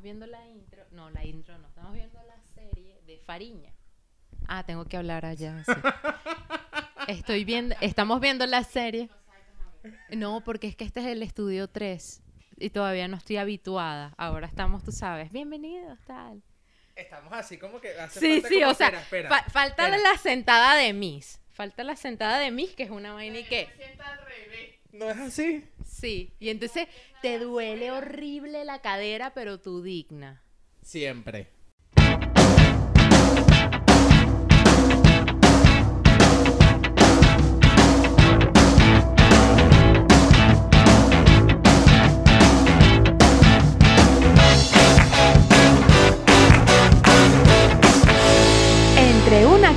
estamos 0.00 0.02
viendo 0.02 0.26
la 0.26 0.46
intro. 0.48 0.82
No, 0.92 1.10
la 1.10 1.24
intro 1.24 1.58
no. 1.58 1.68
Estamos 1.68 1.92
viendo 1.92 2.18
la 2.24 2.36
serie 2.54 3.00
de 3.06 3.18
Fariña. 3.18 3.72
Ah, 4.48 4.64
tengo 4.64 4.84
que 4.86 4.96
hablar 4.96 5.24
allá. 5.26 5.62
sí. 5.64 5.72
Estoy 7.08 7.44
viendo, 7.44 7.74
estamos 7.80 8.20
viendo 8.20 8.46
la 8.46 8.62
serie. 8.64 9.08
No, 10.10 10.42
porque 10.42 10.68
es 10.68 10.76
que 10.76 10.84
este 10.84 11.00
es 11.00 11.06
el 11.06 11.22
estudio 11.22 11.68
3 11.68 12.22
y 12.58 12.70
todavía 12.70 13.08
no 13.08 13.16
estoy 13.16 13.38
habituada. 13.38 14.12
Ahora 14.18 14.46
estamos, 14.46 14.84
tú 14.84 14.92
sabes, 14.92 15.32
bienvenidos, 15.32 15.98
tal. 16.06 16.42
Estamos 16.94 17.32
así 17.32 17.56
como 17.58 17.80
que 17.80 17.98
hace 17.98 18.20
Sí, 18.20 18.32
falta 18.42 18.48
sí, 18.48 18.54
como- 18.60 18.70
o 18.70 18.74
sea, 18.74 18.86
espera, 18.88 19.00
espera, 19.02 19.28
fa- 19.28 19.50
falta 19.50 19.84
espera. 19.88 20.10
la 20.12 20.18
sentada 20.18 20.74
de 20.76 20.92
Miss. 20.92 21.40
Falta 21.50 21.82
la 21.84 21.96
sentada 21.96 22.38
de 22.38 22.50
Miss, 22.50 22.74
que 22.74 22.82
es 22.84 22.90
una 22.90 23.12
vaina 23.14 23.38
y 23.38 23.44
que... 23.44 23.68
¿No 24.92 25.10
es 25.10 25.18
así? 25.18 25.64
Sí, 25.86 26.32
y 26.40 26.48
entonces 26.48 26.88
te 27.22 27.38
duele 27.38 27.90
horrible 27.92 28.64
la 28.64 28.80
cadera, 28.80 29.34
pero 29.34 29.60
tú 29.60 29.82
digna. 29.82 30.42
Siempre. 30.82 31.48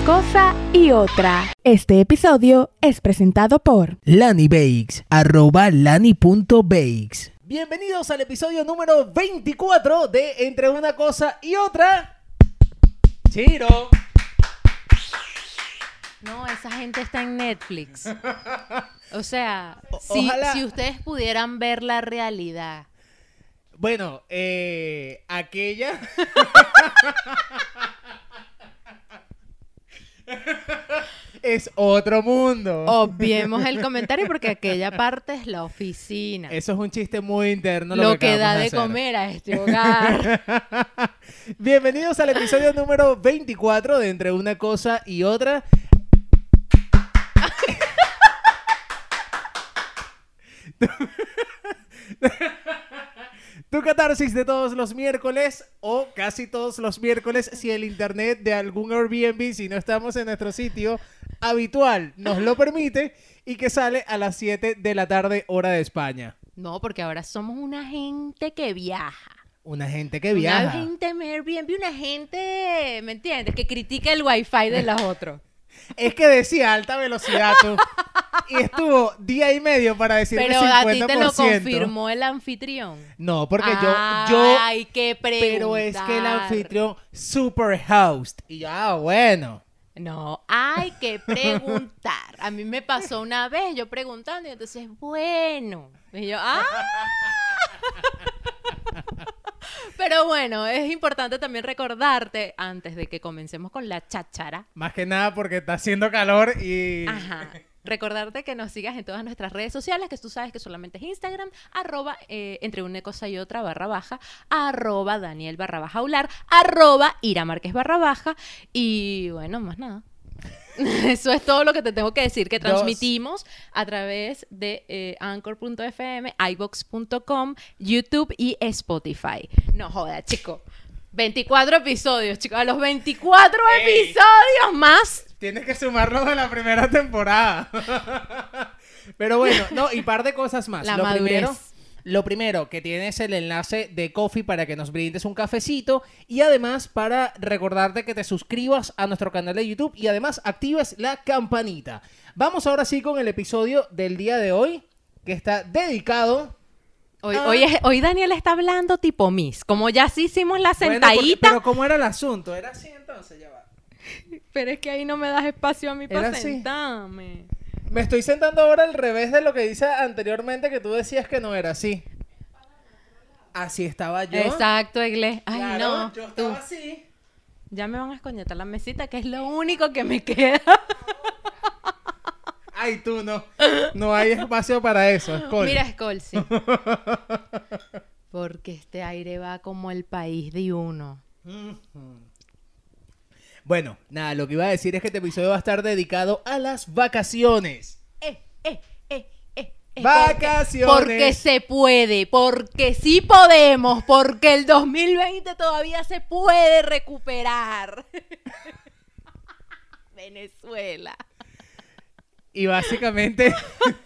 Cosa 0.06 0.54
y 0.74 0.92
otra. 0.92 1.46
Este 1.64 2.00
episodio 2.02 2.72
es 2.82 3.02
presentado 3.02 3.60
por 3.60 3.98
Lani 4.04 4.48
Bakes, 4.48 5.06
arroba 5.10 5.70
lani.bakes. 5.72 7.32
Bienvenidos 7.44 8.10
al 8.12 8.22
episodio 8.22 8.64
número 8.64 9.12
24 9.14 10.08
de 10.08 10.48
Entre 10.48 10.70
una 10.70 10.96
cosa 10.96 11.38
y 11.42 11.56
otra. 11.56 12.22
Chiro. 13.30 13.90
No, 16.22 16.48
esa 16.48 16.72
gente 16.72 17.02
está 17.02 17.22
en 17.22 17.38
Netflix. 17.38 18.06
O 19.12 19.24
sea, 19.24 19.78
O- 19.92 20.00
si, 20.00 20.30
si 20.54 20.64
ustedes 20.66 21.00
pudieran 21.02 21.60
ver 21.60 21.84
la 21.84 22.02
realidad. 22.02 22.88
Bueno, 23.78 24.22
eh, 24.30 25.24
aquella. 25.28 26.00
es 31.44 31.70
otro 31.76 32.24
mundo. 32.24 32.86
Obviemos 32.86 33.66
el 33.66 33.82
comentario 33.82 34.26
porque 34.28 34.50
aquella 34.50 34.92
parte 34.92 35.34
es 35.34 35.46
la 35.46 35.64
oficina. 35.64 36.50
Eso 36.50 36.72
es 36.72 36.80
un 36.80 36.90
chiste 36.90 37.22
muy 37.22 37.52
interno. 37.52 37.96
lo 37.96 38.18
que 38.18 38.38
da 38.38 38.56
de 38.56 38.68
hacer. 38.68 38.80
comer 38.80 39.16
a 39.16 39.30
este 39.30 39.60
hogar. 39.60 40.42
Bienvenidos 41.58 42.20
al 42.20 42.30
episodio 42.30 42.74
número 42.74 43.18
24 43.18 44.00
de 44.00 44.10
Entre 44.10 44.32
una 44.32 44.58
cosa 44.58 45.02
y 45.06 45.24
otra. 45.24 45.64
Tu 53.74 53.82
catarsis 53.82 54.36
de 54.36 54.46
todos 54.46 54.74
los 54.74 54.94
miércoles 54.94 55.68
o 55.80 56.08
casi 56.14 56.46
todos 56.46 56.78
los 56.78 57.02
miércoles 57.02 57.50
si 57.54 57.72
el 57.72 57.84
internet 57.84 58.42
de 58.44 58.54
algún 58.54 58.94
Airbnb, 58.94 59.52
si 59.52 59.68
no 59.68 59.76
estamos 59.78 60.16
en 60.16 60.26
nuestro 60.26 60.52
sitio 60.52 61.00
habitual, 61.42 62.14
nos 62.16 62.38
lo 62.38 62.56
permite 62.56 63.16
y 63.46 63.56
que 63.56 63.72
sale 63.72 64.06
a 64.06 64.20
las 64.20 64.36
7 64.36 64.76
de 64.76 64.94
la 64.94 65.08
tarde 65.08 65.44
hora 65.48 65.72
de 65.72 65.82
España. 65.82 66.36
No, 66.56 66.80
porque 66.82 67.02
ahora 67.02 67.24
somos 67.24 67.58
una 67.58 67.84
gente 67.88 68.54
que 68.54 68.76
viaja. 68.76 69.32
Una 69.64 69.90
gente 69.90 70.22
que 70.22 70.36
viaja. 70.36 70.66
Una 70.66 70.72
gente 70.74 71.08
en 71.08 71.22
Airbnb, 71.24 71.76
una 71.76 71.94
gente, 71.94 73.02
¿me 73.02 73.14
entiendes? 73.14 73.56
Que 73.56 73.66
critica 73.66 74.14
el 74.14 74.22
wifi 74.22 74.70
de 74.70 74.84
los 74.84 75.02
otros. 75.02 75.42
Es 75.96 76.16
que 76.16 76.28
decía 76.28 76.74
alta 76.74 76.98
velocidad 76.98 77.54
tú. 77.62 77.76
Y 78.50 78.62
estuvo 78.62 79.14
día 79.20 79.54
y 79.54 79.60
medio 79.60 79.98
para 79.98 80.16
decir 80.16 80.38
Pero 80.38 80.62
que 80.62 80.68
50%. 80.68 80.72
a 80.74 80.92
ti 80.92 81.02
te 81.06 81.16
lo 81.16 81.32
confirmó 81.32 82.10
el 82.10 82.24
anfitrión. 82.24 83.00
No, 83.18 83.48
porque 83.48 83.72
yo, 83.82 83.94
yo, 84.30 84.58
Ay, 84.60 84.86
qué 84.86 85.16
preguntar. 85.16 85.50
pero 85.60 85.78
es 85.78 85.98
que 86.02 86.18
el 86.18 86.26
anfitrión 86.26 86.96
super 87.12 87.80
host. 87.90 88.42
Y 88.48 88.60
ya, 88.60 88.90
ah, 88.90 88.96
bueno. 88.96 89.64
No, 89.96 90.44
hay 90.48 90.92
que 91.00 91.20
preguntar. 91.20 92.36
A 92.40 92.50
mí 92.50 92.66
me 92.66 92.82
pasó 92.82 93.22
una 93.22 93.48
vez 93.48 93.76
yo 93.76 93.88
preguntando 93.88 94.50
y 94.50 94.52
entonces, 94.52 94.88
bueno. 95.00 95.92
Y 96.12 96.28
yo, 96.28 96.38
ah. 96.40 96.64
Pero 99.98 100.26
bueno, 100.26 100.66
es 100.68 100.92
importante 100.92 101.40
también 101.40 101.64
recordarte, 101.64 102.54
antes 102.58 102.96
de 102.96 103.08
que 103.08 103.20
comencemos 103.20 103.72
con 103.72 103.88
la 103.90 104.06
cháchara, 104.08 104.68
Más 104.74 104.94
que 104.94 105.06
nada 105.06 105.34
porque 105.34 105.58
está 105.58 105.74
haciendo 105.74 106.12
calor 106.12 106.54
y. 106.62 107.06
Ajá. 107.08 107.50
Recordarte 107.86 108.46
que 108.46 108.56
nos 108.56 108.72
sigas 108.72 108.96
en 108.96 109.04
todas 109.04 109.26
nuestras 109.26 109.52
redes 109.52 109.74
sociales, 109.74 110.08
que 110.08 110.18
tú 110.18 110.30
sabes 110.30 110.54
que 110.54 110.60
solamente 110.60 111.00
es 111.00 111.04
Instagram, 111.04 111.50
arroba 111.74 112.18
eh, 112.30 112.58
entre 112.62 112.82
una 112.82 113.02
cosa 113.02 113.28
y 113.28 113.38
otra 113.38 113.62
barra 113.62 113.88
baja, 113.88 114.22
arroba 114.50 115.20
Daniel 115.20 115.58
barra 115.58 115.80
baja 115.80 116.02
arroba 116.48 117.18
Ira 117.22 117.44
Márquez 117.44 117.74
barra 117.74 117.98
baja, 117.98 118.38
y 118.72 119.32
bueno, 119.32 119.60
más 119.60 119.78
nada. 119.78 120.04
Eso 121.06 121.32
es 121.32 121.44
todo 121.44 121.64
lo 121.64 121.74
que 121.74 121.82
te 121.82 121.92
tengo 121.92 122.14
que 122.14 122.22
decir, 122.22 122.50
que 122.50 122.60
Dos. 122.60 122.72
transmitimos 122.72 123.46
a 123.72 123.86
través 123.86 124.46
de 124.50 124.86
eh, 124.88 125.16
anchor.fm, 125.20 126.34
ibox.com, 126.52 127.56
YouTube 127.80 128.34
y 128.38 128.58
Spotify. 128.60 129.50
No 129.74 129.90
joda, 129.90 130.24
chico. 130.24 130.62
24 131.12 131.78
episodios, 131.78 132.40
chicos. 132.40 132.58
A 132.58 132.64
los 132.64 132.80
24 132.80 133.60
Ey. 133.80 134.00
episodios 134.00 134.74
más 134.74 135.26
Tienes 135.44 135.66
que 135.66 135.76
sumarlo 135.76 136.24
de 136.24 136.36
la 136.36 136.50
primera 136.50 136.90
temporada. 136.90 137.68
Pero 139.18 139.40
bueno, 139.40 139.66
no, 139.72 139.92
y 139.92 140.02
par 140.02 140.24
de 140.24 140.34
cosas 140.34 140.70
más. 140.70 140.86
La 140.86 140.96
lo 140.96 141.04
madurez. 141.04 141.24
primero, 141.26 141.58
lo 142.04 142.24
primero, 142.24 142.70
que 142.70 142.82
tienes 142.82 143.20
el 143.22 143.34
enlace 143.34 143.90
de 143.94 144.12
Coffee 144.12 144.44
para 144.44 144.66
que 144.66 144.76
nos 144.76 144.92
brindes 144.92 145.24
un 145.26 145.34
cafecito 145.34 146.04
y 146.28 146.42
además 146.42 146.88
para 146.90 147.34
recordarte 147.40 148.04
que 148.04 148.14
te 148.14 148.24
suscribas 148.24 148.94
a 148.98 149.08
nuestro 149.08 149.32
canal 149.32 149.56
de 149.56 149.68
YouTube 149.68 149.94
y 149.96 150.08
además 150.08 150.42
actives 150.44 150.96
la 150.98 151.18
campanita. 151.24 152.02
Vamos 152.36 152.68
ahora 152.68 152.84
sí 152.86 153.02
con 153.02 153.20
el 153.20 153.28
episodio 153.28 153.88
del 153.92 154.18
día 154.18 154.38
de 154.38 154.52
hoy 154.52 154.84
que 155.26 155.34
está 155.34 155.64
dedicado 155.64 156.58
Hoy, 157.26 157.38
Ah. 157.38 157.48
hoy, 157.48 157.64
es- 157.64 157.80
hoy 157.84 158.02
Daniel 158.02 158.34
está 158.34 158.52
hablando 158.52 158.98
tipo 158.98 159.32
Miss. 159.32 159.64
Como 159.64 159.90
ya 159.90 160.10
sí 160.10 160.26
hicimos 160.26 160.60
la 160.60 160.74
Bueno, 160.78 161.00
porque- 161.00 161.16
sentadita. 161.16 161.48
pero 161.52 161.64
¿cómo 161.64 161.86
era 161.86 161.96
el 161.96 162.04
asunto? 162.04 162.54
¿Era 162.54 162.72
así 162.72 162.90
entonces? 162.90 163.40
Ya 163.40 163.50
va. 163.50 163.64
pero... 164.52 164.72
es 164.72 164.80
que 164.80 164.90
ahí 164.90 165.06
no 165.06 165.16
me 165.16 165.30
das 165.30 165.46
espacio 165.46 165.90
a 165.90 165.96
mí 165.96 166.10
para 166.10 166.28
así. 166.28 166.62
Me 167.94 168.02
estoy 168.02 168.24
sentando 168.24 168.62
ahora 168.62 168.86
al 168.86 168.96
revés 168.96 169.32
de 169.32 169.42
lo 169.42 169.54
que 169.54 169.68
dice 169.68 169.86
anteriormente 169.86 170.72
que 170.72 170.80
tú 170.80 170.94
decías 170.94 171.28
que 171.28 171.40
no 171.40 171.54
era 171.54 171.70
así. 171.70 172.04
Así 173.54 173.86
estaba 173.86 174.24
yo. 174.24 174.40
Exacto, 174.40 175.00
Egle. 175.00 175.44
Ay, 175.46 175.60
Claro, 175.60 175.90
no. 175.90 176.14
Yo 176.14 176.24
tú. 176.24 176.30
estaba 176.48 176.58
así. 176.58 177.06
Ya 177.70 177.88
me 177.88 178.00
van 178.00 178.10
a 178.10 178.16
escoñetar 178.16 178.58
la 178.58 178.66
mesita, 178.66 179.08
que 179.08 179.20
es 179.20 179.26
lo 179.26 179.46
único 179.48 179.94
que 179.94 180.04
me 180.04 180.24
queda. 180.24 180.60
Ay, 182.74 182.98
tú 182.98 183.24
no. 183.24 183.44
No 183.94 184.16
hay 184.16 184.32
espacio 184.32 184.82
para 184.82 185.12
eso. 185.12 185.36
Escol. 185.36 185.68
Mira, 185.68 185.88
Skol, 185.92 186.20
sí. 186.20 186.38
Porque 188.32 188.74
este 188.74 189.04
aire 189.04 189.38
va 189.38 189.60
como 189.60 189.92
el 189.92 190.04
país 190.04 190.52
de 190.52 190.74
uno. 190.74 191.22
Bueno, 193.66 193.98
nada, 194.10 194.36
lo 194.36 194.48
que 194.48 194.56
iba 194.56 194.66
a 194.66 194.70
decir 194.70 194.96
es 194.96 195.02
que 195.02 195.08
este 195.08 195.20
episodio 195.20 195.50
va 195.50 195.56
a 195.56 195.60
estar 195.60 195.84
dedicado 195.84 196.42
a 196.46 196.60
las 196.60 196.94
vacaciones. 196.94 198.00
Eh, 198.20 198.38
eh, 198.64 198.80
eh, 199.10 199.30
eh. 199.56 199.74
eh, 199.96 200.02
Vacaciones. 200.02 200.88
Porque, 200.88 201.06
porque 201.06 201.34
se 201.34 201.62
puede, 201.62 202.28
porque 202.28 202.94
sí 202.94 203.22
podemos, 203.22 204.04
porque 204.04 204.54
el 204.54 204.66
2020 204.66 205.56
todavía 205.56 206.04
se 206.04 206.20
puede 206.20 206.82
recuperar. 206.82 208.06
Venezuela. 210.16 211.16
Y 212.52 212.68
básicamente. 212.68 213.54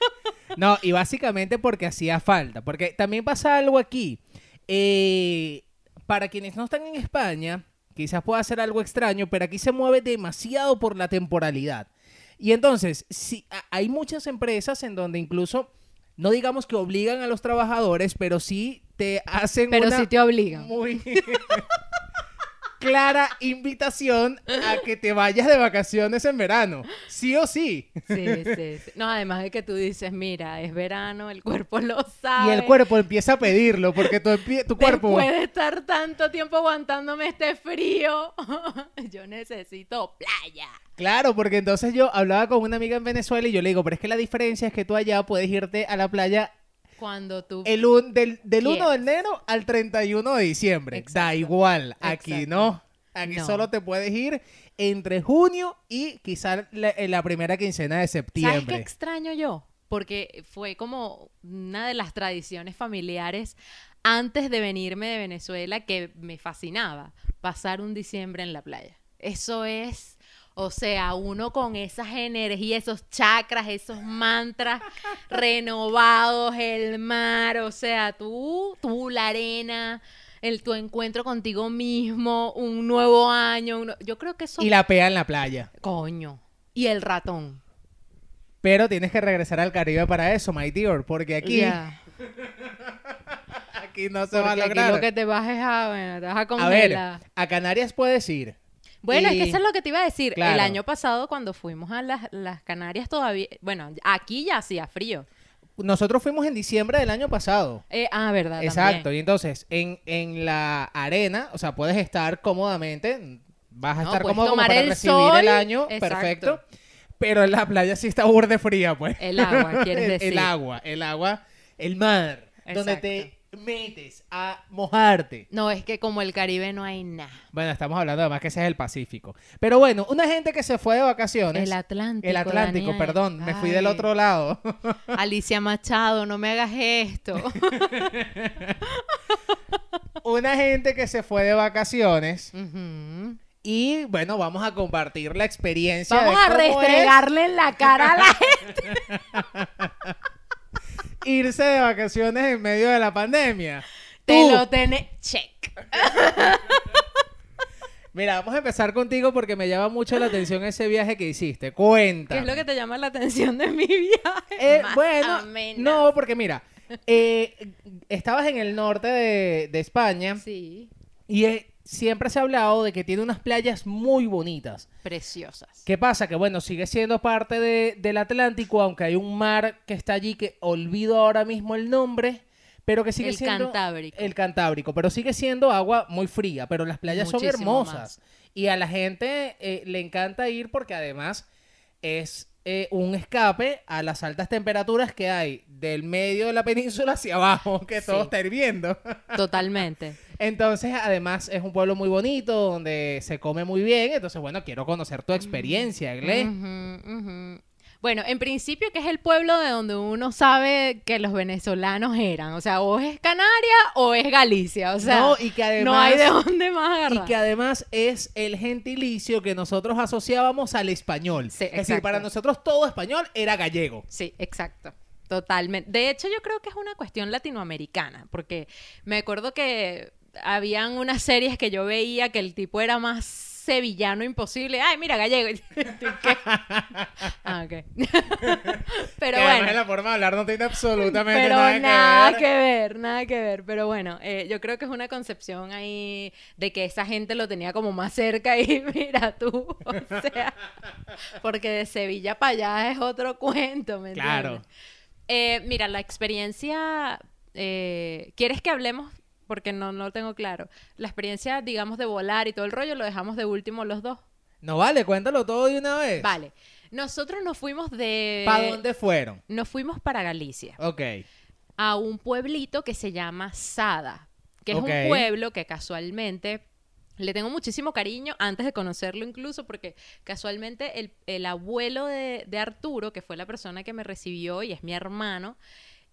no, 0.57 0.77
y 0.81 0.91
básicamente 0.91 1.59
porque 1.59 1.87
hacía 1.87 2.19
falta. 2.19 2.61
Porque 2.61 2.93
también 2.97 3.25
pasa 3.25 3.57
algo 3.57 3.77
aquí. 3.77 4.19
Eh, 4.67 5.63
para 6.05 6.29
quienes 6.29 6.55
no 6.55 6.65
están 6.65 6.85
en 6.85 6.95
España, 6.95 7.65
quizás 7.97 8.23
pueda 8.23 8.41
ser 8.43 8.61
algo 8.61 8.79
extraño, 8.79 9.27
pero 9.27 9.43
aquí 9.45 9.59
se 9.59 9.73
mueve 9.73 9.99
demasiado 10.01 10.79
por 10.79 10.95
la 10.95 11.09
temporalidad. 11.09 11.87
Y 12.39 12.53
entonces, 12.53 13.05
a- 13.49 13.65
hay 13.71 13.89
muchas 13.89 14.25
empresas 14.27 14.83
en 14.83 14.95
donde 14.95 15.19
incluso, 15.19 15.71
no 16.15 16.29
digamos 16.29 16.65
que 16.67 16.75
obligan 16.77 17.21
a 17.21 17.27
los 17.27 17.41
trabajadores, 17.41 18.13
pero 18.17 18.39
sí 18.39 18.83
te 18.95 19.21
hacen 19.25 19.69
Pero 19.71 19.87
una 19.87 19.99
sí 19.99 20.07
te 20.07 20.19
obligan. 20.19 20.65
muy 20.67 21.01
clara 22.79 23.29
invitación 23.39 24.39
a 24.47 24.77
que 24.83 24.97
te 24.97 25.13
vayas 25.13 25.47
de 25.47 25.57
vacaciones 25.57 26.25
en 26.25 26.37
verano. 26.37 26.83
Sí 27.07 27.35
o 27.35 27.47
sí. 27.47 27.89
Sí, 28.07 28.25
sí, 28.43 28.77
sí. 28.77 28.91
No, 28.95 29.09
además 29.09 29.43
de 29.43 29.51
que 29.51 29.63
tú 29.63 29.75
dices, 29.75 30.11
mira, 30.11 30.61
es 30.61 30.73
verano, 30.73 31.29
el 31.29 31.43
cuerpo 31.43 31.79
lo 31.79 32.03
sabe. 32.21 32.49
Y 32.49 32.57
el 32.57 32.65
cuerpo 32.65 32.97
empieza 32.97 33.33
a 33.33 33.39
pedirlo 33.39 33.93
porque 33.93 34.19
tu, 34.19 34.29
tu 34.67 34.77
cuerpo... 34.77 35.09
Después 35.17 35.37
de 35.37 35.43
estar 35.43 35.85
tanto 35.85 36.31
tiempo 36.31 36.57
aguantándome 36.57 37.27
este 37.27 37.55
frío, 37.55 38.33
yo 39.11 39.27
necesito 39.27 40.15
playa. 40.17 40.69
Claro, 40.95 41.35
porque 41.35 41.57
entonces 41.57 41.93
yo 41.93 42.13
hablaba 42.13 42.47
con 42.47 42.61
una 42.63 42.77
amiga 42.77 42.97
en 42.97 43.03
Venezuela 43.03 43.47
y 43.47 43.51
yo 43.51 43.61
le 43.61 43.69
digo, 43.69 43.83
pero 43.83 43.93
es 43.93 43.99
que 43.99 44.07
la 44.07 44.15
diferencia 44.15 44.67
es 44.67 44.73
que 44.73 44.83
tú 44.83 44.95
allá 44.95 45.23
puedes 45.23 45.47
irte 45.47 45.85
a 45.85 45.95
la 45.95 46.07
playa 46.07 46.51
Cuando 46.97 47.43
tú... 47.45 47.63
el 47.65 47.85
un- 47.85 48.13
del, 48.13 48.39
del 48.43 48.67
1 48.67 48.89
de 48.89 48.95
enero 48.95 49.43
al 49.47 49.65
31 49.65 50.35
de 50.35 50.43
diciembre. 50.43 50.97
Da 50.97 51.01
Exacto. 51.33 51.37
igual, 51.37 51.95
aquí 51.99 52.45
no. 52.47 52.81
Aquí 53.13 53.35
No. 53.37 53.45
solo 53.45 53.69
te 53.69 53.81
puedes 53.81 54.11
ir 54.11 54.41
entre 54.77 55.21
junio 55.23 55.75
y 55.89 56.19
quizás 56.19 56.65
la, 56.71 56.93
la 57.07 57.23
primera 57.23 57.57
quincena 57.57 57.99
de 57.99 58.07
¿Sabes 58.07 58.25
qué 58.33 58.41
septiembre. 58.41 58.75
extraño 58.77 59.33
yo? 59.33 59.65
Porque 59.89 60.43
fue 60.47 60.75
como 60.75 61.31
una 61.41 61.87
de 61.87 61.93
las 61.95 62.13
tradiciones 62.13 62.75
familiares 62.75 63.55
antes 64.03 64.49
de 64.51 64.59
venirme 64.59 65.07
de 65.07 65.17
Venezuela 65.17 65.85
que 65.85 66.11
me 66.15 66.37
fascinaba, 66.37 67.13
pasar 67.41 67.81
un 67.81 67.93
diciembre 67.93 68.43
en 68.43 68.53
la 68.53 68.61
playa. 68.61 68.97
Eso 69.19 69.65
es, 69.65 70.16
o 70.59 70.71
sea, 70.71 71.13
uno 71.13 71.53
con 71.53 71.75
esas 71.75 72.07
energías, 72.07 72.81
esos 72.81 73.07
chakras, 73.11 73.67
esos 73.67 74.01
mantras 74.01 74.81
renovados, 75.29 76.55
el 76.57 76.97
mar, 76.97 77.59
o 77.59 77.71
sea, 77.71 78.13
tú, 78.13 78.75
tú, 78.81 79.11
la 79.11 79.27
arena, 79.27 80.01
el, 80.41 80.63
tu 80.63 80.73
encuentro 80.73 81.23
contigo 81.23 81.69
mismo, 81.69 82.53
un 82.53 82.87
nuevo 82.87 83.29
año, 83.29 83.83
yo 83.99 84.17
creo 84.17 84.35
que 84.35 84.45
eso... 84.45 84.63
Y 84.63 84.71
la 84.71 84.87
pea 84.87 85.05
en 85.05 85.13
la 85.13 85.27
playa. 85.27 85.71
Coño. 85.79 86.39
Y 86.73 86.87
el 86.87 87.03
ratón. 87.03 87.61
Pero 88.61 88.89
tienes 88.89 89.11
que 89.11 89.21
regresar 89.21 89.59
al 89.59 89.71
Caribe 89.71 90.07
para 90.07 90.33
eso, 90.33 90.53
my 90.53 90.71
dear, 90.71 91.05
porque 91.05 91.35
aquí, 91.35 91.61
aquí 93.75 94.09
no 94.09 94.25
se 94.25 94.39
va 94.39 94.53
a 94.53 94.55
Porque 94.55 94.61
aquí 94.63 94.69
lograr. 94.69 94.91
lo 94.91 95.01
que 95.01 95.11
te 95.11 95.23
vas 95.23 95.47
es 95.47 95.59
a, 95.59 95.89
bueno, 95.89 96.19
te 96.19 96.25
vas 96.25 96.35
a 96.35 96.65
A 96.65 96.69
ver, 96.69 96.97
a 97.35 97.47
Canarias 97.47 97.93
puedes 97.93 98.27
ir. 98.27 98.55
Bueno, 99.01 99.29
es 99.29 99.35
que 99.35 99.43
eso 99.43 99.57
es 99.57 99.63
lo 99.63 99.71
que 99.71 99.81
te 99.81 99.89
iba 99.89 99.99
a 100.01 100.03
decir. 100.05 100.33
El 100.35 100.59
año 100.59 100.83
pasado, 100.83 101.27
cuando 101.27 101.53
fuimos 101.53 101.91
a 101.91 102.01
las, 102.01 102.27
las 102.31 102.61
Canarias, 102.63 103.07
todavía. 103.09 103.47
Bueno, 103.61 103.91
aquí 104.03 104.45
ya 104.45 104.57
hacía 104.57 104.87
frío. 104.87 105.25
Nosotros 105.77 106.23
fuimos 106.23 106.45
en 106.47 106.55
diciembre 106.55 106.99
del 106.99 107.09
año 107.11 107.29
pasado. 107.29 107.83
Eh, 107.89 108.07
ah, 108.11 108.31
verdad. 108.31 108.63
Exacto, 108.63 109.03
también. 109.03 109.15
y 109.15 109.19
entonces 109.19 109.67
en, 109.69 109.99
en 110.07 110.43
la 110.43 110.85
arena, 110.85 111.49
o 111.53 111.57
sea, 111.59 111.75
puedes 111.75 111.95
estar 111.97 112.41
cómodamente, 112.41 113.39
vas 113.69 113.97
a 113.99 114.01
No, 114.03 114.09
estar 114.09 114.23
cómodo 114.23 114.49
como 114.49 114.61
para 114.63 114.79
el 114.79 114.89
recibir 114.89 115.11
sol, 115.15 115.37
el 115.39 115.47
año, 115.47 115.85
exacto. 115.89 116.15
perfecto. 116.15 116.61
Pero 117.19 117.43
en 117.43 117.51
la 117.51 117.65
playa 117.67 117.95
sí 117.95 118.07
está 118.07 118.25
burde 118.25 118.57
fría, 118.57 118.97
pues. 118.97 119.17
El 119.19 119.39
agua, 119.39 119.81
quieres 119.83 120.05
El- 120.05 120.09
decir. 120.11 120.33
El 120.33 120.39
agua, 120.39 120.81
el 120.83 121.03
agua, 121.03 121.43
el 121.77 121.95
mar, 121.95 122.49
donde 122.65 122.93
Exacto. 122.93 123.01
te 123.01 123.36
metes 123.51 124.23
a 124.31 124.63
mojarte. 124.69 125.47
No, 125.51 125.71
es 125.71 125.83
que 125.83 125.99
como 125.99 126.21
el 126.21 126.33
Caribe 126.33 126.73
no 126.73 126.83
hay 126.83 127.03
nada. 127.03 127.31
Bueno, 127.51 127.71
estamos 127.71 127.99
hablando 127.99 128.21
además 128.21 128.41
que 128.41 128.47
ese 128.49 128.61
es 128.61 128.67
el 128.67 128.75
Pacífico. 128.75 129.35
Pero 129.59 129.79
bueno, 129.79 130.05
una 130.09 130.27
gente 130.27 130.53
que 130.53 130.63
se 130.63 130.77
fue 130.77 130.95
de 130.95 131.01
vacaciones. 131.01 131.63
El 131.63 131.73
Atlántico. 131.73 132.29
El 132.29 132.37
Atlántico, 132.37 132.87
Daniel. 132.87 132.97
perdón, 132.97 133.43
me 133.43 133.53
fui 133.55 133.69
del 133.69 133.87
otro 133.87 134.13
lado. 134.13 134.61
Alicia 135.07 135.61
Machado, 135.61 136.25
no 136.25 136.37
me 136.37 136.51
hagas 136.51 136.71
esto. 136.73 137.35
una 140.23 140.55
gente 140.55 140.93
que 140.93 141.07
se 141.07 141.23
fue 141.23 141.43
de 141.43 141.53
vacaciones. 141.53 142.51
Y 143.63 144.05
bueno, 144.05 144.37
vamos 144.37 144.63
a 144.63 144.73
compartir 144.73 145.35
la 145.35 145.45
experiencia. 145.45 146.15
Vamos 146.15 146.35
de 146.35 146.41
a 146.41 146.47
cómo 146.47 146.61
es 146.61 146.87
restregarle 146.87 147.45
en 147.45 147.55
la 147.55 147.75
cara 147.75 148.13
a 148.13 148.17
la 148.17 148.33
gente. 148.33 148.97
irse 151.27 151.63
de 151.63 151.79
vacaciones 151.79 152.43
en 152.53 152.61
medio 152.61 152.89
de 152.89 152.99
la 152.99 153.13
pandemia. 153.13 153.83
Te 154.25 154.33
Tú, 154.33 154.51
lo 154.51 154.67
tenés. 154.67 155.05
Check. 155.21 155.71
Mira, 158.13 158.39
vamos 158.39 158.55
a 158.55 158.57
empezar 158.57 158.93
contigo 158.93 159.31
porque 159.31 159.55
me 159.55 159.69
llama 159.69 159.89
mucho 159.89 160.17
la 160.17 160.25
atención 160.25 160.63
ese 160.63 160.87
viaje 160.87 161.15
que 161.17 161.27
hiciste. 161.27 161.71
Cuenta. 161.71 162.33
¿Qué 162.33 162.41
es 162.41 162.47
lo 162.47 162.55
que 162.55 162.65
te 162.65 162.73
llama 162.73 162.97
la 162.97 163.07
atención 163.07 163.59
de 163.59 163.67
mi 163.67 163.85
viaje? 163.85 164.55
Eh, 164.59 164.81
bueno, 164.95 165.43
no, 165.77 166.11
porque 166.15 166.35
mira, 166.35 166.63
eh, 167.05 167.53
estabas 168.09 168.47
en 168.47 168.57
el 168.57 168.75
norte 168.75 169.07
de, 169.07 169.67
de 169.67 169.79
España 169.79 170.35
Sí, 170.37 170.89
y 171.27 171.45
eh, 171.45 171.67
siempre 171.87 172.29
se 172.29 172.37
ha 172.39 172.41
hablado 172.43 172.83
de 172.83 172.91
que 172.93 173.03
tiene 173.03 173.21
unas 173.23 173.39
playas 173.39 173.85
muy 173.87 174.27
bonitas. 174.27 174.89
preciosas. 175.03 175.83
¿Qué 175.85 175.97
pasa? 175.97 176.27
Que 176.27 176.35
bueno, 176.35 176.59
sigue 176.61 176.85
siendo 176.85 177.19
parte 177.19 177.59
de- 177.59 177.95
del 177.97 178.17
Atlántico, 178.17 178.81
aunque 178.81 179.05
hay 179.05 179.15
un 179.15 179.37
mar 179.37 179.79
que 179.85 179.93
está 179.93 180.13
allí 180.13 180.35
que 180.35 180.57
olvido 180.59 181.17
ahora 181.17 181.45
mismo 181.45 181.75
el 181.75 181.89
nombre, 181.89 182.41
pero 182.85 183.03
que 183.03 183.11
sigue 183.11 183.29
El 183.29 183.37
siendo 183.37 183.65
Cantábrico. 183.71 184.17
el 184.19 184.33
Cantábrico, 184.35 184.93
pero 184.93 185.09
sigue 185.09 185.33
siendo 185.33 185.71
agua 185.71 186.05
muy 186.09 186.27
fría, 186.27 186.67
pero 186.67 186.85
las 186.85 186.97
playas 186.99 187.29
son 187.29 187.43
hermosas 187.43 188.19
y 188.53 188.67
a 188.67 188.75
la 188.77 188.87
gente 188.87 189.55
eh, 189.59 189.83
le 189.85 189.99
encanta 189.99 190.49
ir 190.49 190.71
porque 190.71 190.93
además 190.93 191.49
es 192.01 192.49
eh, 192.65 192.87
un 192.91 193.15
escape 193.15 193.81
a 193.87 194.03
las 194.03 194.23
altas 194.23 194.49
temperaturas 194.49 195.13
que 195.13 195.29
hay 195.29 195.63
del 195.67 196.03
medio 196.03 196.47
de 196.47 196.53
la 196.53 196.63
península 196.63 197.13
hacia 197.13 197.35
abajo, 197.35 197.85
que 197.87 198.01
todo 198.01 198.23
está 198.23 198.39
hirviendo. 198.41 198.97
Totalmente. 199.37 200.15
Entonces, 200.39 200.93
además, 200.93 201.49
es 201.51 201.63
un 201.63 201.73
pueblo 201.73 201.95
muy 201.95 202.09
bonito, 202.09 202.53
donde 202.71 203.19
se 203.23 203.39
come 203.39 203.65
muy 203.65 203.81
bien. 203.81 204.13
Entonces, 204.13 204.39
bueno, 204.41 204.63
quiero 204.63 204.85
conocer 204.85 205.23
tu 205.23 205.33
experiencia, 205.33 206.13
Gle. 206.15 207.59
Bueno, 207.99 208.21
en 208.27 208.37
principio 208.37 208.89
que 208.93 208.99
es 208.99 209.07
el 209.07 209.17
pueblo 209.17 209.57
de 209.59 209.69
donde 209.69 209.95
uno 209.95 210.31
sabe 210.31 211.01
que 211.03 211.17
los 211.17 211.33
venezolanos 211.33 212.15
eran. 212.15 212.53
O 212.53 212.61
sea, 212.61 212.79
o 212.81 212.99
es 212.99 213.19
Canarias 213.19 213.47
o 213.95 214.13
es 214.13 214.29
Galicia. 214.29 214.93
O 214.93 214.99
sea, 214.99 215.19
No, 215.19 215.35
y 215.39 215.49
que 215.49 215.63
además- 215.63 215.85
no 215.85 215.99
hay 215.99 216.15
de 216.17 216.25
dónde 216.25 216.69
más 216.71 216.89
Y 216.95 216.99
agarrar. 217.01 217.25
que 217.25 217.35
además 217.35 217.87
es 217.91 218.29
el 218.35 218.55
gentilicio 218.55 219.41
que 219.41 219.55
nosotros 219.55 219.97
asociábamos 219.97 220.75
al 220.75 220.89
español. 220.89 221.49
Sí, 221.49 221.65
es 221.65 221.71
decir, 221.87 222.01
para 222.03 222.19
nosotros 222.19 222.63
todo 222.63 222.85
español 222.85 223.27
era 223.33 223.57
gallego. 223.57 224.03
Sí, 224.07 224.35
exacto. 224.37 224.93
Totalmente. 225.27 225.89
De 225.91 226.09
hecho, 226.11 226.27
yo 226.27 226.41
creo 226.43 226.59
que 226.61 226.69
es 226.69 226.75
una 226.75 226.93
cuestión 226.95 227.31
latinoamericana, 227.31 228.27
porque 228.29 228.67
me 229.05 229.17
acuerdo 229.17 229.53
que 229.55 230.13
habían 230.43 230.97
unas 230.97 231.21
series 231.23 231.57
que 231.57 231.69
yo 231.71 231.85
veía 231.85 232.29
que 232.29 232.39
el 232.39 232.53
tipo 232.53 232.81
era 232.81 232.99
más 232.99 233.25
sevillano 233.25 234.23
imposible. 234.23 234.79
Ay, 234.81 234.97
mira, 234.97 235.17
gallego. 235.17 235.49
Ah, 237.43 237.63
ok. 237.65 237.83
Pero 239.19 239.37
Que 239.37 239.43
bueno. 239.43 239.71
la 239.73 239.85
forma 239.85 240.09
de 240.09 240.15
hablar 240.15 240.35
no 240.35 240.45
tiene 240.45 240.65
absolutamente 240.65 241.41
Pero 241.41 241.55
nada, 241.55 241.79
nada, 241.79 242.31
que 242.33 242.37
que, 242.39 242.43
ver. 242.45 242.93
ver. 242.93 242.99
nada 242.99 243.25
que 243.25 243.39
ver. 243.39 243.63
Pero 243.63 243.87
bueno, 243.87 244.19
eh, 244.21 244.47
yo 244.49 244.59
creo 244.61 244.77
que 244.77 244.85
es 244.85 244.91
una 244.91 245.07
concepción 245.07 245.71
ahí 245.71 246.33
de 246.57 246.71
que 246.71 246.85
esa 246.85 247.05
gente 247.05 247.35
lo 247.35 247.47
tenía 247.47 247.73
como 247.73 247.91
más 247.91 248.13
cerca 248.13 248.57
y 248.57 248.81
mira 248.93 249.37
tú, 249.37 249.67
o 249.85 250.21
sea, 250.21 250.53
porque 251.41 251.69
de 251.69 251.85
Sevilla 251.85 252.35
para 252.35 252.51
allá 252.51 252.91
es 252.91 252.99
otro 252.99 253.37
cuento, 253.39 253.99
¿me 253.99 254.13
Claro. 254.13 254.55
entiendes? 254.55 254.71
Eh, 255.29 255.61
mira, 255.65 255.87
la 255.89 255.99
experiencia, 255.99 257.19
eh, 257.53 258.31
¿quieres 258.35 258.61
que 258.61 258.69
hablemos? 258.69 259.11
Porque 259.47 259.73
no, 259.73 259.91
no 259.91 260.05
lo 260.05 260.11
tengo 260.11 260.35
claro. 260.35 260.69
La 260.97 261.07
experiencia, 261.07 261.61
digamos, 261.61 261.97
de 261.97 262.05
volar 262.05 262.47
y 262.47 262.53
todo 262.53 262.65
el 262.65 262.71
rollo, 262.71 262.95
lo 262.95 263.05
dejamos 263.05 263.35
de 263.35 263.45
último 263.45 263.85
los 263.85 264.03
dos. 264.03 264.19
No 264.61 264.77
vale, 264.77 265.05
cuéntalo 265.05 265.45
todo 265.45 265.67
de 265.67 265.77
una 265.77 265.97
vez. 265.97 266.21
Vale. 266.21 266.51
Nosotros 266.91 267.43
nos 267.43 267.57
fuimos 267.57 267.89
de... 267.91 268.43
¿Para 268.45 268.69
dónde 268.69 268.93
fueron? 268.93 269.41
Nos 269.47 269.67
fuimos 269.67 269.99
para 269.99 270.23
Galicia 270.23 270.75
Ok. 270.79 271.01
a 271.75 271.95
un 271.95 272.17
pueblito 272.17 272.83
que 272.83 272.93
se 272.93 273.11
llama 273.11 273.53
Sada, 273.53 274.27
que 274.63 274.71
es 274.71 274.77
un 274.77 274.85
pueblo 275.07 275.51
que 275.51 275.65
casualmente 275.65 276.61
le 277.17 277.33
tengo 277.33 277.49
muchísimo 277.49 277.93
cariño 277.93 278.35
antes 278.39 278.65
de 278.65 278.73
conocerlo 278.73 279.25
incluso 279.25 279.65
porque 279.65 279.95
casualmente 280.23 280.99
el, 280.99 281.11
el 281.25 281.45
abuelo 281.45 282.05
de, 282.05 282.43
de 282.47 282.57
Arturo, 282.59 283.11
que 283.11 283.21
fue 283.21 283.35
la 283.37 283.45
persona 283.45 283.83
que 283.83 283.91
me 283.93 284.03
recibió 284.03 284.61
y 284.63 284.71
es 284.71 284.83
mi 284.83 284.93
hermano, 284.93 285.57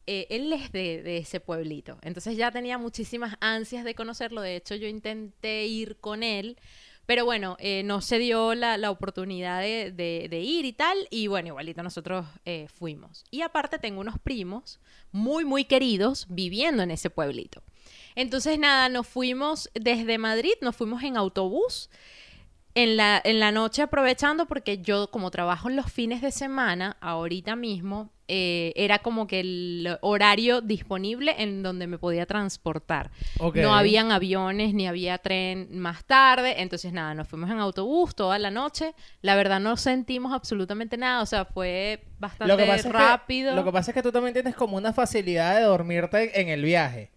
eh, 0.06 0.26
él 0.30 0.52
es 0.52 0.70
de, 0.72 1.16
ese 1.18 1.40
pueblito. 1.40 1.98
Entonces 2.02 2.36
ya 2.36 2.50
tenía 2.50 2.78
muchísimas 2.78 3.36
ansias 3.40 3.84
de 3.84 3.94
conocerlo. 3.94 4.40
De 4.40 4.56
hecho, 4.56 4.74
yo 4.74 4.86
intenté 4.88 5.66
ir 5.66 5.96
con 5.96 6.22
él. 6.22 6.58
Pero 7.06 7.26
bueno, 7.26 7.56
eh, 7.58 7.82
no 7.84 8.00
se 8.00 8.18
dio 8.18 8.54
la, 8.54 8.90
oportunidad 8.90 9.60
de 9.60 10.40
ir 10.42 10.64
y 10.64 10.72
tal. 10.72 10.96
Y 11.10 11.26
bueno, 11.26 11.48
igualito 11.48 11.82
nosotros 11.82 12.26
eh, 12.44 12.66
fuimos. 12.72 13.24
Y 13.30 13.42
aparte 13.42 13.78
tengo 13.78 14.00
unos 14.00 14.18
primos 14.18 14.80
muy, 15.12 15.44
muy 15.44 15.64
queridos 15.64 16.26
viviendo 16.30 16.82
en 16.82 16.90
ese 16.90 17.10
pueblito. 17.10 17.62
Entonces 18.14 18.58
nada, 18.58 18.88
nos 18.88 19.06
fuimos 19.06 19.70
desde 19.74 20.16
Madrid, 20.18 20.54
nos 20.62 20.76
fuimos 20.76 21.02
en 21.02 21.16
autobús. 21.16 21.90
En 22.76 22.96
la, 22.96 23.22
en 23.22 23.38
la 23.38 23.52
noche 23.52 23.82
aprovechando 23.82 24.46
porque 24.46 24.78
yo 24.78 25.08
como 25.12 25.30
trabajo 25.30 25.68
en 25.68 25.76
los 25.76 25.92
fines 25.92 26.22
de 26.22 26.32
semana, 26.32 26.96
ahorita 27.00 27.54
mismo 27.54 28.10
eh, 28.28 28.72
era 28.76 29.00
como 29.00 29.26
que 29.26 29.40
el 29.40 29.98
horario 30.00 30.60
disponible 30.60 31.34
en 31.38 31.62
donde 31.62 31.86
me 31.86 31.98
podía 31.98 32.24
transportar. 32.26 33.10
No 33.54 33.74
habían 33.74 34.12
aviones 34.12 34.72
ni 34.74 34.86
había 34.86 35.18
tren 35.18 35.68
más 35.78 36.04
tarde, 36.04 36.62
entonces 36.62 36.92
nada, 36.92 37.14
nos 37.14 37.28
fuimos 37.28 37.50
en 37.50 37.58
autobús 37.58 38.14
toda 38.14 38.38
la 38.38 38.50
noche. 38.50 38.94
La 39.20 39.34
verdad 39.36 39.60
no 39.60 39.76
sentimos 39.76 40.32
absolutamente 40.32 40.96
nada, 40.96 41.22
o 41.22 41.26
sea, 41.26 41.44
fue 41.44 42.04
bastante 42.18 42.52
Lo 42.52 42.56
que, 42.56 42.64
pasa 42.64 42.76
es 42.76 42.82
que- 42.86 42.92
rápido. 42.92 43.54
lo 43.54 43.64
que 43.64 43.72
pasa 43.72 43.90
es 43.90 43.94
que 43.94 44.02
tú 44.02 44.10
también 44.12 44.32
tienes 44.32 44.54
como 44.54 44.76
una 44.76 44.92
facilidad 44.92 45.56
de 45.56 45.62
dormirte 45.62 46.40
en 46.40 46.48
el 46.48 46.62
viaje. 46.62 47.10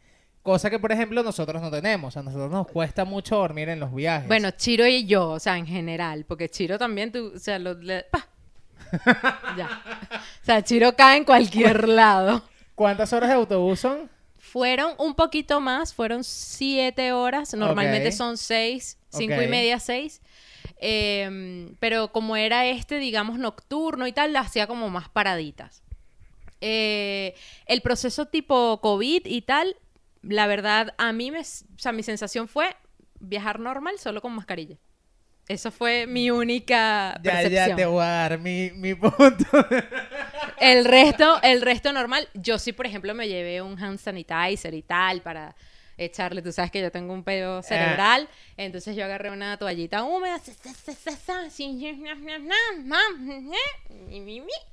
Cosa 0.43 0.69
que, 0.69 0.79
por 0.79 0.93
ejemplo, 0.93 1.23
nosotros 1.23 1.61
no 1.61 1.69
tenemos. 1.69 2.15
A 2.15 2.23
nosotros 2.23 2.49
nos 2.49 2.67
cuesta 2.67 3.03
mucho 3.03 3.35
dormir 3.35 3.67
en 3.67 3.81
los 3.81 3.93
viajes. 3.93 4.29
Bueno, 4.29 4.49
Chiro 4.51 4.87
y 4.87 5.05
yo, 5.05 5.29
o 5.31 5.39
sea, 5.39 5.57
en 5.57 5.65
general, 5.67 6.23
porque 6.25 6.47
Chiro 6.47 6.77
también, 6.77 7.11
tú, 7.11 7.33
o 7.35 7.39
sea, 7.39 7.59
lo, 7.59 7.73
le- 7.73 8.03
¡pa! 8.03 8.27
Ya. 9.57 9.81
O 10.41 10.45
sea, 10.45 10.63
Chiro 10.63 10.95
cae 10.95 11.17
en 11.17 11.23
cualquier 11.23 11.87
lado. 11.87 12.43
¿Cuántas 12.75 13.11
horas 13.13 13.29
de 13.29 13.35
autobús 13.35 13.79
son? 13.79 14.09
Fueron 14.37 14.93
un 14.97 15.15
poquito 15.15 15.59
más, 15.59 15.93
fueron 15.93 16.23
siete 16.23 17.11
horas, 17.11 17.53
normalmente 17.53 18.11
son 18.11 18.37
seis, 18.37 18.97
cinco 19.09 19.41
y 19.41 19.47
media, 19.47 19.79
seis. 19.79 20.21
Em, 20.79 21.75
pero 21.79 22.11
como 22.11 22.35
era 22.35 22.65
este, 22.65 22.99
digamos, 22.99 23.39
nocturno 23.39 24.07
y 24.07 24.13
tal, 24.13 24.33
la 24.33 24.41
hacía 24.41 24.67
como 24.67 24.89
más 24.89 25.09
paraditas. 25.09 25.83
Eh, 26.61 27.35
el 27.65 27.81
proceso 27.81 28.27
tipo 28.27 28.79
COVID 28.81 29.25
y 29.25 29.41
tal, 29.41 29.75
la 30.21 30.47
verdad, 30.47 30.93
a 30.97 31.11
mí 31.13 31.31
me, 31.31 31.41
o 31.41 31.43
sea, 31.77 31.91
mi 31.91 32.03
sensación 32.03 32.47
fue 32.47 32.75
viajar 33.19 33.59
normal 33.59 33.99
solo 33.99 34.21
con 34.21 34.33
mascarilla. 34.33 34.77
Eso 35.47 35.71
fue 35.71 36.07
mi 36.07 36.29
única 36.29 37.13
Ya, 37.23 37.31
percepción. 37.31 37.69
ya 37.69 37.75
te 37.75 37.85
voy 37.85 38.03
a 38.03 38.07
dar 38.07 38.39
mi, 38.39 38.71
mi 38.71 38.93
punto. 38.95 39.45
El 40.59 40.85
resto, 40.85 41.39
el 41.43 41.61
resto 41.61 41.93
normal. 41.93 42.27
Yo 42.33 42.57
sí, 42.57 42.73
por 42.73 42.87
ejemplo, 42.87 43.13
me 43.13 43.27
llevé 43.27 43.61
un 43.61 43.81
hand 43.81 43.99
sanitizer 43.99 44.73
y 44.73 44.81
tal 44.81 45.21
para 45.21 45.55
echarle. 45.97 46.41
Tú 46.41 46.51
sabes 46.51 46.71
que 46.71 46.81
yo 46.81 46.91
tengo 46.91 47.13
un 47.13 47.23
pedo 47.23 47.61
cerebral. 47.61 48.27
Entonces 48.57 48.95
yo 48.95 49.05
agarré 49.05 49.29
una 49.29 49.57
toallita 49.57 50.03
húmeda. 50.03 50.41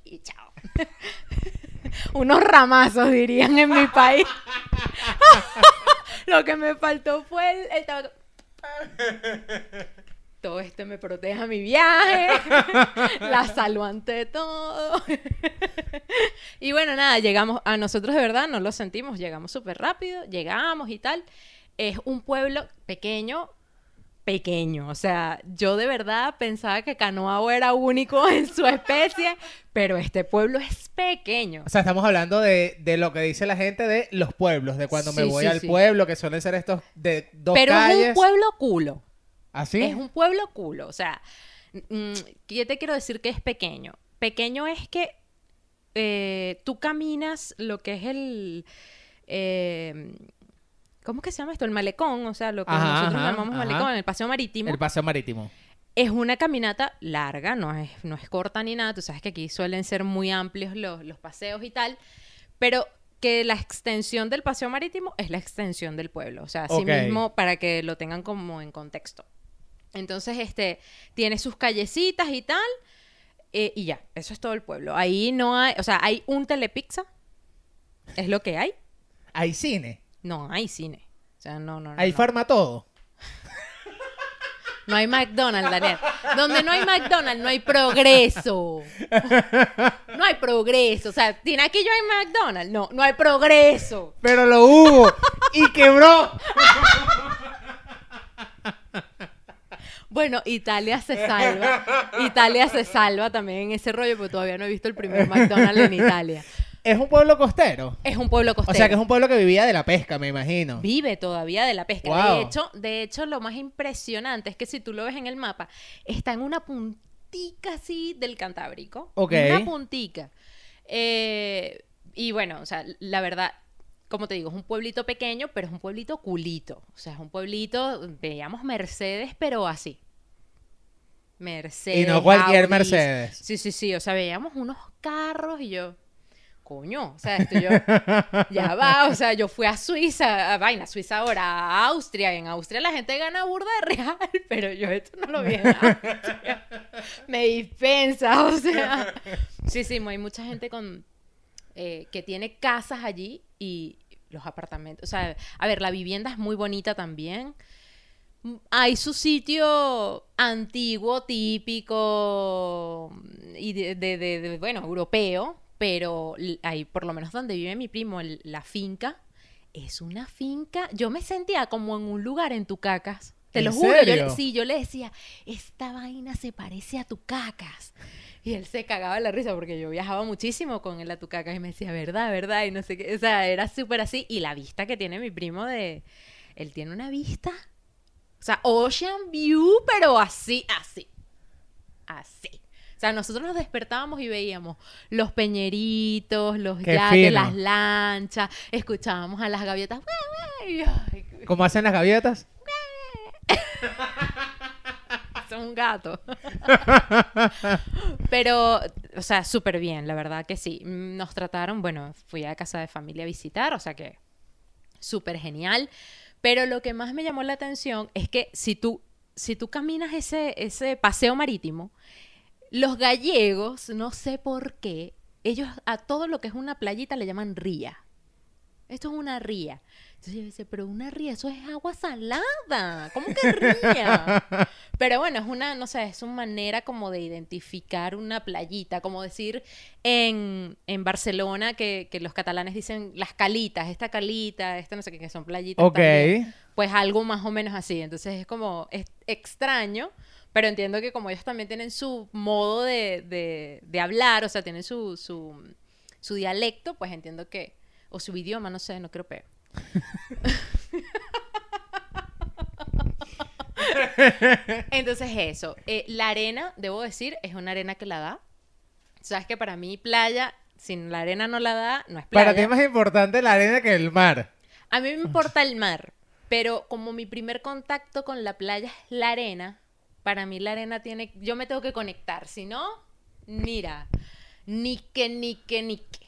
Y 0.05 0.19
chao. 0.21 0.53
Unos 2.15 2.41
ramazos, 2.43 3.11
dirían 3.11 3.59
en 3.59 3.71
mi 3.71 3.87
país. 3.89 4.27
Lo 6.27 6.45
que 6.45 6.57
me 6.57 6.75
faltó 6.77 7.25
fue 7.25 7.51
el, 7.51 7.73
el 7.73 7.85
tabaco. 7.87 8.11
Todo 10.45 10.61
esto 10.61 10.85
me 10.85 10.99
proteja 10.99 11.47
mi 11.47 11.63
viaje. 11.63 12.29
La 13.21 13.47
salvo 13.47 13.83
ante 13.83 14.27
todo. 14.27 15.03
y 16.61 16.73
bueno, 16.73 16.95
nada, 16.97 17.19
llegamos. 17.19 17.63
A 17.65 17.79
nosotros 17.79 18.15
de 18.15 18.21
verdad 18.21 18.47
no 18.47 18.61
lo 18.61 18.71
sentimos. 18.71 19.19
Llegamos 19.19 19.53
súper 19.53 19.79
rápido. 19.79 20.23
Llegamos 20.27 20.91
y 20.91 20.99
tal. 20.99 21.25
Es 21.79 21.97
un 22.05 22.21
pueblo 22.21 22.69
pequeño. 22.85 23.49
Pequeño. 24.25 24.91
O 24.91 24.95
sea, 24.95 25.41
yo 25.47 25.79
de 25.79 25.87
verdad 25.87 26.35
pensaba 26.39 26.83
que 26.83 26.95
Canoao 26.95 27.51
era 27.51 27.73
único 27.73 28.29
en 28.29 28.47
su 28.47 28.67
especie. 28.67 29.39
Pero 29.73 29.97
este 29.97 30.25
pueblo 30.25 30.59
es 30.59 30.91
pequeño. 30.91 31.63
O 31.65 31.71
sea, 31.71 31.81
estamos 31.81 32.05
hablando 32.05 32.39
de, 32.41 32.77
de 32.81 32.99
lo 32.99 33.15
que 33.15 33.21
dice 33.21 33.47
la 33.47 33.57
gente 33.57 33.89
de 33.89 34.09
los 34.11 34.35
pueblos, 34.35 34.77
de 34.77 34.89
cuando 34.89 35.15
me 35.15 35.25
voy 35.25 35.45
sí, 35.45 35.51
al 35.51 35.61
sí. 35.61 35.67
pueblo, 35.69 36.07
que 36.07 36.17
suelen 36.17 36.43
ser 36.43 36.55
estos 36.55 36.83
de 36.95 37.31
dos 37.33 37.55
pero 37.55 37.73
calles. 37.73 37.99
es 37.99 38.09
un 38.09 38.15
pueblo 38.15 38.45
culo. 38.59 39.03
¿Así? 39.55 39.83
Es 39.83 39.95
un 39.95 40.11
pueblo 40.11 40.51
culo. 40.53 40.87
O 40.89 40.93
sea, 40.93 41.23
mm, 41.89 42.13
yo 42.49 42.67
te 42.67 42.77
quiero 42.77 42.93
decir 42.93 43.21
que 43.23 43.31
es 43.31 43.41
pequeño. 43.41 43.95
Pequeño 44.19 44.67
es 44.67 44.89
que 44.89 45.11
eh, 45.95 46.61
tú 46.65 46.79
caminas 46.79 47.55
lo 47.57 47.79
que 47.79 47.95
es 47.95 48.05
el. 48.05 48.67
eh, 49.27 50.15
¿Cómo 51.05 51.21
que 51.21 51.31
se 51.33 51.39
llama 51.39 51.53
esto? 51.53 51.65
El 51.67 51.71
malecón. 51.71 52.27
O 52.27 52.35
sea, 52.35 52.51
lo 52.51 52.65
que 52.65 52.73
Ajá, 52.73 52.85
nosotros 52.95 53.15
ajá, 53.23 53.31
llamamos 53.33 53.55
ajá. 53.55 53.65
malecón, 53.67 53.95
el 53.95 54.05
paseo 54.05 54.27
marítimo. 54.27 54.71
El 54.71 54.79
paseo 54.79 55.03
marítimo. 55.03 55.51
Es 55.95 56.11
una 56.11 56.37
caminata 56.37 56.95
larga, 57.01 57.55
no 57.55 57.73
es, 57.77 57.91
no 58.03 58.17
es 58.17 58.29
corta 58.29 58.63
ni 58.65 58.75
nada. 58.75 58.95
Tú 58.95 59.03
sabes 59.03 59.23
que 59.23 59.29
aquí 59.29 59.49
suelen 59.49 59.85
ser 59.85 60.03
muy 60.03 60.31
amplios 60.31 60.75
los, 60.75 61.05
los 61.05 61.19
paseos 61.19 61.63
y 61.63 61.71
tal. 61.71 61.97
Pero 62.59 62.87
que 63.21 63.45
la 63.45 63.55
extensión 63.55 64.31
del 64.31 64.43
paseo 64.43 64.69
marítimo 64.71 65.15
es 65.19 65.31
la 65.31 65.39
extensión 65.39 65.97
del 65.97 66.11
pueblo. 66.11 66.43
O 66.43 66.49
sea, 66.49 66.65
así 66.65 66.85
mismo 66.85 67.35
para 67.35 67.57
que 67.57 67.83
lo 67.83 67.97
tengan 67.97 68.23
como 68.23 68.61
en 68.61 68.73
contexto. 68.73 69.25
Entonces, 69.95 70.39
este, 70.39 70.81
tiene 71.15 71.39
sus 71.39 71.57
callecitas 71.57 72.29
y 72.29 72.43
tal. 72.43 72.59
eh, 73.53 73.73
y 73.77 73.85
ya, 73.85 74.01
eso 74.15 74.33
es 74.35 74.41
todo 74.41 74.53
el 74.53 74.63
pueblo. 74.63 74.97
Ahí 74.97 75.31
no 75.33 75.57
hay, 75.59 75.75
o 75.79 75.83
sea, 75.83 75.99
hay 76.03 76.23
un 76.27 76.47
telepizza. 76.47 77.05
Es 78.17 78.29
lo 78.29 78.41
que 78.41 78.59
hay. 78.59 78.73
Hay 79.33 79.55
cine. 79.55 80.03
No 80.23 80.49
hay 80.51 80.69
cine. 80.69 81.07
O 81.39 81.41
sea, 81.41 81.59
no, 81.59 81.81
no, 81.81 81.95
no. 81.95 82.01
Hay 82.01 82.11
no. 82.11 82.17
farma 82.17 82.47
todo. 82.47 82.87
No 84.87 84.97
hay 84.97 85.07
McDonald's, 85.07 85.71
Daniel. 85.71 85.97
Donde 86.37 86.63
no 86.63 86.71
hay 86.71 86.85
McDonald's, 86.85 87.43
no 87.43 87.49
hay 87.49 87.59
progreso. 87.61 88.83
No 90.17 90.25
hay 90.25 90.35
progreso. 90.35 91.09
O 91.09 91.13
sea, 91.13 91.41
¿tiene 91.43 91.63
aquí 91.65 91.83
yo 91.85 91.91
hay 91.91 92.27
McDonald's? 92.27 92.71
No, 92.71 92.89
no 92.93 93.03
hay 93.03 93.15
progreso. 93.15 94.15
Pero 94.21 94.47
lo 94.47 94.65
hubo. 94.67 95.13
y 95.53 95.73
quebró. 95.73 96.31
Bueno, 100.15 100.43
Italia 100.45 101.01
se 101.01 101.27
salva. 101.27 101.85
Italia 102.25 102.69
se 102.69 102.85
salva 102.85 103.31
también 103.31 103.63
en 103.63 103.73
ese 103.73 103.91
rollo, 103.91 104.17
porque 104.17 104.31
todavía 104.31 104.57
no 104.57 104.65
he 104.65 104.69
visto 104.69 104.87
el 104.87 104.95
primer 104.95 105.29
McDonald's 105.29 105.77
en 105.77 105.93
Italia. 105.93 106.45
Es 106.85 106.97
un 107.01 107.09
pueblo 107.09 107.37
costero. 107.37 107.97
Es 108.05 108.17
un 108.17 108.29
pueblo 108.29 108.55
costero. 108.55 108.73
O 108.73 108.77
sea, 108.77 108.87
que 108.87 108.95
es 108.95 109.01
un 109.01 109.09
pueblo 109.09 109.27
que 109.27 109.37
vivía 109.37 109.67
de 109.67 109.73
la 109.73 109.85
pesca, 109.85 110.21
me 110.21 110.29
imagino. 110.29 110.81
Vive 110.81 111.17
todavía 111.17 111.65
de 111.65 111.75
la 111.75 111.89
pesca. 111.89 112.11
Wow. 112.11 112.37
De 112.37 112.43
hecho, 112.43 112.71
de 112.75 113.03
hecho, 113.03 113.27
lo 113.27 113.41
más 113.41 113.55
impresionante 113.55 114.51
es 114.51 114.57
que 114.57 114.67
si 114.67 114.79
tú 114.79 114.93
lo 114.93 115.03
ves 115.03 115.17
en 115.17 115.27
el 115.27 115.35
mapa, 115.35 115.69
está 116.05 116.33
en 116.33 116.43
una 116.43 116.61
puntica 116.61 117.75
así 117.75 118.15
del 118.17 118.37
Cantábrico. 118.37 119.11
Ok. 119.15 119.33
Una 119.51 119.65
puntica. 119.65 120.31
Eh, 120.87 121.85
y 122.15 122.31
bueno, 122.31 122.61
o 122.61 122.67
sea, 122.67 122.85
la 123.01 123.21
verdad, 123.21 123.53
como 124.07 124.29
te 124.29 124.35
digo, 124.35 124.51
es 124.51 124.55
un 124.55 124.63
pueblito 124.63 125.05
pequeño, 125.05 125.49
pero 125.49 125.67
es 125.67 125.73
un 125.73 125.81
pueblito 125.81 126.19
culito. 126.19 126.85
O 126.95 126.99
sea, 126.99 127.15
es 127.15 127.19
un 127.19 127.31
pueblito, 127.31 128.01
veíamos 128.21 128.63
Mercedes, 128.63 129.35
pero 129.37 129.67
así. 129.67 129.99
Mercedes. 131.39 131.99
Y 131.99 132.07
no 132.07 132.23
cualquier 132.23 132.65
Audis. 132.65 132.71
Mercedes. 132.71 133.39
Sí, 133.39 133.59
sí, 133.59 133.73
sí. 133.73 133.95
O 133.95 134.01
sea, 134.01 134.15
veíamos 134.15 134.53
unos 134.55 134.77
carros 135.01 135.61
y 135.61 135.71
yo. 135.71 135.97
Coño, 136.63 137.13
o 137.15 137.19
sea, 137.19 137.37
esto 137.37 137.59
yo. 137.59 137.69
Ya 138.51 138.75
va, 138.75 139.09
o 139.09 139.15
sea, 139.15 139.35
yo 139.35 139.49
fui 139.49 139.67
a 139.67 139.77
Suiza, 139.77 140.55
a 140.55 140.59
vaina, 140.59 140.87
Suiza 140.87 141.19
ahora, 141.19 141.43
a 141.43 141.87
Austria. 141.89 142.33
Y 142.33 142.39
en 142.39 142.47
Austria 142.47 142.81
la 142.81 142.91
gente 142.91 143.19
gana 143.19 143.45
burda 143.45 143.67
de 143.81 143.97
real, 143.97 144.17
pero 144.49 144.73
yo 144.73 144.91
esto 144.91 145.19
no 145.19 145.27
lo 145.31 145.43
vi 145.43 145.55
en 145.55 145.67
Austria. 145.81 146.67
Me 147.29 147.45
dispensa, 147.45 148.45
o 148.47 148.57
sea. 148.57 149.13
Sí, 149.67 149.85
sí, 149.85 150.01
hay 150.07 150.19
mucha 150.19 150.43
gente 150.45 150.71
con 150.71 151.05
eh, 151.75 152.07
que 152.11 152.23
tiene 152.23 152.59
casas 152.59 153.05
allí 153.05 153.43
y 153.59 153.99
los 154.31 154.47
apartamentos. 154.47 155.09
O 155.09 155.11
sea, 155.11 155.37
a 155.59 155.67
ver, 155.67 155.83
la 155.83 155.91
vivienda 155.91 156.31
es 156.31 156.39
muy 156.39 156.57
bonita 156.57 156.95
también. 156.95 157.55
Mm, 158.45 158.55
Hay 158.71 158.97
su 158.97 159.13
sitio 159.15 160.25
antiguo, 160.37 161.23
típico 161.25 163.11
y 163.59 163.73
de, 163.73 163.95
de- 163.95 164.19
de- 164.19 164.41
de, 164.41 164.59
bueno, 164.59 164.81
europeo, 164.81 165.57
pero 165.79 166.35
ahí, 166.63 166.85
por 166.85 167.05
lo 167.05 167.13
menos 167.13 167.33
donde 167.33 167.55
vive 167.57 167.75
mi 167.77 167.89
primo, 167.89 168.21
el- 168.21 168.41
la 168.45 168.63
finca, 168.63 169.17
es 169.73 170.01
una 170.01 170.27
finca. 170.27 170.89
Yo 170.93 171.11
me 171.11 171.21
sentía 171.23 171.67
como 171.67 171.97
en 171.97 172.05
un 172.05 172.23
lugar 172.23 172.53
en 172.53 172.65
Tucacas. 172.67 173.35
Te 173.51 173.61
¿En 173.61 173.65
lo 173.67 173.73
juro. 173.73 173.95
Yo 173.95 174.03
le- 174.03 174.07
serio? 174.19 174.31
sí, 174.37 174.53
yo 174.53 174.65
le 174.65 174.79
decía, 174.79 175.11
esta 175.47 175.93
vaina 175.93 176.35
se 176.37 176.53
parece 176.53 176.99
a 176.99 177.05
Tucacas. 177.05 177.93
Y 178.43 178.55
él 178.55 178.67
se 178.67 178.85
cagaba 178.85 179.15
de 179.15 179.21
la 179.23 179.33
risa 179.33 179.55
porque 179.55 179.81
yo 179.81 179.89
viajaba 179.91 180.23
muchísimo 180.25 180.83
con 180.83 181.01
él 181.01 181.11
a 181.11 181.19
Tucacas 181.19 181.57
y 181.57 181.61
me 181.61 181.69
decía, 181.69 181.93
verdad, 181.93 182.31
verdad, 182.31 182.65
y 182.67 182.71
no 182.73 182.83
sé 182.83 182.97
qué. 182.99 183.15
O 183.15 183.19
sea, 183.19 183.49
era 183.49 183.69
súper 183.69 184.01
así. 184.03 184.27
Y 184.29 184.41
la 184.41 184.55
vista 184.55 184.87
que 184.87 184.97
tiene 184.99 185.19
mi 185.19 185.31
primo 185.31 185.65
de... 185.65 186.03
Él 186.57 186.73
tiene 186.73 186.93
una 186.93 187.11
vista 187.11 187.53
o 188.45 188.47
sea, 188.47 188.61
Ocean 188.63 189.31
View, 189.31 189.83
pero 189.87 190.19
así, 190.19 190.67
así. 190.79 191.09
Así. 192.07 192.51
O 192.95 193.01
sea, 193.01 193.11
nosotros 193.11 193.43
nos 193.43 193.57
despertábamos 193.57 194.21
y 194.21 194.29
veíamos 194.29 194.77
los 195.09 195.33
peñeritos, 195.33 196.59
los 196.59 196.79
Qué 196.79 196.93
yates, 196.93 197.11
fino. 197.11 197.31
las 197.31 197.55
lanchas, 197.55 198.51
escuchábamos 198.71 199.41
a 199.41 199.49
las 199.49 199.65
gaviotas. 199.65 200.01
¿Cómo 201.47 201.65
hacen 201.65 201.85
las 201.85 201.95
gaviotas? 201.95 202.47
son 205.49 205.61
un 205.61 205.75
gato. 205.75 206.21
Pero, 208.29 208.79
o 209.17 209.23
sea, 209.23 209.43
súper 209.43 209.81
bien, 209.81 210.07
la 210.07 210.15
verdad 210.15 210.45
que 210.45 210.59
sí. 210.59 210.83
Nos 210.85 211.35
trataron, 211.35 211.81
bueno, 211.81 212.13
fui 212.27 212.45
a 212.45 212.55
casa 212.57 212.79
de 212.79 212.89
familia 212.89 213.23
a 213.23 213.27
visitar, 213.27 213.73
o 213.73 213.79
sea 213.79 213.95
que 213.95 214.19
súper 215.01 215.39
genial. 215.39 215.89
Pero 216.45 216.67
lo 216.67 216.83
que 216.83 216.93
más 216.93 217.15
me 217.15 217.25
llamó 217.25 217.43
la 217.43 217.55
atención 217.55 218.11
es 218.13 218.29
que 218.29 218.51
si 218.53 218.77
tú, 218.77 219.01
si 219.35 219.57
tú 219.57 219.69
caminas 219.69 220.13
ese, 220.13 220.53
ese 220.59 220.95
paseo 220.95 221.35
marítimo, 221.35 221.91
los 222.71 222.99
gallegos, 222.99 223.89
no 223.89 224.11
sé 224.11 224.37
por 224.37 224.75
qué, 224.75 225.15
Ellos 225.43 225.71
a 225.87 225.97
todo 225.97 226.27
lo 226.27 226.43
que 226.43 226.49
es 226.49 226.53
una 226.53 226.79
playita 226.79 227.17
le 227.17 227.25
llaman 227.25 227.57
ría. 227.57 228.05
Esto 228.91 229.11
es 229.11 229.19
una 229.19 229.39
ría. 229.39 229.81
Entonces 230.25 230.41
yo 230.41 230.47
decía, 230.47 230.67
pero 230.71 230.87
una 230.87 231.11
ría, 231.11 231.33
eso 231.33 231.51
es 231.51 231.69
agua 231.69 231.93
salada. 231.93 233.11
¿Cómo 233.13 233.27
que 233.27 233.53
ría? 233.53 234.43
Pero 234.99 235.19
bueno, 235.19 235.39
es 235.39 235.45
una, 235.45 235.75
no 235.75 235.87
sé, 235.87 236.05
es 236.05 236.23
una 236.23 236.33
manera 236.33 236.81
como 236.81 237.11
de 237.11 237.21
identificar 237.21 238.17
una 238.17 238.43
playita, 238.43 239.03
como 239.03 239.21
decir 239.21 239.63
en, 240.03 240.79
en 240.87 241.05
Barcelona 241.05 241.75
que, 241.75 242.09
que 242.11 242.21
los 242.21 242.33
catalanes 242.33 242.73
dicen 242.73 243.13
las 243.17 243.35
calitas, 243.35 243.91
esta 243.91 244.09
calita, 244.09 244.79
esta 244.79 244.97
no 244.97 245.03
sé 245.03 245.11
qué, 245.11 245.19
que 245.19 245.29
son 245.29 245.45
playitas. 245.45 245.85
Ok. 245.85 245.97
también. 245.97 246.55
Pues 246.75 246.91
algo 246.95 247.23
más 247.23 247.45
o 247.45 247.51
menos 247.51 247.75
así. 247.75 248.01
Entonces 248.01 248.41
es 248.41 248.47
como, 248.47 248.89
es 248.93 249.05
extraño, 249.27 250.11
pero 250.55 250.69
entiendo 250.69 251.03
que 251.03 251.13
como 251.13 251.29
ellos 251.29 251.45
también 251.45 251.69
tienen 251.69 251.91
su 251.91 252.31
modo 252.33 252.85
de, 252.85 253.23
de, 253.29 253.81
de 253.83 254.01
hablar, 254.01 254.43
o 254.43 254.49
sea, 254.49 254.63
tienen 254.63 254.85
su, 254.85 255.19
su, 255.19 255.75
su 256.21 256.35
dialecto, 256.35 256.95
pues 256.95 257.13
entiendo 257.13 257.51
que, 257.51 257.77
o 258.09 258.21
su 258.21 258.35
idioma, 258.35 258.71
no 258.71 258.79
sé, 258.79 258.99
no 259.01 259.11
creo 259.11 259.25
peor. 259.25 259.54
Entonces 264.91 265.31
eso, 265.37 265.77
Eh, 265.87 266.05
la 266.09 266.29
arena, 266.29 266.73
debo 266.77 267.03
decir, 267.03 267.37
es 267.43 267.55
una 267.55 267.73
arena 267.73 267.95
que 267.95 268.07
la 268.07 268.19
da. 268.19 268.41
Sabes 269.21 269.47
que 269.47 269.57
para 269.57 269.77
mí 269.77 269.97
playa, 269.97 270.55
sin 270.77 271.11
la 271.11 271.21
arena 271.21 271.49
no 271.49 271.61
la 271.61 271.75
da, 271.75 272.05
no 272.09 272.19
es 272.19 272.27
playa. 272.27 272.47
Para 272.47 272.57
ti 272.57 272.63
es 272.63 272.69
más 272.69 272.85
importante 272.85 273.43
la 273.43 273.53
arena 273.53 273.81
que 273.81 273.95
el 273.95 274.13
mar. 274.13 274.51
A 274.91 275.01
mí 275.01 275.11
me 275.11 275.23
importa 275.23 275.63
el 275.63 275.77
mar, 275.77 276.13
pero 276.49 276.87
como 276.89 277.13
mi 277.13 277.27
primer 277.27 277.63
contacto 277.63 278.25
con 278.25 278.45
la 278.45 278.59
playa 278.59 278.89
es 278.89 279.11
la 279.11 279.31
arena, 279.31 279.81
para 280.23 280.47
mí 280.47 280.61
la 280.61 280.73
arena 280.73 281.03
tiene, 281.03 281.33
yo 281.41 281.57
me 281.57 281.67
tengo 281.67 281.81
que 281.81 281.93
conectar, 281.93 282.47
si 282.47 282.67
no, 282.67 282.87
mira, 283.47 284.09
ni 284.67 284.99
que, 284.99 285.29
ni 285.29 285.57
que, 285.57 285.83
ni 285.83 285.99
que. 285.99 286.27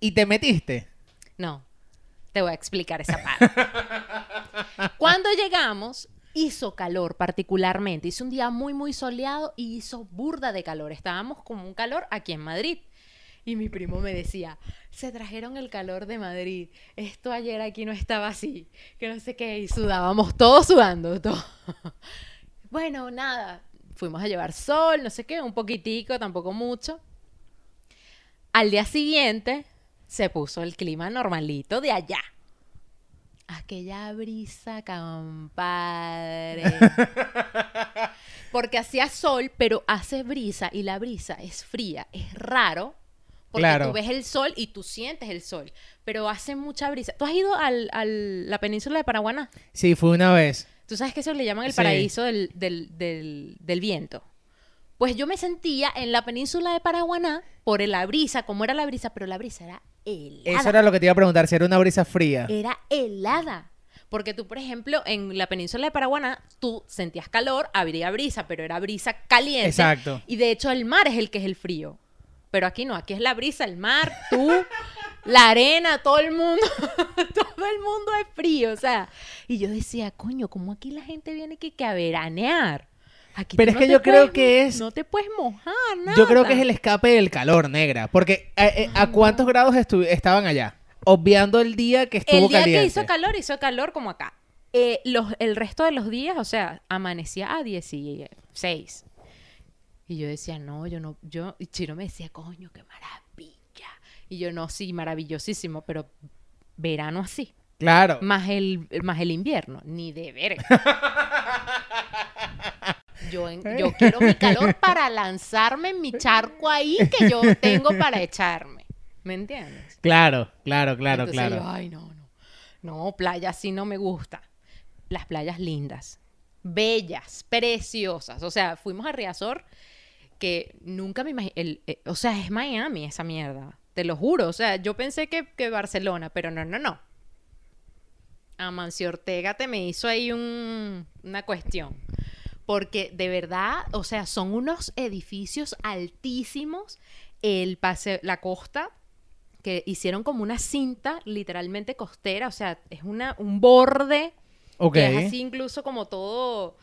¿Y 0.00 0.12
te 0.12 0.26
metiste? 0.26 0.88
No, 1.36 1.64
te 2.32 2.42
voy 2.42 2.50
a 2.50 2.54
explicar 2.54 3.00
esa 3.00 3.18
parte. 3.22 3.50
Cuando 4.98 5.28
llegamos, 5.32 6.08
hizo 6.34 6.74
calor 6.74 7.16
particularmente, 7.16 8.08
hizo 8.08 8.24
un 8.24 8.30
día 8.30 8.50
muy, 8.50 8.74
muy 8.74 8.92
soleado 8.92 9.54
y 9.56 9.76
hizo 9.76 10.04
burda 10.04 10.52
de 10.52 10.62
calor. 10.62 10.92
Estábamos 10.92 11.42
con 11.42 11.58
un 11.58 11.74
calor 11.74 12.06
aquí 12.10 12.32
en 12.32 12.40
Madrid. 12.40 12.78
Y 13.44 13.56
mi 13.56 13.70
primo 13.70 14.00
me 14.00 14.12
decía, 14.12 14.58
se 14.90 15.10
trajeron 15.10 15.56
el 15.56 15.70
calor 15.70 16.04
de 16.04 16.18
Madrid. 16.18 16.68
Esto 16.96 17.32
ayer 17.32 17.62
aquí 17.62 17.86
no 17.86 17.92
estaba 17.92 18.28
así. 18.28 18.68
Que 18.98 19.08
no 19.08 19.18
sé 19.20 19.36
qué. 19.36 19.60
Y 19.60 19.68
sudábamos, 19.68 20.36
todos 20.36 20.66
sudando, 20.66 21.20
todo. 21.20 21.42
Bueno, 22.70 23.10
nada. 23.10 23.62
Fuimos 23.94 24.22
a 24.22 24.28
llevar 24.28 24.52
sol, 24.52 25.02
no 25.02 25.08
sé 25.08 25.24
qué, 25.24 25.40
un 25.40 25.54
poquitico, 25.54 26.18
tampoco 26.18 26.52
mucho. 26.52 27.00
Al 28.52 28.70
día 28.70 28.84
siguiente 28.84 29.64
se 30.08 30.28
puso 30.30 30.62
el 30.64 30.74
clima 30.74 31.08
normalito 31.10 31.80
de 31.80 31.92
allá. 31.92 32.18
Aquella 33.46 34.12
brisa, 34.12 34.82
compadre. 34.84 36.64
Porque 38.52 38.78
hacía 38.78 39.08
sol, 39.08 39.50
pero 39.56 39.84
hace 39.86 40.22
brisa 40.22 40.68
y 40.72 40.82
la 40.82 40.98
brisa 40.98 41.34
es 41.34 41.64
fría. 41.64 42.06
Es 42.12 42.34
raro. 42.34 42.94
Porque 43.50 43.62
Claro. 43.62 43.86
tú 43.86 43.92
ves 43.92 44.08
el 44.10 44.24
sol 44.24 44.52
y 44.56 44.68
tú 44.68 44.82
sientes 44.82 45.30
el 45.30 45.40
sol. 45.40 45.72
Pero 46.04 46.28
hace 46.28 46.56
mucha 46.56 46.90
brisa. 46.90 47.12
¿Tú 47.18 47.24
has 47.24 47.32
ido 47.32 47.54
al- 47.54 47.88
a 47.92 48.04
la 48.04 48.58
península 48.58 48.98
de 48.98 49.04
Paraguaná? 49.04 49.50
Sí, 49.72 49.94
fue 49.94 50.10
una 50.10 50.32
vez. 50.34 50.66
Tú 50.86 50.96
sabes 50.96 51.14
que 51.14 51.20
eso 51.20 51.32
le 51.32 51.44
llaman 51.46 51.64
el 51.66 51.72
Sí. 51.72 51.76
paraíso 51.76 52.22
del, 52.22 52.50
del- 52.54 52.96
del- 52.98 53.56
del 53.60 53.80
viento. 53.80 54.22
Pues 54.98 55.16
yo 55.16 55.26
me 55.26 55.36
sentía 55.38 55.90
en 55.94 56.12
la 56.12 56.24
península 56.24 56.72
de 56.74 56.80
Paraguaná 56.80 57.42
por 57.64 57.80
la 57.86 58.04
brisa, 58.04 58.42
como 58.42 58.64
era 58.64 58.74
la 58.74 58.84
brisa, 58.84 59.10
pero 59.14 59.26
la 59.26 59.38
brisa 59.38 59.64
era 59.64 59.82
helada. 60.08 60.60
Eso 60.60 60.68
era 60.68 60.82
lo 60.82 60.90
que 60.92 61.00
te 61.00 61.06
iba 61.06 61.12
a 61.12 61.16
preguntar, 61.16 61.46
si 61.46 61.54
era 61.54 61.66
una 61.66 61.78
brisa 61.78 62.04
fría. 62.04 62.46
Era 62.48 62.78
helada. 62.88 63.70
Porque 64.08 64.32
tú, 64.32 64.46
por 64.46 64.58
ejemplo, 64.58 65.02
en 65.04 65.36
la 65.36 65.48
península 65.48 65.86
de 65.86 65.90
Paraguaná, 65.90 66.42
tú 66.60 66.82
sentías 66.86 67.28
calor, 67.28 67.68
habría 67.74 68.10
brisa, 68.10 68.46
pero 68.46 68.62
era 68.62 68.80
brisa 68.80 69.14
caliente. 69.28 69.68
Exacto. 69.68 70.22
Y 70.26 70.36
de 70.36 70.50
hecho 70.50 70.70
el 70.70 70.86
mar 70.86 71.06
es 71.06 71.18
el 71.18 71.30
que 71.30 71.38
es 71.38 71.44
el 71.44 71.56
frío. 71.56 71.98
Pero 72.50 72.66
aquí 72.66 72.86
no, 72.86 72.94
aquí 72.94 73.12
es 73.12 73.20
la 73.20 73.34
brisa, 73.34 73.64
el 73.64 73.76
mar, 73.76 74.10
tú, 74.30 74.50
la 75.26 75.50
arena, 75.50 75.98
todo 75.98 76.18
el 76.18 76.30
mundo, 76.30 76.62
todo 77.34 77.66
el 77.66 77.78
mundo 77.80 78.12
es 78.22 78.26
frío, 78.34 78.72
o 78.72 78.76
sea. 78.76 79.10
Y 79.46 79.58
yo 79.58 79.68
decía, 79.68 80.10
coño, 80.10 80.48
¿cómo 80.48 80.72
aquí 80.72 80.90
la 80.90 81.02
gente 81.02 81.34
viene 81.34 81.58
que, 81.58 81.72
que 81.74 81.84
a 81.84 81.92
veranear? 81.92 82.87
Aquí 83.38 83.56
Pero 83.56 83.70
es 83.70 83.76
que 83.76 83.86
yo 83.86 84.02
creo 84.02 84.32
que 84.32 84.62
es- 84.62 84.80
No 84.80 84.90
te 84.90 85.04
puedes 85.04 85.28
mojar, 85.38 85.72
nada. 86.04 86.18
Yo 86.18 86.26
creo 86.26 86.44
que 86.44 86.54
es 86.54 86.58
el 86.58 86.70
escape 86.70 87.06
del 87.10 87.30
calor, 87.30 87.70
negra. 87.70 88.08
Porque 88.08 88.52
eh, 88.56 88.72
eh, 88.76 88.90
¿a 88.94 89.12
cuántos 89.12 89.46
grados 89.46 89.76
estaban 89.76 90.46
allá? 90.46 90.74
Obviando 91.04 91.60
el 91.60 91.76
día 91.76 92.08
que 92.08 92.18
estuvo 92.18 92.36
El 92.36 92.48
día 92.48 92.58
caliente. 92.58 92.80
que 92.80 92.86
hizo 92.88 93.06
calor, 93.06 93.36
hizo 93.36 93.56
calor 93.60 93.92
como 93.92 94.10
acá. 94.10 94.34
Eh, 94.72 95.00
los, 95.04 95.34
el 95.38 95.54
resto 95.54 95.84
de 95.84 95.92
los 95.92 96.10
días, 96.10 96.36
o 96.36 96.42
sea, 96.42 96.82
amanecía 96.88 97.54
a 97.54 97.62
16. 97.62 99.04
Y 100.08 100.18
yo 100.18 100.26
decía, 100.26 100.58
no, 100.58 100.88
yo 100.88 100.98
no, 100.98 101.16
yo, 101.22 101.54
y 101.60 101.66
Chiro 101.68 101.94
me 101.94 102.02
decía, 102.04 102.30
coño, 102.30 102.70
qué 102.74 102.82
maravilla. 102.82 103.88
Y 104.28 104.38
yo, 104.38 104.50
no, 104.50 104.68
sí, 104.68 104.92
maravillosísimo, 104.92 105.82
pero 105.82 106.10
verano 106.76 107.20
así. 107.20 107.54
Claro. 107.78 108.18
Más 108.20 108.48
el, 108.48 108.88
más 109.04 109.20
el 109.20 109.30
invierno, 109.30 109.80
ni 109.84 110.10
de 110.12 110.32
verga. 110.32 110.64
Yo, 113.30 113.48
en- 113.48 113.62
yo 113.78 113.92
quiero 113.92 114.20
mi 114.20 114.34
calor 114.34 114.74
para 114.76 115.08
lanzarme 115.10 115.90
en 115.90 116.00
mi 116.00 116.12
charco 116.12 116.68
ahí 116.68 116.98
que 117.16 117.28
yo 117.28 117.42
tengo 117.56 117.90
para 117.98 118.20
echarme. 118.22 118.84
¿Me 119.24 119.34
entiendes? 119.34 119.98
Claro, 120.00 120.50
claro, 120.64 120.96
claro, 120.96 121.24
Entonces 121.24 121.46
claro. 121.48 121.56
yo, 121.64 121.68
ay, 121.68 121.88
no, 121.90 122.00
no. 122.00 122.28
No, 122.82 123.16
playa 123.16 123.52
sí 123.52 123.72
no 123.72 123.84
me 123.84 123.96
gusta. 123.96 124.40
Las 125.08 125.26
playas 125.26 125.58
lindas, 125.58 126.20
bellas, 126.62 127.44
preciosas. 127.48 128.42
O 128.42 128.50
sea, 128.50 128.76
fuimos 128.76 129.06
a 129.06 129.12
Riazor, 129.12 129.64
que 130.38 130.76
nunca 130.80 131.24
me 131.24 131.30
imaginé. 131.30 131.80
o 132.06 132.14
sea, 132.14 132.38
es 132.38 132.50
Miami 132.50 133.04
esa 133.04 133.24
mierda. 133.24 133.78
Te 133.94 134.04
lo 134.04 134.14
juro. 134.16 134.48
O 134.48 134.52
sea, 134.52 134.76
yo 134.76 134.94
pensé 134.94 135.26
que, 135.28 135.46
que 135.56 135.70
Barcelona, 135.70 136.30
pero 136.30 136.50
no, 136.50 136.64
no, 136.64 136.78
no. 136.78 137.00
Amancio 138.58 139.08
Ortega 139.08 139.54
te 139.54 139.68
me 139.68 139.86
hizo 139.86 140.08
ahí 140.08 140.32
un- 140.32 141.06
una 141.22 141.42
cuestión. 141.44 141.96
Porque 142.68 143.10
de 143.14 143.30
verdad, 143.30 143.86
o 143.92 144.04
sea, 144.04 144.26
son 144.26 144.52
unos 144.52 144.92
edificios 144.94 145.74
altísimos. 145.82 146.98
El 147.40 147.78
pase, 147.78 148.20
la 148.22 148.42
costa, 148.42 148.90
que 149.62 149.82
hicieron 149.86 150.22
como 150.22 150.42
una 150.42 150.58
cinta 150.58 151.20
literalmente 151.24 151.96
costera, 151.96 152.46
o 152.46 152.52
sea, 152.52 152.78
es 152.90 153.04
una, 153.04 153.34
un 153.38 153.62
borde 153.62 154.34
Ok. 154.76 154.92
que 154.94 155.06
es 155.06 155.26
así 155.26 155.40
incluso 155.40 155.82
como 155.82 156.08
todo, 156.08 156.76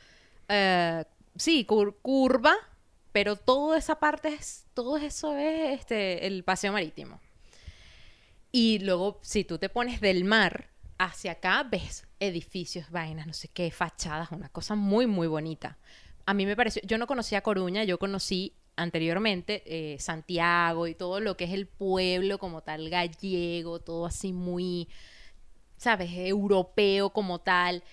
eh, 0.50 1.06
sí, 1.36 1.68
cur- 1.70 1.96
curva, 2.02 2.56
pero 3.12 3.36
toda 3.36 3.78
esa 3.78 4.00
parte 4.00 4.30
es, 4.30 4.66
todo 4.74 4.98
eso 4.98 5.38
es 5.38 5.80
este, 5.80 6.26
el 6.26 6.44
paseo 6.44 6.74
marítimo. 6.74 7.20
Y 8.52 8.80
luego, 8.80 9.20
si 9.22 9.44
tú 9.44 9.58
te 9.58 9.70
pones 9.70 10.02
del 10.02 10.24
mar 10.24 10.70
hacia 10.98 11.34
acá, 11.34 11.64
ves 11.64 12.08
edificios, 12.20 12.90
vainas, 12.90 13.28
no 13.28 13.34
sé 13.34 13.48
qué, 13.50 13.72
fachadas, 13.72 14.32
una 14.32 14.50
cosa 14.50 14.76
muy, 14.76 15.08
muy 15.08 15.28
bonita. 15.28 15.78
A 16.26 16.34
mí 16.34 16.46
me 16.46 16.56
pareció, 16.56 16.82
yo 16.86 16.98
no 16.98 17.08
conocía 17.08 17.42
Coruña, 17.42 17.84
yo 17.84 18.00
conocí 18.00 18.54
anteriormente 18.76 19.64
eh, 19.66 20.00
Santiago 20.00 20.88
y 20.88 20.96
todo 20.96 21.20
lo 21.20 21.38
que 21.38 21.46
es 21.46 21.52
el 21.52 21.68
pueblo 21.68 22.40
como 22.40 22.62
tal 22.62 22.90
gallego, 22.90 23.80
todo 23.80 24.06
así 24.06 24.34
muy, 24.34 24.90
¿sabes? 25.78 26.12
Europeo 26.14 27.12
como 27.12 27.40
tal. 27.40 27.84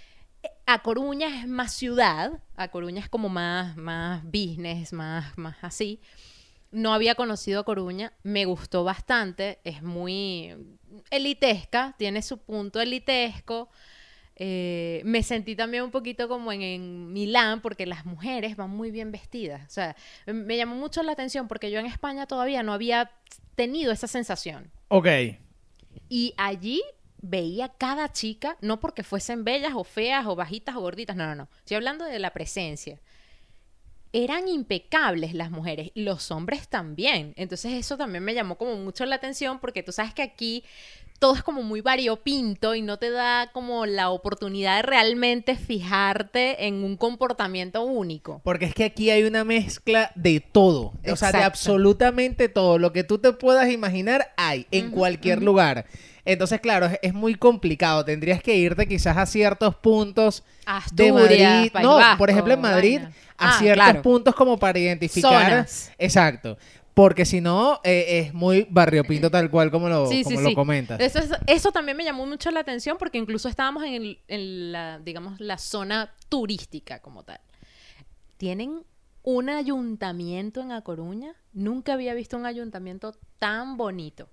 A 0.67 0.83
Coruña 0.83 1.41
es 1.41 1.47
más 1.47 1.73
ciudad, 1.73 2.41
a 2.57 2.69
Coruña 2.69 3.01
es 3.01 3.09
como 3.09 3.29
más, 3.29 3.77
más 3.77 4.25
business, 4.25 4.93
más, 4.93 5.37
más 5.37 5.57
así. 5.62 6.01
No 6.72 6.92
había 6.92 7.14
conocido 7.14 7.61
a 7.61 7.64
Coruña, 7.64 8.12
me 8.22 8.44
gustó 8.44 8.82
bastante, 8.82 9.61
es 9.62 9.82
muy 9.82 10.56
elitesca, 11.11 11.94
tiene 11.98 12.22
su 12.22 12.38
punto 12.38 12.80
elitesco. 12.80 13.68
Eh, 14.37 15.02
me 15.04 15.22
sentí 15.22 15.54
también 15.54 15.85
un 15.85 15.90
poquito 15.90 16.26
como 16.26 16.50
en, 16.52 16.62
en 16.62 17.12
Milán 17.12 17.61
porque 17.61 17.87
las 17.87 18.06
mujeres 18.06 18.56
van 18.56 18.70
muy 18.70 18.90
bien 18.90 19.12
vestidas. 19.12 19.66
O 19.68 19.70
sea, 19.70 19.94
me 20.26 20.56
llamó 20.56 20.74
mucho 20.74 21.02
la 21.02 21.12
atención 21.12 21.46
porque 21.46 21.70
yo 21.70 21.78
en 21.78 21.87
España 21.87 22.26
todavía 22.26 22.62
no 22.62 22.72
había 22.72 23.11
tenido 23.54 23.92
esa 23.92 24.08
sensación. 24.08 24.70
Ok. 24.88 25.06
Y 26.08 26.35
allí 26.37 26.82
veía 27.22 27.68
cada 27.68 28.12
chica, 28.12 28.58
no 28.61 28.80
porque 28.80 29.02
fuesen 29.02 29.44
bellas 29.44 29.72
o 29.74 29.85
feas 29.85 30.26
o 30.26 30.35
bajitas 30.35 30.74
o 30.76 30.80
gorditas, 30.80 31.16
no, 31.16 31.26
no, 31.26 31.35
no. 31.35 31.48
Estoy 31.58 31.76
hablando 31.76 32.04
de 32.04 32.18
la 32.18 32.32
presencia. 32.32 33.00
Eran 34.12 34.48
impecables 34.48 35.35
las 35.35 35.51
mujeres, 35.51 35.90
y 35.94 36.03
los 36.03 36.31
hombres 36.31 36.68
también. 36.68 37.33
Entonces 37.37 37.72
eso 37.72 37.96
también 37.96 38.25
me 38.25 38.35
llamó 38.35 38.57
como 38.57 38.77
mucho 38.77 39.07
la 39.07 39.16
atención 39.16 39.59
porque 39.59 39.83
tú 39.83 39.92
sabes 39.92 40.12
que 40.12 40.22
aquí 40.22 40.64
todo 41.22 41.37
es 41.37 41.42
como 41.44 41.62
muy 41.62 41.81
variopinto 41.81 42.75
y 42.75 42.83
no 42.83 42.98
te 42.98 43.11
da 43.11 43.53
como 43.53 43.87
la 43.87 44.11
oportunidad 44.11 44.79
de 44.79 44.83
realmente 44.83 45.55
fijarte 45.55 46.66
en 46.66 46.83
un 46.83 46.96
comportamiento 46.96 47.85
único. 47.85 48.40
Porque 48.42 48.64
es 48.64 48.75
que 48.75 48.83
aquí 48.83 49.09
hay 49.09 49.22
una 49.22 49.44
mezcla 49.44 50.11
de 50.16 50.40
todo. 50.40 50.94
O 51.09 51.14
sea, 51.14 51.31
de 51.31 51.44
absolutamente 51.44 52.48
todo. 52.48 52.77
Lo 52.79 52.92
que 52.92 53.05
tú 53.05 53.18
te 53.18 53.33
puedas 53.33 53.70
imaginar 53.70 54.35
hay 54.37 54.66
en 54.72 54.90
cualquier 54.90 55.44
lugar. 55.44 55.87
Entonces, 56.24 56.61
claro, 56.61 56.87
es, 56.87 56.98
es 57.02 57.14
muy 57.14 57.35
complicado. 57.35 58.04
Tendrías 58.04 58.42
que 58.42 58.54
irte 58.56 58.87
quizás 58.87 59.16
a 59.16 59.26
ciertos 59.26 59.74
puntos 59.74 60.44
de 60.92 61.08
Asturias, 61.11 61.14
Madrid. 61.14 61.72
País 61.72 61.85
No, 61.85 61.94
Vasco, 61.96 62.18
por 62.18 62.30
ejemplo, 62.30 62.54
en 62.54 62.61
Madrid, 62.61 62.98
vaina. 63.00 63.14
a 63.38 63.48
Ah, 63.56 63.58
ciertos 63.58 63.85
claro. 63.85 64.02
puntos 64.02 64.35
como 64.35 64.56
para 64.58 64.78
identificar. 64.78 65.44
Zonas. 65.50 65.92
Exacto. 65.98 66.56
Porque 66.94 67.24
si 67.24 67.40
no, 67.40 67.80
eh, 67.85 68.20
es 68.26 68.35
muy 68.35 68.66
barriopinto 68.68 69.30
tal 69.30 69.50
cual 69.50 69.70
como 69.70 69.88
lo, 69.88 70.06
Sí, 70.08 70.22
como 70.24 70.37
sí, 70.37 70.42
lo 70.42 70.48
sí. 70.50 70.54
comentas. 70.54 71.00
Eso, 71.00 71.20
es- 71.20 71.30
eso 71.46 71.72
también 71.72 71.96
me 71.96 72.04
llamó 72.04 72.26
mucho 72.26 72.50
la 72.50 72.61
atención 72.61 72.98
porque 72.98 73.16
incluso 73.16 73.48
estábamos 73.48 73.82
en, 73.85 73.94
el- 73.94 74.18
en 74.28 74.72
la, 74.72 74.98
digamos, 74.98 75.40
la 75.40 75.56
zona 75.56 76.12
turística 76.28 77.00
como 77.00 77.22
tal. 77.24 77.40
Tienen 78.37 78.82
un 79.22 79.48
ayuntamiento 79.48 80.61
en 80.61 80.72
A 80.72 80.82
Coruña. 80.82 81.35
Nunca 81.52 81.94
había 81.94 82.14
visto 82.14 82.37
un 82.37 82.46
ayuntamiento 82.46 83.14
tan 83.38 83.76
bonito. 83.76 84.28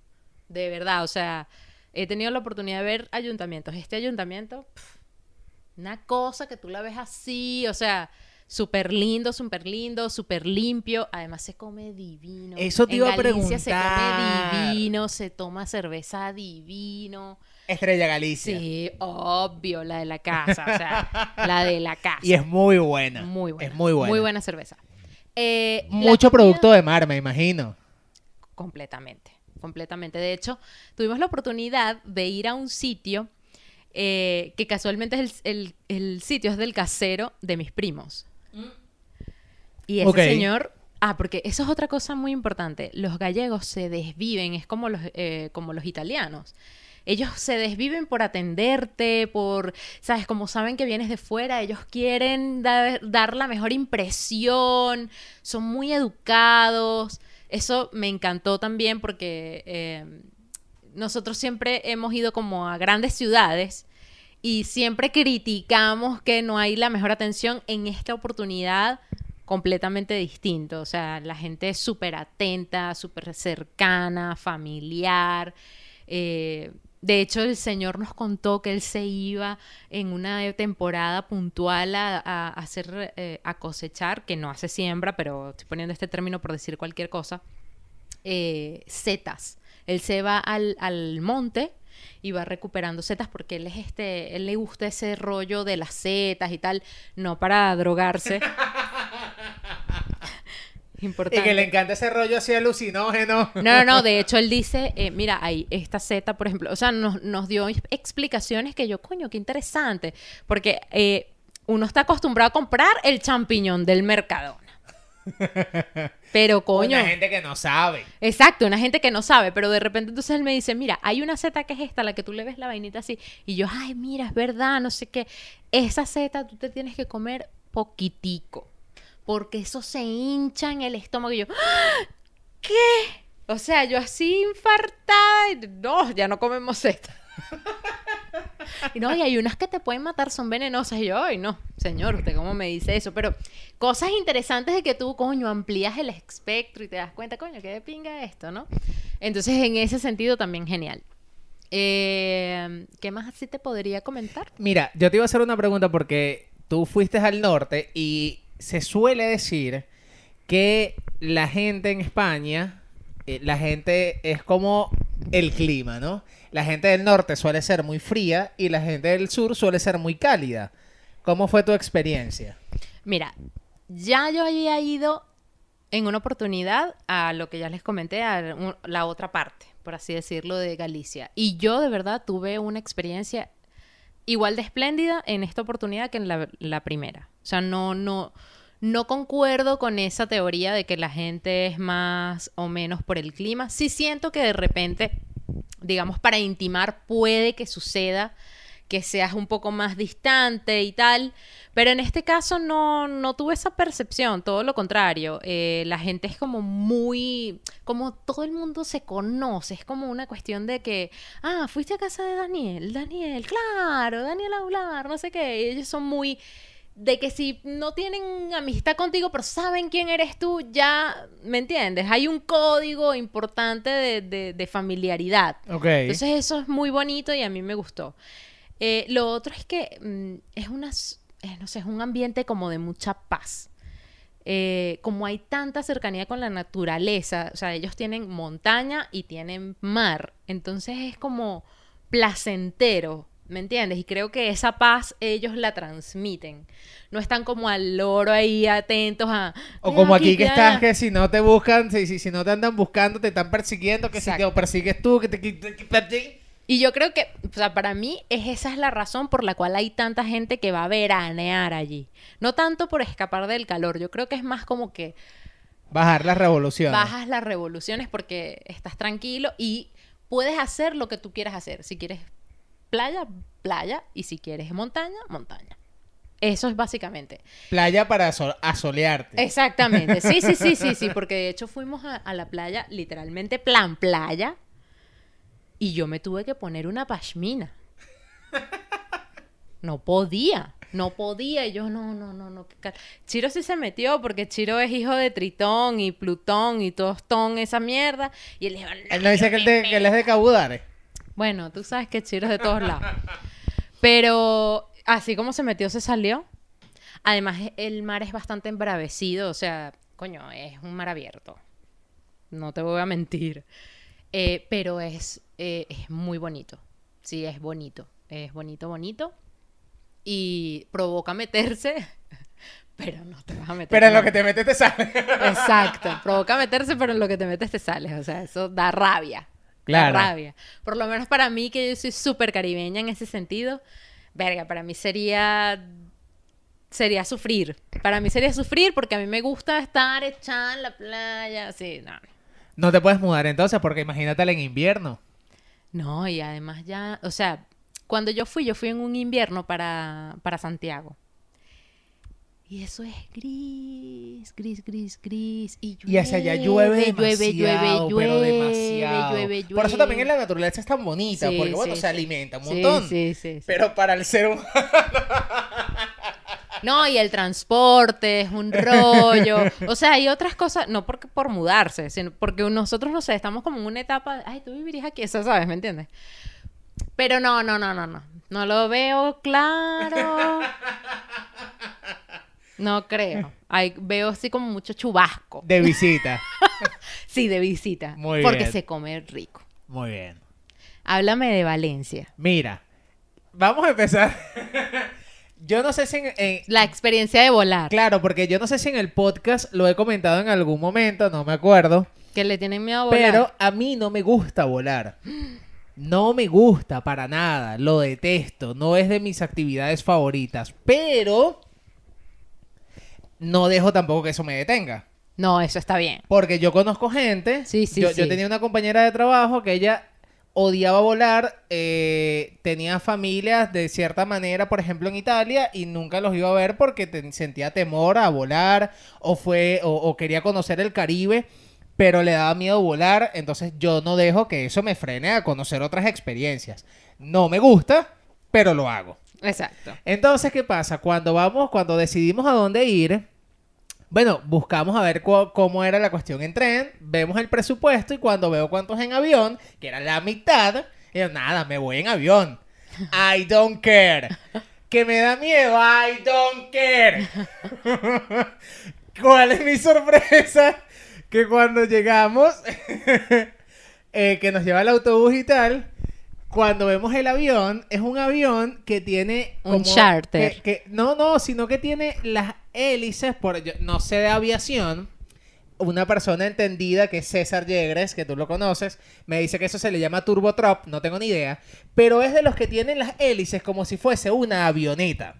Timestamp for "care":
453.81-454.29, 456.71-457.27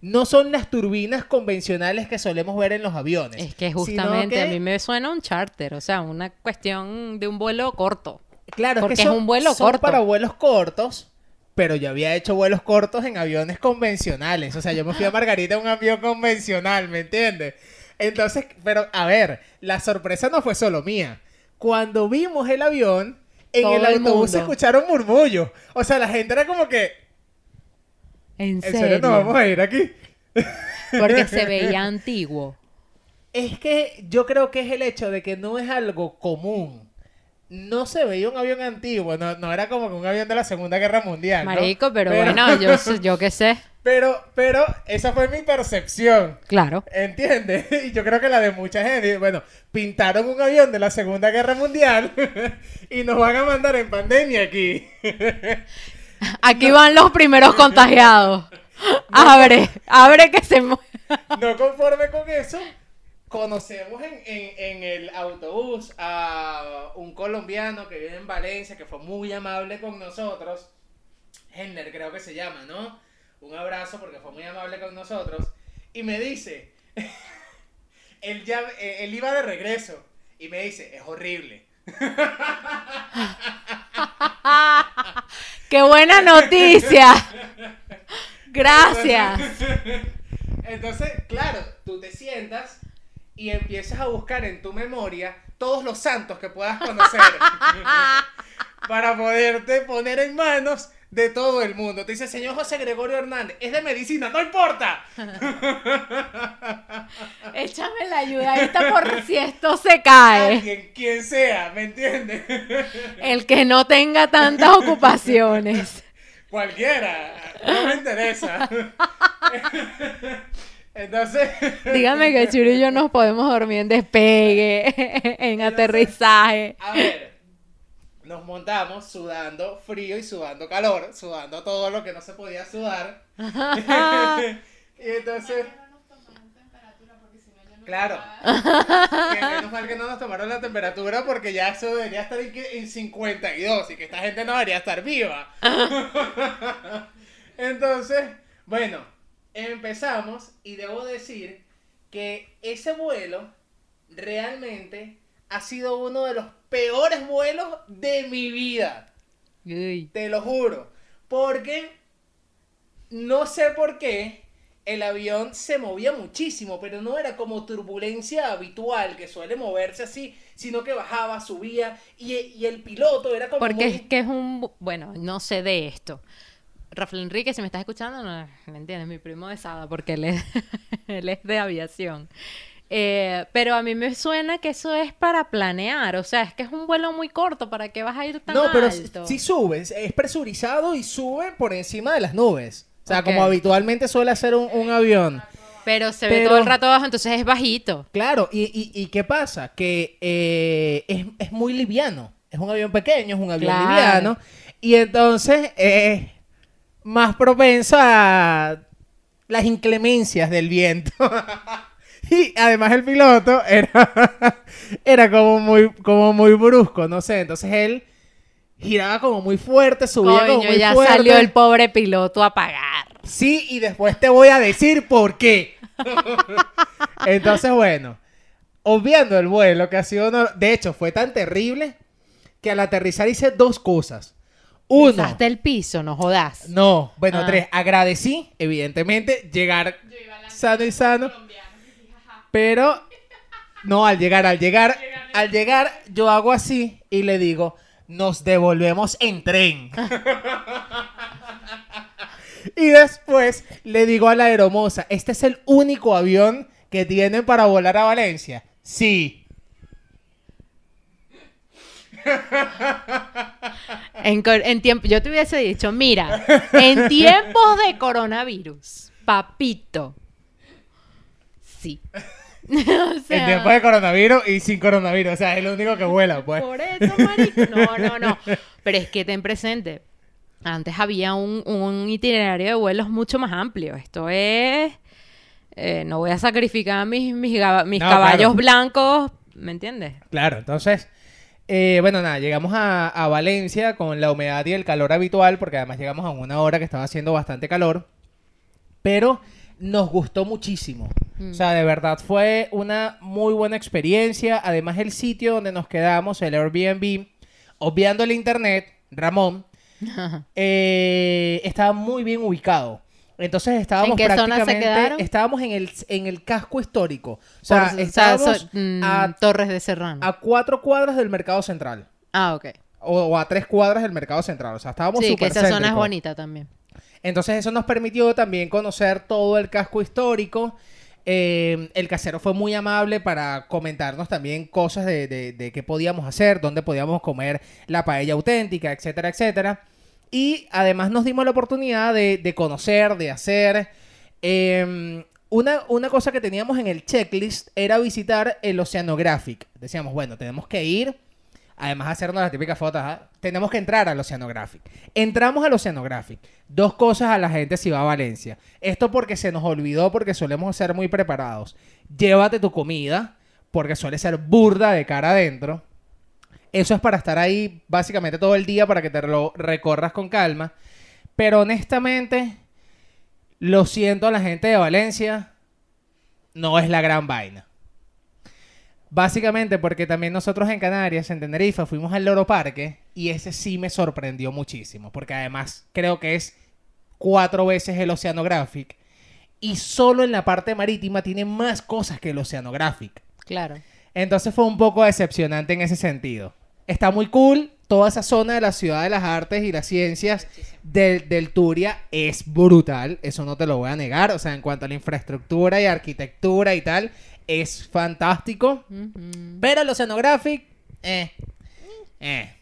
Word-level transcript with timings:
No 0.00 0.26
son 0.26 0.52
las 0.52 0.70
turbinas 0.70 1.24
convencionales 1.24 2.06
que 2.06 2.18
solemos 2.18 2.56
ver 2.56 2.72
en 2.72 2.82
los 2.82 2.94
aviones. 2.94 3.42
Es 3.42 3.54
que 3.54 3.72
justamente 3.72 4.36
que- 4.36 4.42
a 4.42 4.46
mí 4.46 4.60
me 4.60 4.78
suena 4.78 5.10
un 5.10 5.20
charter, 5.20 5.74
o 5.74 5.80
sea, 5.80 6.02
una 6.02 6.30
cuestión 6.30 7.18
de 7.18 7.26
un 7.26 7.38
vuelo 7.38 7.72
corto. 7.72 8.20
Claro, 8.54 8.80
Porque 8.80 8.94
es 8.94 8.96
que 8.96 9.02
es 9.04 9.08
son, 9.08 9.16
un 9.16 9.26
vuelo 9.26 9.54
son 9.54 9.72
corto. 9.72 9.80
para 9.80 10.00
vuelos 10.00 10.34
cortos, 10.34 11.12
pero 11.54 11.74
yo 11.76 11.90
había 11.90 12.14
hecho 12.14 12.34
vuelos 12.34 12.62
cortos 12.62 13.04
en 13.04 13.18
aviones 13.18 13.58
convencionales. 13.58 14.56
O 14.56 14.62
sea, 14.62 14.72
yo 14.72 14.84
me 14.84 14.94
fui 14.94 15.04
a 15.06 15.10
Margarita 15.10 15.54
en 15.54 15.60
un 15.62 15.66
avión 15.68 16.00
convencional, 16.00 16.88
¿me 16.88 17.00
entiendes? 17.00 17.54
Entonces, 17.98 18.46
pero 18.62 18.88
a 18.92 19.06
ver, 19.06 19.40
la 19.60 19.80
sorpresa 19.80 20.28
no 20.28 20.42
fue 20.42 20.54
solo 20.54 20.82
mía. 20.82 21.20
Cuando 21.58 22.08
vimos 22.08 22.48
el 22.50 22.62
avión, 22.62 23.18
en 23.52 23.62
Todo 23.62 23.74
el 23.74 23.84
autobús 23.86 24.32
se 24.32 24.38
escucharon 24.38 24.84
murmullos. 24.88 25.50
O 25.74 25.82
sea, 25.84 25.98
la 25.98 26.08
gente 26.08 26.34
era 26.34 26.46
como 26.46 26.68
que, 26.68 26.92
¿En 28.38 28.62
¿en 28.62 28.74
serio? 28.74 28.78
serio 28.80 28.98
nos 29.00 29.10
vamos 29.10 29.34
a 29.36 29.46
ir 29.46 29.60
aquí? 29.60 29.92
Porque 30.96 31.26
se 31.26 31.44
veía 31.46 31.84
antiguo. 31.84 32.56
Es 33.32 33.58
que 33.58 34.04
yo 34.08 34.26
creo 34.26 34.50
que 34.50 34.60
es 34.60 34.72
el 34.72 34.82
hecho 34.82 35.10
de 35.10 35.22
que 35.22 35.36
no 35.36 35.58
es 35.58 35.68
algo 35.70 36.18
común. 36.18 36.85
No 37.48 37.86
se 37.86 38.04
veía 38.04 38.28
un 38.28 38.36
avión 38.36 38.60
antiguo, 38.60 39.16
no, 39.16 39.36
no 39.38 39.52
era 39.52 39.68
como 39.68 39.88
que 39.88 39.94
un 39.94 40.04
avión 40.04 40.26
de 40.26 40.34
la 40.34 40.42
Segunda 40.42 40.78
Guerra 40.78 41.02
Mundial. 41.02 41.44
¿no? 41.44 41.52
Marico, 41.52 41.92
pero, 41.92 42.10
bueno, 42.12 42.56
yo, 42.60 42.76
yo 43.00 43.18
qué 43.18 43.30
sé. 43.30 43.56
Pero, 43.86 44.20
pero 44.34 44.64
esa 44.86 45.12
fue 45.12 45.28
mi 45.28 45.42
percepción. 45.42 46.40
Claro. 46.48 46.82
¿Entiendes? 46.92 47.66
Y 47.84 47.92
yo 47.92 48.02
creo 48.02 48.20
que 48.20 48.28
la 48.28 48.40
de 48.40 48.50
mucha 48.50 48.82
gente. 48.82 49.16
Bueno, 49.16 49.44
pintaron 49.70 50.28
un 50.28 50.42
avión 50.42 50.72
de 50.72 50.80
la 50.80 50.90
Segunda 50.90 51.30
Guerra 51.30 51.54
Mundial 51.54 52.10
y 52.90 53.04
nos 53.04 53.16
van 53.16 53.36
a 53.36 53.44
mandar 53.44 53.76
en 53.76 53.88
pandemia 53.88 54.42
aquí. 54.42 54.88
Aquí 56.42 56.72
van 56.72 56.96
los 56.96 57.12
primeros 57.12 57.54
contagiados. 57.54 58.46
Abre, 59.12 59.70
abre 59.86 60.32
que 60.32 60.44
se 60.44 60.60
mu- 60.62 60.78
No 61.40 61.56
conforme 61.56 62.10
con 62.10 62.28
eso, 62.28 62.58
conocemos 63.28 64.02
en, 64.02 64.22
en- 64.24 64.54
en 64.58 64.82
el 64.82 65.10
autobús 65.10 65.92
a 65.98 66.92
un 66.96 67.14
colombiano 67.14 67.88
que 67.88 67.98
vive 67.98 68.16
en 68.16 68.26
Valencia, 68.26 68.76
que 68.76 68.84
fue 68.86 68.98
muy 68.98 69.32
amable 69.32 69.80
con 69.80 69.98
nosotros. 69.98 70.68
Henner 71.52 71.90
creo 71.90 72.12
que 72.12 72.20
se 72.20 72.34
llama, 72.34 72.62
¿no? 72.64 73.00
Un 73.40 73.54
abrazo 73.54 73.98
porque 74.00 74.20
fue 74.20 74.32
muy 74.32 74.42
amable 74.44 74.78
con 74.80 74.94
nosotros. 74.94 75.46
Y 75.92 76.02
me 76.02 76.18
dice, 76.20 76.72
él, 78.20 78.44
ya, 78.44 78.60
eh, 78.78 79.04
él 79.04 79.14
iba 79.14 79.32
de 79.32 79.42
regreso 79.42 80.04
y 80.38 80.48
me 80.48 80.62
dice, 80.62 80.94
es 80.96 81.02
horrible. 81.06 81.66
¡Qué 85.68 85.82
buena 85.82 86.22
noticia! 86.22 87.14
Gracias. 88.48 89.40
Entonces, 90.64 91.12
claro, 91.28 91.58
tú 91.84 92.00
te 92.00 92.10
sientas 92.10 92.80
y 93.36 93.50
empiezas 93.50 94.00
a 94.00 94.06
buscar 94.06 94.44
en 94.44 94.62
tu 94.62 94.72
memoria 94.72 95.36
todos 95.58 95.84
los 95.84 95.98
santos 95.98 96.38
que 96.38 96.50
puedas 96.50 96.78
conocer 96.78 97.20
para 98.88 99.16
poderte 99.16 99.82
poner 99.82 100.18
en 100.18 100.34
manos 100.34 100.90
de 101.10 101.30
todo 101.30 101.62
el 101.62 101.74
mundo. 101.74 102.04
Te 102.04 102.12
dice, 102.12 102.26
señor 102.26 102.54
José 102.54 102.78
Gregorio 102.78 103.16
Hernández, 103.18 103.56
es 103.60 103.72
de 103.72 103.80
medicina, 103.80 104.28
no 104.28 104.40
importa. 104.40 105.04
Échame 107.54 108.08
la 108.08 108.18
ayudadita 108.18 108.90
por 108.90 109.22
si 109.22 109.36
esto 109.38 109.76
se 109.76 110.02
cae. 110.02 110.56
Alguien, 110.56 110.92
quien 110.94 111.24
sea, 111.24 111.72
¿me 111.74 111.84
entiendes? 111.84 112.42
El 113.18 113.46
que 113.46 113.64
no 113.64 113.86
tenga 113.86 114.28
tantas 114.28 114.76
ocupaciones. 114.76 116.04
Cualquiera, 116.50 117.34
no 117.66 117.86
me 117.86 117.94
interesa. 117.94 118.68
Entonces, 120.96 121.50
Dígame 121.84 122.32
que 122.32 122.48
Churi 122.48 122.72
y 122.72 122.80
yo 122.80 122.90
nos 122.90 123.10
podemos 123.10 123.48
dormir 123.50 123.80
en 123.80 123.88
despegue, 123.88 124.94
en 125.38 125.60
aterrizaje. 125.60 126.76
A 126.80 126.94
ver, 126.94 127.38
nos 128.24 128.44
montamos 128.46 129.04
sudando 129.04 129.78
frío 129.86 130.16
y 130.16 130.22
sudando 130.22 130.68
calor, 130.68 131.10
sudando 131.12 131.62
todo 131.62 131.90
lo 131.90 132.02
que 132.02 132.14
no 132.14 132.22
se 132.22 132.32
podía 132.32 132.64
sudar. 132.64 133.24
y 133.36 133.40
entonces, 134.98 135.66
claro, 137.84 138.18
que 138.42 139.40
menos 139.44 139.70
mal 139.70 139.86
que 139.86 139.96
no 139.96 140.06
nos 140.06 140.18
tomaron 140.18 140.48
la 140.48 140.62
temperatura 140.62 141.26
porque 141.26 141.52
ya 141.52 141.68
eso 141.68 141.94
debería 141.94 142.22
estar 142.22 142.40
en 142.40 142.88
52 142.88 143.90
y 143.90 143.96
que 143.96 144.04
esta 144.04 144.18
gente 144.20 144.46
no 144.46 144.52
debería 144.52 144.78
estar 144.78 145.02
viva. 145.02 145.54
entonces, 147.58 148.30
bueno, 148.64 149.15
empezamos 149.56 150.52
y 150.62 150.76
debo 150.76 151.04
decir 151.04 151.64
que 152.10 152.56
ese 152.62 152.92
vuelo 152.92 153.50
realmente 154.10 155.18
ha 155.48 155.60
sido 155.60 155.98
uno 155.98 156.24
de 156.24 156.34
los 156.34 156.46
peores 156.68 157.26
vuelos 157.26 157.68
de 157.88 158.28
mi 158.28 158.50
vida. 158.52 159.12
Uy. 159.66 160.10
Te 160.12 160.28
lo 160.28 160.40
juro. 160.42 160.92
Porque 161.28 161.90
no 163.10 163.46
sé 163.46 163.70
por 163.70 163.98
qué 163.98 164.42
el 164.84 165.02
avión 165.02 165.54
se 165.54 165.78
movía 165.78 166.12
muchísimo, 166.12 166.80
pero 166.80 167.02
no 167.02 167.18
era 167.18 167.36
como 167.36 167.66
turbulencia 167.66 168.52
habitual 168.52 169.16
que 169.16 169.26
suele 169.26 169.56
moverse 169.56 170.04
así, 170.04 170.36
sino 170.54 170.84
que 170.84 170.92
bajaba, 170.92 171.40
subía 171.40 172.00
y, 172.16 172.34
y 172.36 172.66
el 172.66 172.82
piloto 172.82 173.34
era 173.34 173.48
como... 173.50 173.60
Porque 173.60 173.74
muy- 173.74 173.94
es 173.94 174.02
que 174.02 174.18
es 174.20 174.26
un... 174.26 174.62
bu- 174.62 174.72
Bueno, 174.78 175.12
no 175.16 175.40
sé 175.40 175.62
de 175.62 175.88
esto. 175.88 176.20
Rafael 176.96 177.22
Enrique, 177.22 177.52
si 177.54 177.60
me 177.60 177.66
estás 177.66 177.80
escuchando, 177.80 178.22
no 178.22 178.46
entiendes, 178.74 179.06
mi 179.06 179.18
primo 179.18 179.48
de 179.48 179.56
Sada, 179.56 179.86
porque 179.88 180.14
él 180.14 180.24
es, 180.24 180.42
él 181.08 181.28
es 181.28 181.38
de 181.42 181.58
aviación. 181.58 182.28
Eh, 182.88 183.44
pero 183.52 183.74
a 183.74 183.82
mí 183.82 183.94
me 183.96 184.14
suena 184.14 184.58
que 184.58 184.68
eso 184.68 184.94
es 184.94 185.12
para 185.12 185.50
planear, 185.50 186.14
o 186.16 186.22
sea, 186.24 186.42
es 186.42 186.54
que 186.54 186.62
es 186.62 186.70
un 186.72 186.86
vuelo 186.86 187.12
muy 187.12 187.28
corto, 187.28 187.68
¿para 187.68 187.88
qué 187.88 188.02
vas 188.04 188.16
a 188.16 188.24
ir 188.26 188.38
tan 188.40 188.54
No, 188.54 188.70
pero 188.72 188.86
alto? 188.86 189.26
sí 189.26 189.38
sube, 189.40 189.78
es- 189.78 189.90
es 189.90 190.12
presurizado 190.12 190.94
y 190.94 191.02
sube 191.02 191.52
por 191.58 191.72
encima 191.72 192.14
de 192.14 192.20
las 192.20 192.32
nubes. 192.34 192.86
O 193.04 193.06
sea, 193.08 193.22
como 193.22 193.42
habitualmente 193.44 194.08
suele 194.08 194.32
hacer 194.32 194.54
un, 194.54 194.68
un 194.72 194.90
avión. 194.90 195.40
Pero 195.84 196.12
se 196.12 196.26
ve 196.28 196.44
todo 196.44 196.58
el 196.58 196.66
rato 196.66 196.86
abajo, 196.86 197.04
entonces 197.04 197.32
es 197.38 197.44
bajito. 197.44 198.06
Claro, 198.12 198.48
y, 198.50 198.62
y- 198.62 199.02
y 199.02 199.06
¿qué 199.06 199.22
pasa? 199.22 199.68
Que 199.74 200.18
eh, 200.20 201.04
es, 201.06 201.26
es 201.38 201.52
muy 201.52 201.72
liviano. 201.72 202.32
Es 202.50 202.58
un 202.58 202.68
avión 202.70 202.90
pequeño, 202.90 203.36
es 203.36 203.40
un 203.42 203.50
avión 203.52 203.70
Claro. 203.72 203.88
liviano. 203.88 204.38
Y 204.80 204.94
entonces 204.96 205.70
es 205.76 206.22
más 207.06 207.36
propenso 207.36 207.96
a 207.98 208.78
las 209.46 209.64
inclemencias 209.64 210.50
del 210.50 210.68
viento. 210.68 211.12
y 212.30 212.52
además 212.58 212.90
el 212.92 213.04
piloto 213.04 213.62
era, 213.64 214.56
era 215.04 215.30
como, 215.30 215.60
muy, 215.60 215.92
como 216.02 216.32
muy 216.32 216.52
brusco, 216.54 217.06
no 217.06 217.20
sé. 217.20 217.40
Entonces 217.40 217.72
él 217.72 218.02
giraba 218.78 219.20
como 219.20 219.40
muy 219.40 219.56
fuerte, 219.56 220.06
subía 220.08 220.46
como 220.46 220.58
Coño, 220.58 220.68
muy 220.70 220.78
ya 220.78 220.92
fuerte. 220.94 221.12
salió 221.14 221.36
el 221.38 221.52
pobre 221.52 221.88
piloto 221.88 222.42
a 222.42 222.52
pagar. 222.52 223.06
Sí, 223.22 223.66
y 223.70 223.78
después 223.78 224.18
te 224.18 224.28
voy 224.28 224.48
a 224.48 224.58
decir 224.58 225.06
por 225.08 225.38
qué. 225.38 225.76
Entonces, 227.26 227.70
bueno, 227.70 228.18
obviando 228.82 229.38
el 229.38 229.46
vuelo, 229.48 229.88
que 229.88 229.96
ha 229.96 230.04
sido 230.04 230.28
uno- 230.28 230.48
De 230.56 230.72
hecho, 230.72 230.92
fue 230.92 231.12
tan 231.12 231.32
terrible 231.32 231.94
que 232.60 232.70
al 232.72 232.80
aterrizar 232.80 233.28
hice 233.28 233.50
dos 233.52 233.78
cosas. 233.78 234.35
Uno, 234.88 235.10
Pisaste 235.12 235.46
el 235.46 235.58
piso, 235.58 236.02
no 236.02 236.16
jodas. 236.16 236.68
no, 236.68 237.12
bueno, 237.16 237.40
Ah. 237.40 237.46
tres, 237.46 237.66
agradecí, 237.72 238.50
evidentemente, 238.58 239.50
llegar 239.52 239.96
sano 240.48 240.84
y 240.84 240.92
sano. 240.92 241.30
Pero, 242.52 243.02
no, 243.84 244.06
al 244.06 244.18
llegar, 244.18 244.46
al 244.46 244.58
llegar, 244.58 244.96
al 245.34 245.50
llegar, 245.50 245.90
yo 246.12 246.30
hago 246.30 246.52
así 246.52 247.00
y 247.10 247.22
le 247.24 247.38
digo, 247.38 247.74
nos 248.06 248.44
devolvemos 248.44 249.16
en 249.20 249.42
tren. 249.42 249.90
y 252.76 252.86
después 252.88 253.64
le 253.84 254.06
digo 254.06 254.28
a 254.28 254.34
la 254.36 254.44
aeromoza, 254.44 255.06
¿este 255.10 255.32
es 255.32 255.42
el 255.42 255.60
único 255.66 256.16
avión 256.16 256.68
que 256.90 257.04
tienen 257.04 257.44
para 257.44 257.66
volar 257.66 257.96
a 257.96 258.04
Valencia? 258.04 258.64
Sí. 258.82 259.45
En, 264.24 264.80
tiempo, 264.82 265.06
yo 265.06 265.22
te 265.22 265.28
hubiese 265.30 265.58
dicho, 265.58 265.92
mira, 265.92 266.44
en 266.72 267.08
tiempos 267.08 267.78
de 267.86 267.96
coronavirus, 267.98 269.12
papito. 269.24 270.14
Sí. 271.62 272.00
O 272.68 273.20
sea, 273.20 273.38
en 273.38 273.46
tiempo 273.46 273.68
de 273.68 273.80
coronavirus 273.80 274.48
y 274.48 274.58
sin 274.58 274.80
coronavirus, 274.80 275.34
o 275.34 275.36
sea, 275.36 275.52
es 275.52 275.64
el 275.64 275.68
único 275.72 275.96
que 275.96 276.04
vuela, 276.04 276.44
pues. 276.44 276.62
Por 276.64 276.80
eso, 276.80 277.14
marico. 277.16 277.60
No, 277.76 277.96
no, 277.96 278.18
no. 278.18 278.38
Pero 278.82 278.98
es 278.98 279.08
que 279.08 279.24
ten 279.24 279.40
presente. 279.40 280.02
Antes 280.64 280.98
había 280.98 281.34
un, 281.34 281.62
un 281.64 282.08
itinerario 282.08 282.66
de 282.66 282.74
vuelos 282.74 283.08
mucho 283.08 283.38
más 283.38 283.52
amplio. 283.52 283.94
Esto 283.94 284.28
es. 284.28 284.92
eh, 285.76 286.02
no 286.06 286.18
voy 286.18 286.32
a 286.32 286.38
sacrificar 286.38 287.06
mis, 287.06 287.32
mis, 287.36 287.56
gaba- 287.56 287.84
mis 287.84 288.00
No, 288.00 288.08
caballos 288.10 288.38
claro. 288.38 288.54
blancos. 288.54 289.30
¿Me 289.54 289.70
entiendes? 289.70 290.14
Claro, 290.30 290.58
entonces, 290.58 291.06
eh, 291.68 291.98
bueno, 292.00 292.22
nada, 292.22 292.38
llegamos 292.38 292.72
a, 292.74 293.08
a 293.08 293.28
Valencia 293.28 293.96
con 293.96 294.20
la 294.20 294.30
humedad 294.30 294.64
y 294.66 294.72
el 294.72 294.84
calor 294.84 295.12
habitual, 295.12 295.58
porque 295.58 295.76
además 295.76 295.98
llegamos 295.98 296.24
a 296.24 296.30
una 296.30 296.60
hora 296.60 296.78
que 296.78 296.84
estaba 296.84 297.04
haciendo 297.04 297.32
bastante 297.32 297.68
calor, 297.68 298.08
pero 299.02 299.40
nos 299.78 300.10
gustó 300.10 300.44
muchísimo. 300.44 301.08
O 301.38 301.52
sea, 301.52 301.72
de 301.72 301.84
verdad 301.84 302.18
fue 302.18 302.68
una 302.72 303.18
muy 303.20 303.52
buena 303.52 303.76
experiencia. 303.76 304.60
Además, 304.62 304.98
el 304.98 305.12
sitio 305.12 305.54
donde 305.54 305.72
nos 305.72 305.86
quedamos, 305.86 306.40
el 306.40 306.54
Airbnb, 306.54 307.26
obviando 307.78 308.24
el 308.24 308.32
internet, 308.32 308.86
Ramón, 309.10 309.66
eh, 310.54 311.60
estaba 311.64 311.92
muy 311.92 312.24
bien 312.24 312.42
ubicado. 312.42 313.02
Entonces 313.38 313.80
estábamos 313.80 314.18
¿En 314.18 314.26
prácticamente, 314.26 315.22
estábamos 315.22 315.60
en 315.62 315.72
el, 315.72 315.90
en 316.08 316.26
el 316.26 316.42
casco 316.44 316.80
histórico. 316.80 317.32
O 317.32 317.40
sea, 317.64 317.84
Por- 317.90 317.92
o 317.92 317.94
sea, 317.96 318.04
estábamos 318.04 318.58
so- 318.62 318.68
mm, 318.72 319.00
a 319.04 319.36
Torres 319.38 319.68
de 319.68 319.78
Serrano. 319.80 320.20
a 320.22 320.38
cuatro 320.40 320.80
cuadras 320.80 321.16
del 321.16 321.28
mercado 321.28 321.60
central. 321.62 322.06
ah, 322.32 322.54
ok. 322.54 322.66
O, 323.08 323.20
o 323.22 323.38
a 323.38 323.46
tres 323.46 323.66
cuadras 323.66 324.02
del 324.02 324.10
mercado 324.12 324.42
central. 324.42 324.74
O 324.74 324.78
sea, 324.78 324.90
estábamos 324.92 325.20
Sí, 325.24 325.36
que 325.36 325.46
esa 325.46 325.68
zona 325.68 325.88
es 325.88 325.94
bonita 325.94 326.34
también. 326.34 326.66
Entonces 327.22 327.56
eso 327.56 327.70
nos 327.70 327.84
permitió 327.84 328.34
también 328.34 328.68
conocer 328.68 329.20
todo 329.20 329.58
el 329.58 329.68
casco 329.70 330.00
histórico. 330.02 330.74
Eh, 331.24 331.90
el 331.94 332.08
casero 332.08 332.38
fue 332.40 332.54
muy 332.54 332.72
amable 332.74 333.20
para 333.20 333.66
comentarnos 333.68 334.28
también 334.28 334.64
cosas 334.66 335.04
de, 335.06 335.26
de, 335.28 335.52
de 335.52 335.72
qué 335.72 335.82
podíamos 335.82 336.24
hacer, 336.26 336.60
dónde 336.60 336.82
podíamos 336.82 337.20
comer 337.20 337.60
la 337.86 338.04
paella 338.04 338.32
auténtica, 338.34 338.92
etcétera, 338.92 339.28
etcétera. 339.28 339.80
Y 340.30 340.68
además 340.72 341.10
nos 341.10 341.24
dimos 341.24 341.44
la 341.44 341.50
oportunidad 341.52 342.12
de, 342.14 342.38
de 342.38 342.54
conocer, 342.54 343.16
de 343.16 343.30
hacer. 343.30 343.88
eh, 344.42 345.24
una, 345.48 345.82
una 345.88 346.10
cosa 346.10 346.32
que 346.32 346.40
teníamos 346.40 346.78
en 346.78 346.88
el 346.88 347.04
checklist 347.04 347.68
era 347.76 347.98
visitar 347.98 348.58
el 348.62 348.80
Oceanographic. 348.80 349.68
Decíamos, 349.80 350.12
bueno, 350.12 350.36
tenemos 350.36 350.66
que 350.66 350.84
ir 350.84 351.16
además 351.76 352.08
de 352.08 352.12
hacernos 352.12 352.42
las 352.42 352.50
típicas 352.50 352.78
fotos, 352.78 353.02
¿ah? 353.04 353.28
tenemos 353.40 353.70
que 353.70 353.78
entrar 353.78 354.08
al 354.08 354.18
Oceanographic. 354.18 354.82
Entramos 355.14 355.64
al 355.64 355.72
Oceanographic. 355.74 356.40
Dos 356.68 356.94
cosas 356.94 357.28
a 357.30 357.38
la 357.38 357.50
gente 357.50 357.76
si 357.76 357.90
va 357.90 358.00
a 358.00 358.04
Valencia. 358.04 358.58
Esto 358.80 359.10
porque 359.10 359.36
se 359.36 359.52
nos 359.52 359.62
olvidó, 359.62 360.10
porque 360.10 360.34
solemos 360.34 360.74
ser 360.76 360.94
muy 360.94 361.08
preparados. 361.08 361.76
Llévate 362.16 362.60
tu 362.60 362.72
comida, 362.72 363.36
porque 363.70 363.94
suele 363.94 364.18
ser 364.18 364.38
burda 364.38 364.92
de 364.92 365.06
cara 365.06 365.30
adentro. 365.30 365.82
Eso 366.76 366.94
es 366.94 367.00
para 367.00 367.16
estar 367.16 367.38
ahí 367.38 367.82
básicamente 367.88 368.36
todo 368.36 368.54
el 368.54 368.66
día 368.66 368.86
para 368.86 369.00
que 369.00 369.08
te 369.08 369.22
lo 369.22 369.54
recorras 369.56 370.12
con 370.12 370.28
calma. 370.28 370.74
Pero 371.34 371.62
honestamente, 371.62 372.58
lo 373.58 373.86
siento 373.86 374.26
a 374.26 374.30
la 374.30 374.40
gente 374.40 374.68
de 374.68 374.76
Valencia, 374.76 375.52
no 376.52 376.78
es 376.78 376.90
la 376.90 377.00
gran 377.00 377.26
vaina. 377.26 377.66
Básicamente 379.08 379.78
porque 379.78 380.06
también 380.06 380.34
nosotros 380.34 380.68
en 380.68 380.78
Canarias, 380.78 381.30
en 381.30 381.40
Tenerife, 381.40 381.86
fuimos 381.86 382.12
al 382.12 382.26
Loro 382.26 382.46
Parque 382.46 382.98
y 383.14 383.30
ese 383.30 383.52
sí 383.54 383.78
me 383.78 383.88
sorprendió 383.88 384.52
muchísimo, 384.52 385.10
porque 385.12 385.32
además 385.32 385.86
creo 385.94 386.20
que 386.20 386.34
es 386.34 386.58
cuatro 387.16 387.64
veces 387.64 387.98
el 387.98 388.10
Oceanographic 388.10 388.98
y 389.60 389.76
solo 389.76 390.24
en 390.24 390.30
la 390.30 390.44
parte 390.44 390.74
marítima 390.74 391.22
tiene 391.22 391.46
más 391.46 391.80
cosas 391.80 392.20
que 392.20 392.30
el 392.30 392.38
Oceanographic. 392.38 393.22
Claro. 393.46 393.76
Entonces 394.12 394.54
fue 394.54 394.66
un 394.66 394.76
poco 394.76 395.04
decepcionante 395.04 395.72
en 395.72 395.80
ese 395.80 395.96
sentido. 395.96 396.52
Está 396.86 397.10
muy 397.10 397.26
cool, 397.26 397.70
toda 397.88 398.08
esa 398.08 398.22
zona 398.22 398.54
de 398.54 398.60
la 398.60 398.72
ciudad 398.72 399.02
de 399.02 399.10
las 399.10 399.24
artes 399.24 399.64
y 399.64 399.72
las 399.72 399.86
ciencias 399.86 400.46
del, 400.82 401.28
del 401.28 401.50
Turia 401.50 402.02
es 402.10 402.44
brutal, 402.52 403.18
eso 403.22 403.44
no 403.44 403.56
te 403.56 403.66
lo 403.66 403.78
voy 403.78 403.90
a 403.90 403.96
negar, 403.96 404.30
o 404.30 404.38
sea, 404.38 404.54
en 404.54 404.60
cuanto 404.60 404.84
a 404.84 404.88
la 404.88 404.94
infraestructura 404.94 405.80
y 405.80 405.86
arquitectura 405.86 406.74
y 406.74 406.80
tal, 406.82 407.10
es 407.46 407.88
fantástico, 407.88 408.84
Ujú. 408.90 409.58
pero 409.60 409.82
el 409.82 409.88
Oceanographic, 409.88 410.64
eh, 411.02 411.30
eh. 412.20 412.52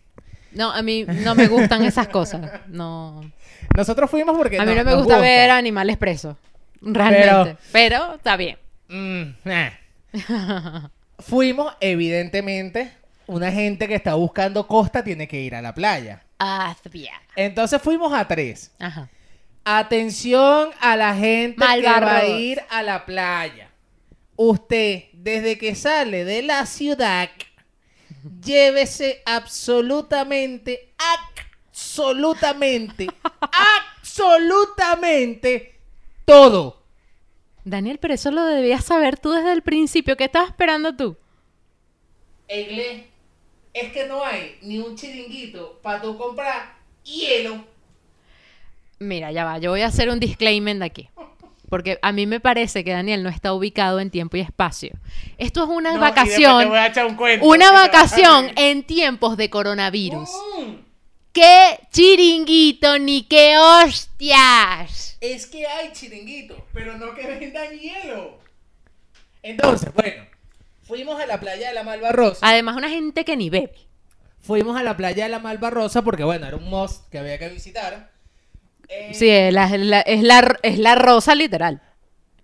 No, 0.53 0.70
a 0.72 0.83
mí 0.83 1.05
no 1.05 1.35
me 1.35 1.49
gustan 1.49 1.85
esas 1.85 2.09
cosas. 2.09 2.61
No. 2.68 3.29
Nosotros 3.77 4.09
fuimos 4.09 4.37
porque... 4.37 4.59
A 4.59 4.64
mí 4.64 4.75
no 4.75 4.85
me 4.85 4.91
nos 4.93 5.01
gusta 5.01 5.18
ver 5.18 5.51
animales 5.51 5.97
presos. 5.97 6.37
Realmente. 6.81 7.57
Pero, 7.72 8.14
está 8.14 8.37
bien. 8.37 8.57
Mm, 8.89 9.22
eh. 9.47 9.72
Fuimos, 11.18 11.75
evidentemente, 11.81 12.93
una 13.27 13.51
gente 13.51 13.89
que 13.89 13.95
está 13.95 14.14
buscando 14.14 14.66
costa 14.66 15.03
tiene 15.03 15.27
que 15.29 15.41
ir 15.41 15.55
a 15.55 15.62
la 15.62 15.75
playa. 15.75 16.22
Asbia. 16.39 17.20
Entonces 17.37 17.81
fuimos 17.81 18.12
a 18.12 18.27
tres. 18.27 18.72
Ajá. 18.79 19.09
Atención 19.64 20.70
a 20.81 20.97
la 20.97 21.14
gente 21.14 21.57
que 21.57 21.83
va 21.83 22.16
a 22.18 22.27
ir 22.27 22.61
a 22.68 22.83
la 22.83 23.07
playa. 23.07 23.70
Usted, 24.37 25.05
desde 25.12 25.57
que 25.57 25.75
sale 25.75 26.25
de 26.25 26.43
la 26.43 26.66
ciudad, 26.66 27.31
llévese 28.43 29.22
absolutamente, 29.25 30.93
absolutamente, 31.70 33.07
absolutamente 34.01 35.81
todo. 36.25 36.83
Daniel, 37.64 37.99
pero 37.99 38.14
eso 38.14 38.31
lo 38.31 38.45
debías 38.45 38.85
saber 38.85 39.18
tú 39.18 39.33
desde 39.33 39.53
el 39.53 39.62
principio. 39.62 40.16
¿Qué 40.16 40.25
estabas 40.25 40.51
esperando 40.51 40.95
tú? 40.95 41.16
Egle, 42.49 43.09
es 43.75 43.93
que 43.93 44.07
no 44.07 44.25
hay 44.25 44.57
ni 44.62 44.79
un 44.79 44.97
chiringuito 44.97 45.79
para 45.83 46.01
tú 46.01 46.16
comprar 46.16 46.75
hielo. 47.03 47.64
Mira, 49.01 49.33
ya 49.33 49.45
va. 49.45 49.59
Yo 49.59 49.70
voy 49.70 49.83
a 49.83 49.89
hacer 49.89 50.09
un 50.09 50.20
disclaimer 50.20 50.79
de 50.79 50.85
aquí. 50.85 51.09
Porque 51.68 51.99
a 52.03 52.12
mí 52.12 52.27
me 52.27 52.41
parece 52.41 52.85
que 52.85 52.93
Daniel 52.93 53.22
no 53.22 53.29
está 53.31 53.53
ubicado 53.53 53.99
en 53.99 54.11
tiempo 54.11 54.37
y 54.37 54.41
espacio. 54.41 54.93
Esto 55.39 55.64
es 55.64 55.68
una 55.70 55.95
No, 55.95 56.01
vacación. 56.01 56.68
voy 56.68 56.79
a 56.79 56.87
echar 56.87 57.07
un 57.07 57.16
cuento, 57.16 57.45
Una 57.47 57.72
vacación 57.72 58.53
en 58.57 58.85
tiempos 58.85 59.37
de 59.37 59.51
coronavirus. 59.51 60.31
Mm. 60.59 60.72
¡Qué 61.33 61.81
chiringuito 61.91 62.99
ni 63.01 63.25
qué 63.25 63.57
hostias! 63.59 65.16
Es 65.20 65.47
que 65.47 65.66
hay 65.66 65.91
chiringuito, 65.93 66.64
pero 66.72 66.97
no 66.97 67.12
que 67.12 67.27
vendan 67.27 67.77
hielo. 67.77 68.39
Entonces, 69.43 69.93
bueno, 69.95 70.25
fuimos 70.85 71.20
a 71.20 71.26
la 71.26 71.41
playa 71.41 71.68
de 71.68 71.74
la 71.74 71.82
Malvarrosa. 71.82 72.47
Además, 72.47 72.76
una 72.76 72.89
gente 72.89 73.24
que 73.24 73.37
ni 73.37 73.51
bebe. 73.51 73.74
Fuimos 74.41 74.76
a 74.78 74.82
la 74.82 74.97
playa 74.97 75.24
de 75.24 75.30
la 75.30 75.39
Malvarrosa 75.39 76.03
porque, 76.03 76.22
bueno, 76.24 76.47
era 76.47 76.57
un 76.57 76.68
must 76.68 77.09
que 77.11 77.18
había 77.18 77.39
que 77.39 77.49
visitar. 77.49 78.11
Eh, 78.89 79.11
Sí, 79.14 79.28
es 79.30 79.53
la, 79.53 79.66
la- 79.78 80.01
es, 80.03 80.22
la, 80.22 80.57
es 80.62 80.78
la 80.78 80.95
rosa 80.95 81.35
literal. 81.35 81.80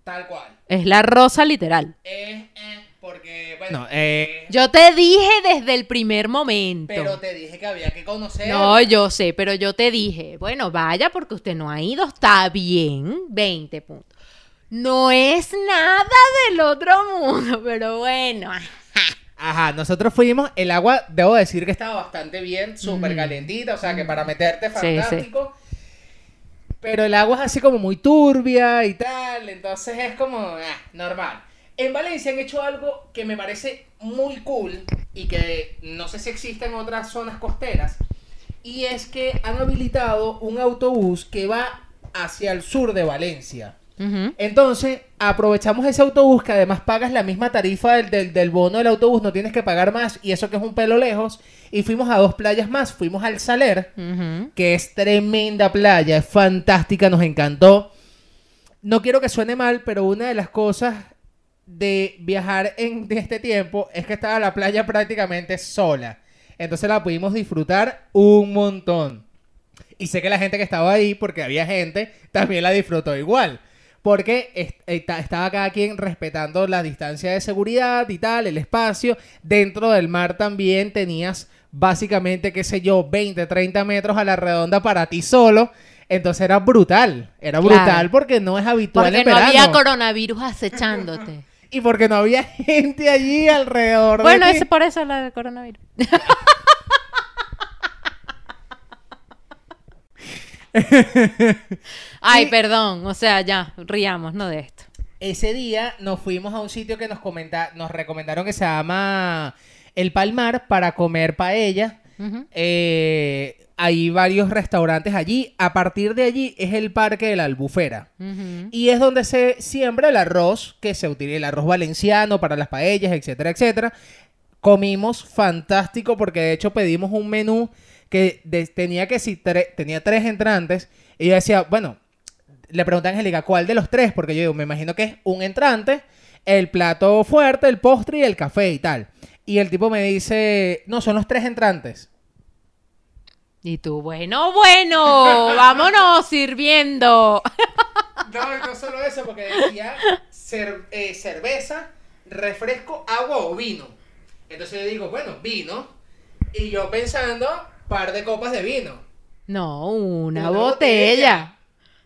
Tal 0.05 0.27
cual. 0.27 0.49
Es 0.67 0.87
la 0.87 1.03
rosa 1.03 1.45
literal. 1.45 1.97
Eh, 2.05 2.49
eh, 2.55 2.85
porque, 3.01 3.57
bueno, 3.59 3.87
eh, 3.91 4.47
Yo 4.49 4.71
te 4.71 4.95
dije 4.95 5.29
desde 5.45 5.75
el 5.75 5.87
primer 5.87 6.29
momento. 6.29 6.93
pero 6.95 7.19
te 7.19 7.35
dije 7.35 7.59
que 7.59 7.67
había 7.67 7.91
que 7.91 8.05
conocer. 8.05 8.49
No, 8.49 8.81
yo 8.81 9.11
sé, 9.11 9.35
pero 9.35 9.53
yo 9.55 9.75
te 9.75 9.91
dije, 9.91 10.39
bueno, 10.39 10.71
vaya 10.71 11.11
porque 11.11 11.35
usted 11.35 11.55
no 11.55 11.71
ha 11.71 11.81
ido, 11.83 12.05
está 12.07 12.49
bien, 12.49 13.25
20 13.29 13.83
puntos. 13.83 14.19
No 14.71 15.11
es 15.11 15.51
nada 15.67 16.05
del 16.49 16.61
otro 16.61 16.93
mundo, 17.19 17.61
pero 17.65 17.99
bueno. 17.99 18.51
Ajá, 19.37 19.73
nosotros 19.73 20.13
fuimos, 20.13 20.51
el 20.55 20.71
agua, 20.71 21.03
debo 21.09 21.35
decir 21.35 21.65
que 21.65 21.71
estaba 21.73 21.95
bastante 22.03 22.41
bien, 22.43 22.77
súper 22.77 23.13
Mm. 23.13 23.17
calentita, 23.17 23.75
o 23.75 23.79
sea 23.79 23.97
que 23.97 24.05
para 24.05 24.25
meterte 24.25 24.69
Sí, 24.69 24.75
sí. 24.81 24.97
fantástico. 25.01 25.53
Pero 26.81 27.05
el 27.05 27.15
agua 27.15 27.37
es 27.37 27.43
así 27.43 27.61
como 27.61 27.79
muy 27.79 27.97
turbia 27.97 28.85
y 28.85 28.95
tal, 28.95 29.49
entonces 29.49 29.99
es 29.99 30.15
como 30.15 30.39
ah, 30.39 30.61
normal. 30.93 31.43
En 31.77 31.93
Valencia 31.93 32.33
han 32.33 32.39
hecho 32.39 32.63
algo 32.63 33.11
que 33.15 33.25
me 33.25 33.37
parece 33.37 33.87
muy 34.01 34.37
cool 34.43 34.85
y 35.15 35.27
que 35.27 35.79
no 35.83 36.07
sé 36.09 36.19
si 36.19 36.29
existe 36.31 36.67
en 36.67 36.75
otras 36.75 37.11
zonas 37.11 37.39
costeras, 37.39 37.97
y 38.63 38.85
es 38.85 39.07
que 39.07 39.41
han 39.43 39.57
habilitado 39.59 40.39
un 40.41 40.59
autobús 40.59 41.25
que 41.25 41.47
va 41.47 41.89
hacia 42.13 42.53
el 42.53 42.63
sur 42.63 42.93
de 42.93 43.05
Valencia. 43.05 43.77
Entonces, 44.39 45.01
aprovechamos 45.19 45.85
ese 45.85 46.01
autobús 46.01 46.43
que 46.43 46.53
además 46.53 46.81
pagas 46.81 47.13
la 47.13 47.23
misma 47.23 47.53
tarifa 47.53 47.97
del, 47.97 48.09
del, 48.09 48.33
del 48.33 48.49
bono 48.49 48.79
del 48.79 48.87
autobús, 48.87 49.21
no 49.21 49.31
tienes 49.31 49.53
que 49.53 49.63
pagar 49.63 49.93
más 49.93 50.19
y 50.23 50.33
eso 50.33 50.49
que 50.49 50.57
es 50.57 50.63
un 50.63 50.75
pelo 50.75 50.97
lejos. 50.97 51.41
Y 51.71 51.83
fuimos 51.83 52.09
a 52.09 52.17
dos 52.17 52.35
playas 52.35 52.71
más, 52.71 52.95
fuimos 52.95 53.23
al 53.23 53.39
Saler, 53.41 53.93
que 54.55 54.75
es 54.75 54.95
tremenda 54.95 55.71
playa, 55.71 56.17
es 56.17 56.27
fantástica, 56.27 57.11
nos 57.11 57.23
encantó. 57.23 57.93
No 58.81 59.03
quiero 59.03 59.21
que 59.21 59.29
suene 59.29 59.55
mal, 59.55 59.83
pero 59.85 60.05
una 60.05 60.29
de 60.29 60.35
las 60.35 60.49
cosas 60.49 60.95
de 61.67 62.17
viajar 62.21 62.73
en 62.79 63.07
de 63.07 63.19
este 63.19 63.39
tiempo 63.39 63.91
es 63.93 64.07
que 64.07 64.15
estaba 64.15 64.41
la 64.41 64.55
playa 64.55 64.87
prácticamente 64.87 65.59
sola. 65.59 66.21
Entonces 66.57 66.89
la 66.89 67.03
pudimos 67.03 67.35
disfrutar 67.35 68.09
un 68.13 68.55
montón. 68.55 69.27
Y 69.99 70.07
sé 70.07 70.23
que 70.23 70.31
la 70.31 70.39
gente 70.39 70.57
que 70.57 70.63
estaba 70.63 70.91
ahí, 70.91 71.15
porque 71.15 71.43
había 71.43 71.67
gente, 71.67 72.13
también 72.33 72.63
la 72.63 72.71
disfrutó 72.71 73.15
igual. 73.15 73.61
Porque 74.03 74.51
est- 74.55 74.81
esta- 74.87 75.19
estaba 75.19 75.51
cada 75.51 75.71
quien 75.71 75.99
respetando 75.99 76.67
la 76.67 76.83
distancia 76.83 77.33
de 77.33 77.41
seguridad 77.41 78.09
y 78.09 78.19
tal, 78.19 78.47
el 78.47 78.57
espacio. 78.59 79.17
Dentro 79.43 79.91
del 79.91 80.09
mar 80.09 80.37
también 80.39 80.93
tenías 80.93 81.51
básicamente, 81.71 82.53
qué 82.53 82.65
sé 82.65 82.81
yo, 82.81 83.09
20, 83.09 83.47
30 83.47 83.85
metros 83.85 84.17
a 84.17 84.25
la 84.25 84.37
redonda 84.37 84.81
para 84.83 85.07
ti 85.07 85.21
solo. 85.23 85.71
Entonces 86.09 86.41
era 86.43 86.59
brutal. 86.59 87.31
Era 87.41 87.61
Claro. 87.61 87.77
brutal 87.83 88.11
porque 88.11 88.41
no 88.41 88.59
es 88.59 88.67
habitual 88.67 89.05
Porque 89.07 89.21
en 89.21 89.29
no 89.29 89.35
verano. 89.35 89.49
había 89.49 89.71
coronavirus 89.71 90.43
acechándote. 90.43 91.45
y 91.71 91.81
porque 91.83 92.09
no 92.09 92.17
había 92.17 92.43
gente 92.67 93.09
allí 93.09 93.49
alrededor 93.49 94.23
bueno, 94.23 94.47
de 94.47 94.53
ti. 94.53 94.59
es 94.59 94.65
por 94.67 94.83
eso 94.83 95.05
la 95.05 95.23
de 95.23 95.31
coronavirus. 95.31 95.81
Ay, 102.21 102.45
Y- 102.45 102.47
perdón, 102.47 103.07
o 103.07 103.15
sea, 103.15 103.41
ya, 103.41 103.73
riamos, 103.77 104.35
no 104.35 104.49
de 104.49 104.61
esto. 104.61 104.85
Ese 105.21 105.53
día 105.53 105.95
nos 106.01 106.21
fuimos 106.21 106.55
a 106.55 106.61
un 106.61 106.69
sitio 106.71 106.97
que 106.97 107.09
nos 107.09 107.19
comenta, 107.21 107.73
nos 107.75 107.91
recomendaron 107.91 108.45
que 108.45 108.53
se 108.55 108.65
llama 108.65 109.55
El 109.95 110.13
Palmar 110.13 110.67
para 110.67 110.93
comer 110.93 111.37
paella. 111.37 112.01
Eh, 112.53 113.57
hay 113.77 114.11
varios 114.11 114.49
restaurantes 114.51 115.15
allí. 115.15 115.55
A 115.59 115.73
partir 115.75 116.15
de 116.15 116.25
allí 116.25 116.55
es 116.59 116.73
el 116.75 116.93
Parque 116.93 117.27
de 117.29 117.37
la 117.37 117.45
Albufera. 117.45 118.09
Y 118.71 118.89
es 118.89 118.99
donde 118.99 119.25
se 119.25 119.57
siembra 119.61 120.09
el 120.09 120.17
arroz, 120.17 120.77
que 120.81 120.95
se 120.95 121.09
utiliza 121.09 121.37
el 121.37 121.45
arroz 121.45 121.67
valenciano 121.67 122.41
para 122.41 122.57
las 122.57 122.69
paellas, 122.69 123.13
etcétera, 123.13 123.51
etcétera. 123.51 123.93
Comimos 124.61 125.25
fantástico 125.25 126.17
porque 126.17 126.41
de 126.41 126.53
hecho 126.53 126.73
pedimos 126.73 127.11
un 127.13 127.29
menú 127.29 127.71
que 128.11 128.43
de- 128.45 128.67
tenía 128.67 129.09
que 129.09 129.19
si 129.19 129.37
tre- 129.37 129.75
tenía 129.75 130.05
tres 130.05 130.27
entrantes. 130.27 130.91
Y 131.19 131.29
yo 131.29 131.35
decía, 131.35 131.63
bueno, 131.63 131.97
le 132.69 132.85
pregunté 132.85 133.09
a 133.09 133.13
Angélica, 133.13 133.43
¿cuál 133.43 133.67
de 133.67 133.75
los 133.75 133.89
tres? 133.89 134.13
Porque 134.13 134.35
yo 134.35 134.41
digo, 134.43 134.55
me 134.55 134.65
imagino 134.65 134.95
que 134.95 135.03
es 135.05 135.15
un 135.25 135.43
entrante, 135.43 136.03
el 136.45 136.69
plato 136.71 137.25
fuerte, 137.25 137.69
el 137.69 137.79
postre 137.81 138.19
y 138.19 138.23
el 138.23 138.37
café 138.37 138.71
y 138.71 138.79
tal. 138.79 139.09
Y 139.47 139.59
el 139.59 139.71
tipo 139.71 139.89
me 139.91 140.03
dice, 140.03 140.83
no, 140.87 141.01
son 141.01 141.15
los 141.17 141.27
tres 141.27 141.45
entrantes. 141.45 142.11
Y 143.63 143.79
tú, 143.79 144.01
bueno, 144.01 144.53
bueno, 144.53 145.25
vámonos 145.57 146.27
sirviendo. 146.27 147.43
No, 148.33 148.59
no 148.59 148.75
solo 148.77 149.03
eso, 149.03 149.25
porque 149.25 149.43
decía 149.43 149.97
cer- 150.31 150.85
eh, 150.93 151.15
cerveza, 151.15 151.89
refresco, 152.27 153.05
agua 153.09 153.39
o 153.39 153.57
vino. 153.57 153.89
Entonces 154.49 154.79
yo 154.85 154.87
digo, 154.87 155.09
bueno, 155.09 155.39
vino. 155.43 155.89
Y 156.55 156.71
yo 156.71 156.91
pensando, 156.93 157.49
par 157.91 158.13
de 158.13 158.25
copas 158.25 158.53
de 158.53 158.63
vino. 158.63 158.95
No, 159.47 159.89
una, 159.89 160.49
Una 160.49 160.59
botella. 160.59 161.57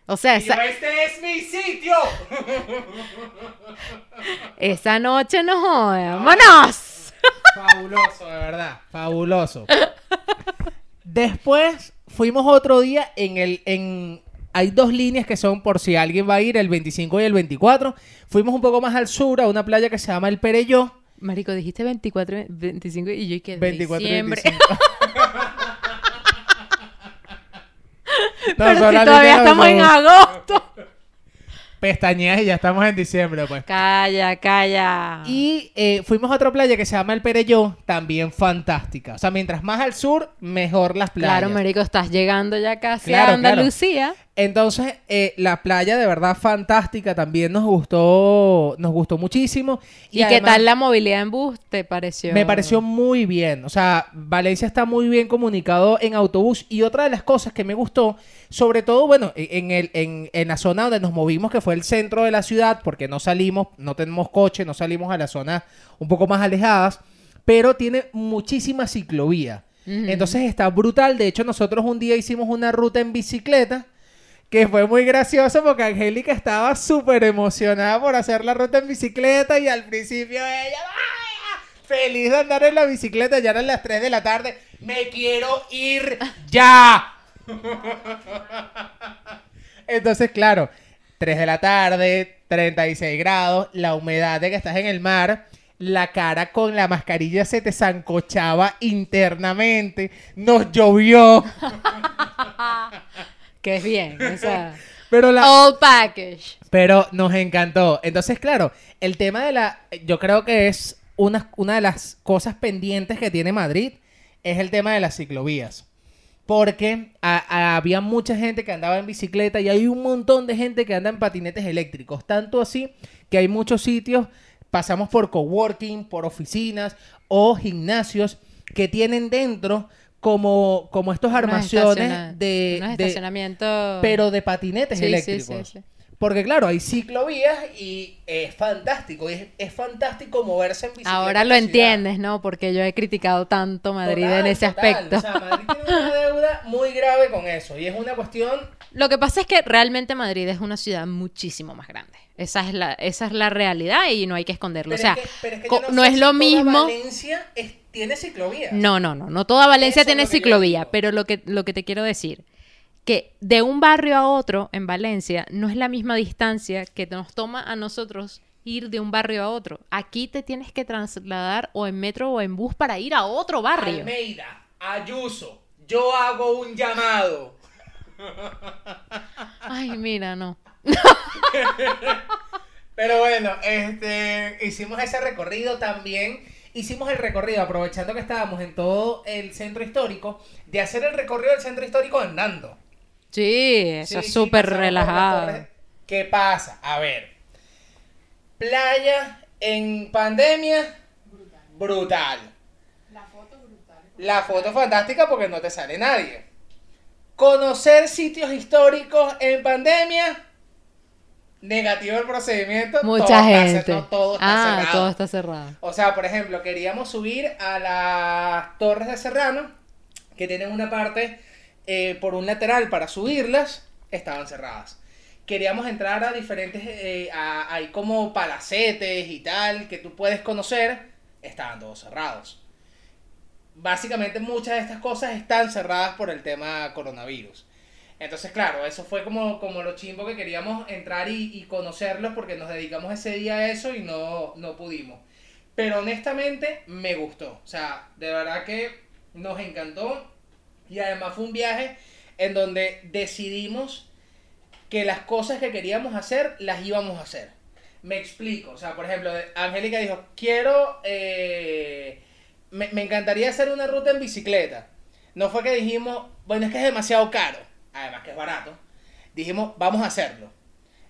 O 0.07 0.17
sea, 0.17 0.37
yo, 0.39 0.53
esa, 0.53 0.65
este 0.65 1.05
es 1.05 1.21
mi 1.21 1.39
sitio. 1.41 1.93
esa 4.57 4.99
noche 4.99 5.41
no 5.43 5.61
joda. 5.61 6.15
¡Vámonos! 6.15 7.13
Fabuloso, 7.55 8.25
de 8.25 8.37
verdad. 8.37 8.79
Fabuloso. 8.91 9.65
Después 11.03 11.93
fuimos 12.07 12.45
otro 12.45 12.81
día 12.81 13.11
en 13.15 13.37
el. 13.37 13.61
En, 13.65 14.21
hay 14.53 14.71
dos 14.71 14.91
líneas 14.91 15.25
que 15.25 15.37
son 15.37 15.61
por 15.61 15.79
si 15.79 15.95
alguien 15.95 16.29
va 16.29 16.35
a 16.35 16.41
ir, 16.41 16.57
el 16.57 16.69
25 16.69 17.19
y 17.21 17.23
el 17.23 17.33
24. 17.33 17.95
Fuimos 18.27 18.55
un 18.55 18.61
poco 18.61 18.81
más 18.81 18.95
al 18.95 19.07
sur, 19.07 19.41
a 19.41 19.47
una 19.47 19.65
playa 19.65 19.89
que 19.89 19.99
se 19.99 20.07
llama 20.07 20.29
El 20.29 20.39
Pereyó. 20.39 20.93
Marico, 21.19 21.51
dijiste 21.51 21.83
24, 21.83 22.39
y 22.39 22.45
25 22.49 23.09
y 23.11 23.27
yo 23.27 23.43
que 23.43 23.57
24 23.57 24.01
y 24.01 24.09
diciembre. 24.09 24.41
25. 24.43 24.77
Pero 28.57 28.91
si 28.91 29.05
todavía 29.05 29.37
estamos 29.37 29.67
en 29.67 29.81
agosto. 29.81 30.63
Pestañeas 31.79 32.41
y 32.41 32.45
ya 32.45 32.55
estamos 32.55 32.83
en 32.85 32.95
diciembre, 32.95 33.45
pues. 33.47 33.63
Calla, 33.63 34.37
calla. 34.37 35.21
Y 35.25 35.71
eh, 35.75 36.01
fuimos 36.03 36.31
a 36.31 36.35
otra 36.35 36.51
playa 36.51 36.75
que 36.77 36.85
se 36.85 36.95
llama 36.95 37.13
El 37.13 37.21
Pereyó, 37.21 37.77
también 37.85 38.31
fantástica. 38.31 39.13
O 39.13 39.17
sea, 39.17 39.29
mientras 39.29 39.61
más 39.61 39.81
al 39.81 39.93
sur, 39.93 40.31
mejor 40.39 40.95
las 40.95 41.11
playas. 41.11 41.37
Claro, 41.37 41.53
marico, 41.53 41.81
estás 41.81 42.09
llegando 42.09 42.57
ya 42.57 42.79
casi 42.79 43.11
Claro, 43.11 43.33
a 43.33 43.37
claro. 43.37 43.61
Entonces, 44.37 44.95
eh, 45.07 45.33
la 45.37 45.63
playa 45.63 45.97
de 45.97 46.05
verdad 46.05 46.35
fantástica 46.35 47.15
también 47.15 47.53
nos 47.53 47.63
gustó, 47.63 48.75
nos 48.77 48.91
gustó 48.91 49.17
muchísimo. 49.17 49.79
¿Y, 50.11 50.17
qué 50.17 50.25
además, 50.25 50.55
tal 50.55 50.65
la 50.65 50.75
movilidad 50.75 51.21
en 51.21 51.31
bus 51.31 51.57
te 51.69 51.85
pareció? 51.85 52.33
Me 52.33 52.45
pareció 52.45 52.81
muy 52.81 53.25
bien. 53.25 53.63
O 53.63 53.69
sea, 53.69 54.07
Valencia 54.11 54.67
está 54.67 54.83
muy 54.83 55.07
bien 55.07 55.29
comunicado 55.29 55.97
en 56.01 56.15
autobús. 56.15 56.65
Y 56.67 56.81
otra 56.81 57.05
de 57.05 57.11
las 57.11 57.23
cosas 57.23 57.53
que 57.53 57.63
me 57.63 57.75
gustó, 57.75 58.17
sobre 58.49 58.83
todo, 58.83 59.07
bueno, 59.07 59.31
e, 59.37 59.57
en, 59.57 59.71
el, 59.71 59.89
en, 59.93 60.29
en 60.33 60.49
la 60.49 60.57
zona 60.57 60.83
donde 60.83 60.99
nos 60.99 61.13
movimos, 61.13 61.49
que 61.49 61.61
fue 61.61 61.73
el 61.73 61.83
centro 61.83 62.25
de 62.25 62.31
la 62.31 62.43
ciudad, 62.43 62.81
porque 62.83 63.07
no 63.07 63.21
salimos, 63.21 63.67
no 63.77 63.95
tenemos 63.95 64.29
coche, 64.31 64.65
no 64.65 64.73
salimos 64.73 65.13
a 65.13 65.17
las 65.17 65.31
zonas 65.31 65.63
un 65.97 66.09
poco 66.09 66.27
más 66.27 66.41
alejadas, 66.41 66.99
pero 67.45 67.77
tiene 67.77 68.05
muchísima 68.11 68.85
ciclovía. 68.87 69.63
Entonces 69.87 70.41
está 70.43 70.67
brutal. 70.69 71.17
De 71.17 71.27
hecho, 71.27 71.43
nosotros 71.43 71.85
un 71.85 71.99
día 71.99 72.15
hicimos 72.15 72.49
una 72.49 72.71
ruta 72.71 72.99
en 72.99 73.13
bicicleta. 73.13 73.85
Que 74.55 74.69
fue 74.69 74.87
muy 74.87 75.03
gracioso 75.03 75.61
porque 75.61 75.83
Angélica 75.83 76.31
estaba 76.31 76.73
súper 76.77 77.25
emocionada 77.25 77.99
por 77.99 78.15
hacer 78.15 78.45
la 78.45 78.53
ruta 78.53 78.77
en 78.77 78.87
bicicleta 78.87 79.59
y 79.59 79.67
al 79.67 79.83
principio 79.83 80.37
ella 80.37 80.77
¡ah! 80.87 81.59
feliz 81.85 82.31
de 82.31 82.37
andar 82.37 82.63
en 82.63 82.75
la 82.75 82.85
bicicleta, 82.85 83.39
ya 83.39 83.49
eran 83.49 83.67
las 83.67 83.83
3 83.83 84.01
de 84.01 84.09
la 84.09 84.23
tarde, 84.23 84.57
me 84.79 85.09
quiero 85.09 85.49
ir 85.71 86.17
ya. 86.49 87.15
Entonces, 89.87 90.31
claro, 90.31 90.69
3 91.17 91.37
de 91.37 91.45
la 91.45 91.57
tarde, 91.57 92.37
36 92.47 93.19
grados, 93.19 93.67
la 93.73 93.93
humedad 93.93 94.39
de 94.39 94.51
que 94.51 94.55
estás 94.55 94.77
en 94.77 94.85
el 94.85 95.01
mar, 95.01 95.47
la 95.79 96.13
cara 96.13 96.53
con 96.53 96.77
la 96.77 96.87
mascarilla 96.87 97.43
se 97.43 97.59
te 97.59 97.73
zancochaba 97.73 98.77
internamente, 98.79 100.11
nos 100.37 100.71
llovió, 100.71 101.43
Que 103.65 103.77
es 103.77 103.83
bien, 103.83 104.21
o 104.21 104.37
sea, 104.37 104.75
pero 105.09 105.31
la... 105.31 105.51
all 105.51 105.77
package. 105.79 106.57
Pero 106.69 107.07
nos 107.11 107.33
encantó. 107.33 107.99
Entonces, 108.03 108.37
claro, 108.39 108.71
el 109.01 109.17
tema 109.17 109.43
de 109.43 109.51
la... 109.53 109.79
Yo 110.05 110.19
creo 110.19 110.45
que 110.45 110.67
es 110.67 111.01
una, 111.15 111.49
una 111.57 111.73
de 111.75 111.81
las 111.81 112.17
cosas 112.21 112.53
pendientes 112.55 113.17
que 113.17 113.31
tiene 113.31 113.51
Madrid, 113.51 113.93
es 114.43 114.59
el 114.59 114.69
tema 114.69 114.93
de 114.93 114.99
las 114.99 115.15
ciclovías. 115.17 115.87
Porque 116.45 117.13
a- 117.23 117.43
a- 117.49 117.75
había 117.77 118.01
mucha 118.01 118.35
gente 118.37 118.63
que 118.63 118.71
andaba 118.71 118.99
en 118.99 119.07
bicicleta 119.07 119.59
y 119.59 119.69
hay 119.69 119.87
un 119.87 120.03
montón 120.03 120.45
de 120.45 120.55
gente 120.55 120.85
que 120.85 120.93
anda 120.93 121.09
en 121.09 121.17
patinetes 121.17 121.65
eléctricos. 121.65 122.27
Tanto 122.27 122.61
así 122.61 122.93
que 123.31 123.39
hay 123.39 123.47
muchos 123.47 123.81
sitios, 123.81 124.27
pasamos 124.69 125.09
por 125.09 125.31
coworking, 125.31 126.05
por 126.05 126.23
oficinas 126.25 126.95
o 127.27 127.55
gimnasios 127.55 128.37
que 128.75 128.87
tienen 128.87 129.31
dentro 129.31 129.89
como, 130.25 130.89
como 130.91 131.13
estos 131.13 131.29
Unos 131.29 131.37
armaciones 131.43 132.39
de, 132.39 132.79
unos 132.81 132.97
de- 132.97 133.03
estacionamientos. 133.03 133.99
pero 134.01 134.31
de 134.31 134.41
patinetes 134.41 134.97
Sí, 134.97 135.05
eléctricos. 135.05 135.69
sí, 135.69 135.77
sí. 135.79 135.85
Porque 136.17 136.43
claro, 136.43 136.65
hay 136.65 136.79
ciclovías 136.79 137.57
y 137.79 138.17
es 138.25 138.55
fantástico. 138.55 139.29
y 139.29 139.33
Es, 139.33 139.47
es 139.59 139.71
fantástico 139.73 140.43
moverse 140.43 140.87
en 140.87 140.93
bicicleta. 140.93 141.15
Ahora 141.15 141.43
lo 141.43 141.53
entiendes, 141.53 142.17
¿no? 142.17 142.41
Porque 142.41 142.73
yo 142.73 142.81
he 142.81 142.93
criticado 142.95 143.45
tanto 143.45 143.93
Madrid 143.93 144.23
Total, 144.23 144.39
en 144.39 144.45
ese 144.47 144.67
total. 144.69 144.85
aspecto. 144.93 145.17
O 145.17 145.21
sea, 145.21 145.33
Madrid 145.33 145.65
tiene 145.83 145.99
una 145.99 146.15
deuda 146.21 146.61
muy 146.65 146.91
grave 146.93 147.29
con 147.29 147.45
eso. 147.45 147.77
Y 147.77 147.85
es 147.85 147.95
una 147.95 148.15
cuestión... 148.15 148.59
Lo 148.93 149.09
que 149.09 149.17
pasa 149.19 149.41
es 149.41 149.45
que 149.47 149.61
realmente 149.61 150.15
Madrid 150.15 150.47
es 150.47 150.59
una 150.59 150.77
ciudad 150.77 151.05
muchísimo 151.05 151.75
más 151.75 151.87
grande. 151.87 152.17
Esa 152.37 152.65
es 152.67 152.73
la, 152.73 152.93
esa 152.93 153.27
es 153.27 153.31
la 153.31 153.49
realidad 153.51 154.09
y 154.11 154.25
no 154.25 154.33
hay 154.35 154.45
que 154.45 154.53
esconderlo. 154.53 154.95
Pero 154.95 155.09
o 155.11 155.13
sea, 155.15 155.21
es 155.21 155.29
que- 155.29 155.29
pero 155.41 155.55
es 155.57 155.61
que 155.63 155.91
no, 155.93 156.01
sé 156.01 156.07
es 156.07 156.13
si 156.15 156.19
lo 156.19 156.33
mismo. 156.33 156.83
Valencia 156.85 157.45
es- 157.55 157.73
tiene 157.95 158.15
ciclovías. 158.17 158.73
No, 158.73 158.99
no, 158.99 159.15
no. 159.15 159.29
No 159.29 159.45
toda 159.45 159.67
Valencia 159.67 160.01
Eso 160.01 160.07
tiene 160.07 160.27
ciclovía, 160.27 160.91
pero 160.91 161.11
lo 161.11 161.23
que, 161.25 161.41
lo 161.45 161.63
que 161.63 161.73
te 161.73 161.85
quiero 161.85 162.03
decir, 162.03 162.43
que 163.05 163.33
de 163.39 163.61
un 163.61 163.79
barrio 163.79 164.17
a 164.17 164.27
otro 164.27 164.69
en 164.73 164.85
Valencia 164.85 165.45
no 165.49 165.69
es 165.69 165.77
la 165.77 165.87
misma 165.87 166.15
distancia 166.15 166.85
que 166.85 167.07
nos 167.07 167.33
toma 167.33 167.63
a 167.63 167.77
nosotros 167.77 168.41
ir 168.65 168.89
de 168.89 168.99
un 168.99 169.11
barrio 169.11 169.43
a 169.43 169.49
otro. 169.49 169.79
Aquí 169.91 170.27
te 170.27 170.43
tienes 170.43 170.73
que 170.73 170.83
trasladar 170.83 171.69
o 171.73 171.87
en 171.87 171.97
metro 171.99 172.31
o 172.31 172.41
en 172.41 172.57
bus 172.57 172.75
para 172.75 172.99
ir 172.99 173.13
a 173.13 173.25
otro 173.25 173.61
barrio. 173.61 173.99
Almeida, 173.99 174.67
Ayuso, 174.79 175.61
yo 175.87 176.13
hago 176.15 176.59
un 176.59 176.75
llamado. 176.75 177.55
Ay, 179.61 179.91
mira, 179.91 180.35
no. 180.35 180.57
Pero 182.95 183.19
bueno, 183.19 183.51
este, 183.63 184.57
hicimos 184.61 184.99
ese 184.99 185.21
recorrido 185.21 185.77
también. 185.77 186.43
Hicimos 186.75 187.09
el 187.09 187.17
recorrido, 187.17 187.61
aprovechando 187.61 188.13
que 188.13 188.19
estábamos 188.19 188.59
en 188.59 188.75
todo 188.75 189.23
el 189.25 189.53
centro 189.53 189.81
histórico, 189.81 190.43
de 190.65 190.81
hacer 190.81 191.05
el 191.05 191.13
recorrido 191.13 191.53
del 191.53 191.61
centro 191.61 191.85
histórico 191.85 192.19
andando. 192.19 192.77
Sí, 193.31 193.87
eso 193.87 194.21
Sí, 194.21 194.27
es 194.27 194.33
súper 194.33 194.65
relajado. 194.65 195.65
¿Qué 196.05 196.25
pasa? 196.25 196.77
A 196.81 196.99
ver. 196.99 197.33
Playa 198.57 199.41
en 199.61 200.11
pandemia, 200.11 200.99
brutal. 201.77 202.39
La 204.17 204.43
foto 204.43 204.73
fantástica 204.73 205.29
porque 205.29 205.47
no 205.47 205.61
te 205.61 205.69
sale 205.69 205.97
nadie. 205.97 206.43
Conocer 207.37 208.09
sitios 208.09 208.51
históricos 208.51 209.33
en 209.39 209.63
pandemia, 209.63 210.45
negativo 211.61 212.17
el 212.17 212.25
procedimiento. 212.25 212.99
todo 213.01 213.11
Mucha 213.11 213.23
está 213.23 213.43
gente. 213.43 213.91
no, 213.93 214.03
todo 214.05 214.33
está 214.35 214.45
ah, 214.47 214.77
cerrado. 214.77 214.97
todo 214.97 215.09
está 215.09 215.27
cerrado. 215.27 215.71
O 215.81 215.93
sea, 215.93 216.15
por 216.15 216.25
ejemplo, 216.25 216.61
queríamos 216.61 217.09
subir 217.09 217.47
a 217.59 217.79
las 217.79 218.77
torres 218.77 219.07
de 219.07 219.17
Serrano, 219.17 219.71
que 220.37 220.47
tienen 220.47 220.71
una 220.71 220.89
parte 220.89 221.39
eh, 221.87 222.17
por 222.19 222.35
un 222.35 222.45
lateral 222.45 222.89
para 222.89 223.07
subirlas, 223.07 223.87
estaban 224.11 224.47
cerradas. 224.47 224.99
Queríamos 225.45 225.85
entrar 225.87 226.23
a 226.23 226.31
diferentes, 226.33 226.81
eh, 226.85 227.29
a- 227.33 227.73
hay 227.73 227.87
como 227.89 228.33
palacetes 228.33 229.27
y 229.29 229.39
tal, 229.41 229.87
que 229.87 229.99
tú 229.99 230.15
puedes 230.15 230.41
conocer, 230.41 231.11
estaban 231.43 231.79
todos 231.79 231.99
cerrados. 231.99 232.61
Básicamente 233.75 234.39
muchas 234.39 234.75
de 234.75 234.79
estas 234.79 234.99
cosas 234.99 235.33
están 235.35 235.69
cerradas 235.69 236.15
por 236.15 236.29
el 236.29 236.41
tema 236.41 236.93
coronavirus. 236.93 237.65
Entonces, 238.19 238.51
claro, 238.51 238.85
eso 238.85 239.03
fue 239.03 239.23
como, 239.23 239.59
como 239.59 239.83
lo 239.83 239.95
chimbo 239.95 240.25
que 240.25 240.35
queríamos 240.37 240.89
entrar 240.89 241.29
y, 241.29 241.51
y 241.57 241.63
conocerlos 241.65 242.33
porque 242.33 242.55
nos 242.55 242.69
dedicamos 242.69 243.13
ese 243.13 243.31
día 243.35 243.57
a 243.57 243.71
eso 243.71 243.93
y 243.93 243.99
no, 244.03 244.53
no 244.55 244.77
pudimos. 244.77 245.19
Pero 245.75 245.99
honestamente 245.99 246.83
me 246.87 247.15
gustó. 247.15 247.59
O 247.63 247.67
sea, 247.67 248.09
de 248.17 248.27
verdad 248.31 248.63
que 248.63 248.89
nos 249.33 249.59
encantó. 249.59 250.31
Y 250.89 250.99
además 250.99 251.35
fue 251.35 251.45
un 251.45 251.53
viaje 251.53 251.97
en 252.37 252.53
donde 252.53 253.01
decidimos 253.11 254.09
que 254.89 255.03
las 255.05 255.19
cosas 255.21 255.59
que 255.59 255.71
queríamos 255.71 256.15
hacer 256.15 256.55
las 256.59 256.85
íbamos 256.85 257.17
a 257.19 257.23
hacer. 257.23 257.49
Me 258.03 258.17
explico. 258.17 258.71
O 258.71 258.77
sea, 258.77 258.95
por 258.95 259.05
ejemplo, 259.05 259.31
Angélica 259.55 259.99
dijo, 259.99 260.23
quiero... 260.35 261.01
eh, 261.03 262.21
me, 262.71 262.89
me 262.93 263.03
encantaría 263.03 263.49
hacer 263.49 263.69
una 263.71 263.87
ruta 263.87 264.11
en 264.11 264.19
bicicleta. 264.19 264.87
No 265.33 265.49
fue 265.49 265.63
que 265.63 265.75
dijimos, 265.75 266.27
bueno, 266.45 266.65
es 266.67 266.71
que 266.71 266.77
es 266.79 266.83
demasiado 266.85 267.29
caro. 267.31 267.57
Además 267.95 268.23
que 268.23 268.31
es 268.31 268.37
barato. 268.37 268.73
Dijimos, 269.33 269.73
vamos 269.77 270.01
a 270.01 270.07
hacerlo. 270.07 270.49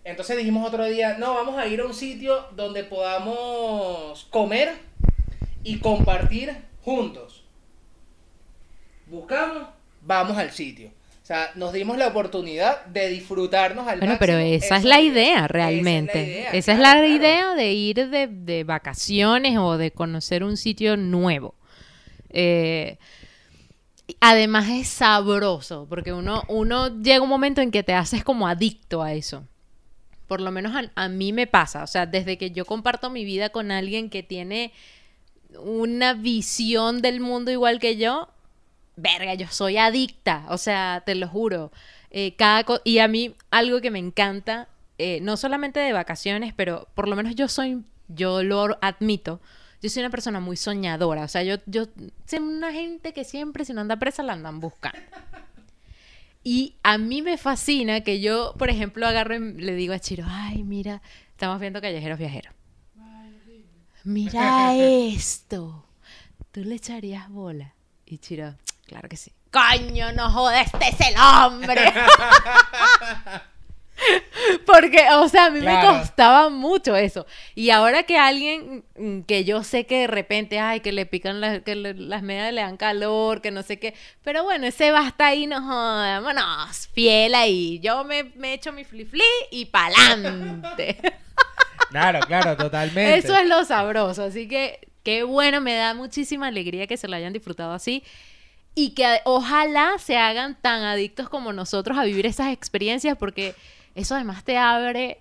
Entonces 0.03 0.37
dijimos 0.37 0.67
otro 0.67 0.85
día, 0.85 1.17
no, 1.17 1.33
vamos 1.33 1.57
a 1.57 1.65
ir 1.67 1.81
a 1.81 1.85
un 1.85 1.93
sitio 1.93 2.45
donde 2.55 2.83
podamos 2.83 4.25
comer 4.29 4.73
y 5.63 5.79
compartir 5.79 6.55
juntos. 6.83 7.43
Buscamos, 9.07 9.67
vamos 10.01 10.37
al 10.37 10.51
sitio. 10.51 10.89
O 11.23 11.25
sea, 11.27 11.49
nos 11.55 11.73
dimos 11.73 11.97
la 11.97 12.07
oportunidad 12.09 12.85
de 12.85 13.09
disfrutarnos 13.09 13.87
al 13.87 13.97
Bueno, 13.97 14.17
pero 14.19 14.33
máximo 14.33 14.55
esa 14.57 14.77
es 14.77 14.83
la 14.83 15.01
idea 15.01 15.47
realmente. 15.47 16.23
idea, 16.23 16.51
Esa 16.51 16.73
es 16.73 16.79
la 16.79 16.91
claro. 16.93 17.07
idea 17.07 17.55
de 17.55 17.73
ir 17.73 18.09
de, 18.09 18.27
de 18.27 18.63
vacaciones 18.63 19.57
o 19.57 19.77
de 19.79 19.89
conocer 19.89 20.43
un 20.43 20.55
sitio 20.55 20.97
nuevo. 20.97 21.55
Eh, 22.29 22.97
además 24.19 24.69
es 24.69 24.87
sabroso, 24.87 25.87
porque 25.89 26.13
uno, 26.13 26.43
uno 26.47 27.01
llega 27.01 27.21
un 27.21 27.29
momento 27.29 27.61
en 27.61 27.71
que 27.71 27.83
te 27.83 27.93
haces 27.93 28.23
como 28.23 28.47
adicto 28.47 29.01
a 29.01 29.13
eso. 29.13 29.43
Por 30.27 30.41
lo 30.41 30.51
menos 30.51 30.75
a, 30.75 30.91
a 30.95 31.07
mí 31.07 31.33
me 31.33 31.47
pasa. 31.47 31.83
O 31.83 31.87
sea, 31.87 32.05
desde 32.05 32.37
que 32.37 32.51
yo 32.51 32.65
comparto 32.65 33.09
mi 33.09 33.25
vida 33.25 33.49
con 33.49 33.71
alguien 33.71 34.09
que 34.09 34.23
tiene 34.23 34.73
una 35.59 36.13
visión 36.13 37.01
del 37.01 37.19
mundo 37.19 37.51
igual 37.51 37.79
que 37.79 37.97
yo, 37.97 38.29
verga, 38.95 39.33
yo 39.35 39.47
soy 39.49 39.77
adicta. 39.77 40.45
O 40.49 40.57
sea, 40.57 41.03
te 41.05 41.15
lo 41.15 41.27
juro. 41.27 41.71
Eh, 42.11 42.35
cada 42.37 42.65
y 42.83 42.99
a 42.99 43.07
mí 43.07 43.35
algo 43.51 43.81
que 43.81 43.91
me 43.91 43.99
encanta, 43.99 44.69
eh, 44.97 45.19
no 45.21 45.37
solamente 45.37 45.79
de 45.79 45.93
vacaciones, 45.93 46.53
pero 46.55 46.87
por 46.95 47.07
lo 47.07 47.15
menos 47.15 47.35
yo 47.35 47.47
soy, 47.47 47.83
yo 48.07 48.43
lo 48.43 48.77
admito, 48.81 49.41
yo 49.85 49.89
soy 49.91 50.01
una 50.01 50.09
persona 50.09 50.39
muy 50.39 50.57
soñadora. 50.57 51.23
O 51.23 51.27
sea, 51.27 51.43
yo, 51.43 51.57
yo 51.67 51.85
soy 52.25 52.39
una 52.39 52.73
gente 52.73 53.13
que 53.13 53.23
siempre 53.23 53.65
si 53.65 53.73
no 53.73 53.81
anda 53.81 53.97
presa 53.97 54.23
la 54.23 54.33
andan 54.33 54.59
buscando. 54.59 54.97
Y 56.43 56.77
a 56.81 56.97
mí 56.97 57.21
me 57.21 57.37
fascina 57.37 58.01
que 58.01 58.19
yo, 58.19 58.55
por 58.57 58.71
ejemplo, 58.71 59.05
agarro 59.05 59.35
y 59.35 59.53
le 59.53 59.75
digo 59.75 59.93
a 59.93 59.99
Chiro, 59.99 60.25
ay, 60.27 60.63
mira, 60.63 61.03
estamos 61.29 61.59
viendo 61.59 61.81
Callejeros 61.81 62.17
Viajeros. 62.17 62.51
Mira 64.03 64.75
esto. 64.75 65.85
¿Tú 66.51 66.63
le 66.63 66.73
echarías 66.73 67.29
bola? 67.29 67.75
Y 68.07 68.17
Chiro, 68.17 68.55
claro 68.87 69.07
que 69.07 69.17
sí. 69.17 69.31
Coño, 69.51 70.13
no 70.13 70.31
jodas, 70.31 70.65
este 70.73 70.89
es 70.89 71.09
el 71.09 71.15
hombre. 71.19 71.93
Porque, 74.65 75.05
o 75.13 75.27
sea, 75.29 75.45
a 75.45 75.49
mí 75.49 75.59
Claro. 75.61 75.93
me 75.93 75.99
costaba 75.99 76.49
mucho 76.49 76.95
eso. 76.95 77.25
Y 77.55 77.69
ahora 77.69 78.03
que 78.03 78.17
alguien 78.17 78.83
mm, 78.97 79.21
que 79.21 79.43
yo 79.45 79.63
sé 79.63 79.85
que 79.85 80.01
de 80.01 80.07
repente, 80.07 80.59
ay, 80.59 80.81
que 80.81 80.91
le 80.91 81.05
pican 81.05 81.39
las, 81.41 81.61
que 81.61 81.75
le- 81.75 81.93
las 81.93 82.21
medias 82.23 82.51
le 82.53 82.61
dan 82.61 82.77
calor, 82.77 83.41
que 83.41 83.51
no 83.51 83.63
sé 83.63 83.79
qué. 83.79 83.93
Pero 84.23 84.43
bueno, 84.43 84.67
ese 84.67 84.91
va 84.91 84.99
hasta 85.07 85.27
ahí, 85.27 85.47
no 85.47 85.55
vámonos, 85.65 86.87
fiel 86.93 87.35
ahí. 87.35 87.79
Yo 87.79 88.03
me, 88.03 88.23
me 88.35 88.53
echo 88.53 88.71
mi 88.73 88.83
flip 88.83 89.13
y 89.51 89.65
pa'lante. 89.65 90.97
Claro, 91.91 92.19
claro, 92.21 92.57
totalmente. 92.57 93.17
Eso 93.17 93.37
es 93.37 93.47
lo 93.47 93.63
sabroso. 93.63 94.23
Así 94.23 94.47
que 94.47 94.79
qué 95.03 95.23
bueno, 95.23 95.61
me 95.61 95.75
da 95.75 95.93
muchísima 95.93 96.47
alegría 96.47 96.87
que 96.87 96.97
se 96.97 97.07
lo 97.07 97.15
hayan 97.15 97.31
disfrutado 97.31 97.71
así. 97.73 98.03
Y 98.73 98.89
que 98.95 99.21
ojalá 99.23 99.93
se 99.99 100.17
hagan 100.17 100.59
tan 100.59 100.83
adictos 100.83 101.29
como 101.29 101.53
nosotros 101.53 101.97
a 101.97 102.03
vivir 102.03 102.25
esas 102.25 102.51
experiencias, 102.51 103.15
porque 103.17 103.55
eso 103.95 104.15
además 104.15 104.43
te 104.43 104.57
abre, 104.57 105.19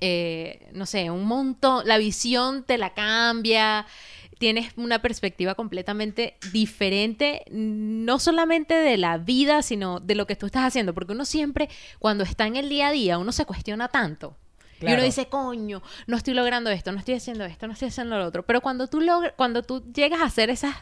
eh, 0.00 0.68
no 0.72 0.84
sé, 0.86 1.10
un 1.10 1.24
montón, 1.24 1.86
la 1.86 1.96
visión 1.98 2.64
te 2.64 2.76
la 2.76 2.92
cambia, 2.92 3.86
tienes 4.38 4.72
una 4.76 5.00
perspectiva 5.00 5.54
completamente 5.54 6.36
diferente, 6.52 7.44
no 7.50 8.18
solamente 8.18 8.74
de 8.74 8.98
la 8.98 9.18
vida, 9.18 9.62
sino 9.62 10.00
de 10.00 10.14
lo 10.14 10.26
que 10.26 10.36
tú 10.36 10.46
estás 10.46 10.64
haciendo, 10.64 10.92
porque 10.92 11.12
uno 11.12 11.24
siempre, 11.24 11.68
cuando 11.98 12.24
está 12.24 12.46
en 12.46 12.56
el 12.56 12.68
día 12.68 12.88
a 12.88 12.92
día, 12.92 13.18
uno 13.18 13.32
se 13.32 13.46
cuestiona 13.46 13.88
tanto. 13.88 14.36
Y 14.80 14.92
uno 14.92 15.02
dice, 15.02 15.26
coño, 15.26 15.82
no 16.06 16.16
estoy 16.16 16.34
logrando 16.34 16.68
esto, 16.68 16.92
no 16.92 16.98
estoy 16.98 17.14
haciendo 17.14 17.44
esto, 17.44 17.66
no 17.66 17.72
estoy 17.72 17.88
haciendo 17.88 18.18
lo 18.18 18.26
otro. 18.26 18.44
Pero 18.44 18.60
cuando 18.60 18.86
tú 18.86 19.00
cuando 19.36 19.62
tú 19.62 19.82
llegas 19.94 20.20
a 20.20 20.26
hacer 20.26 20.50
esas, 20.50 20.76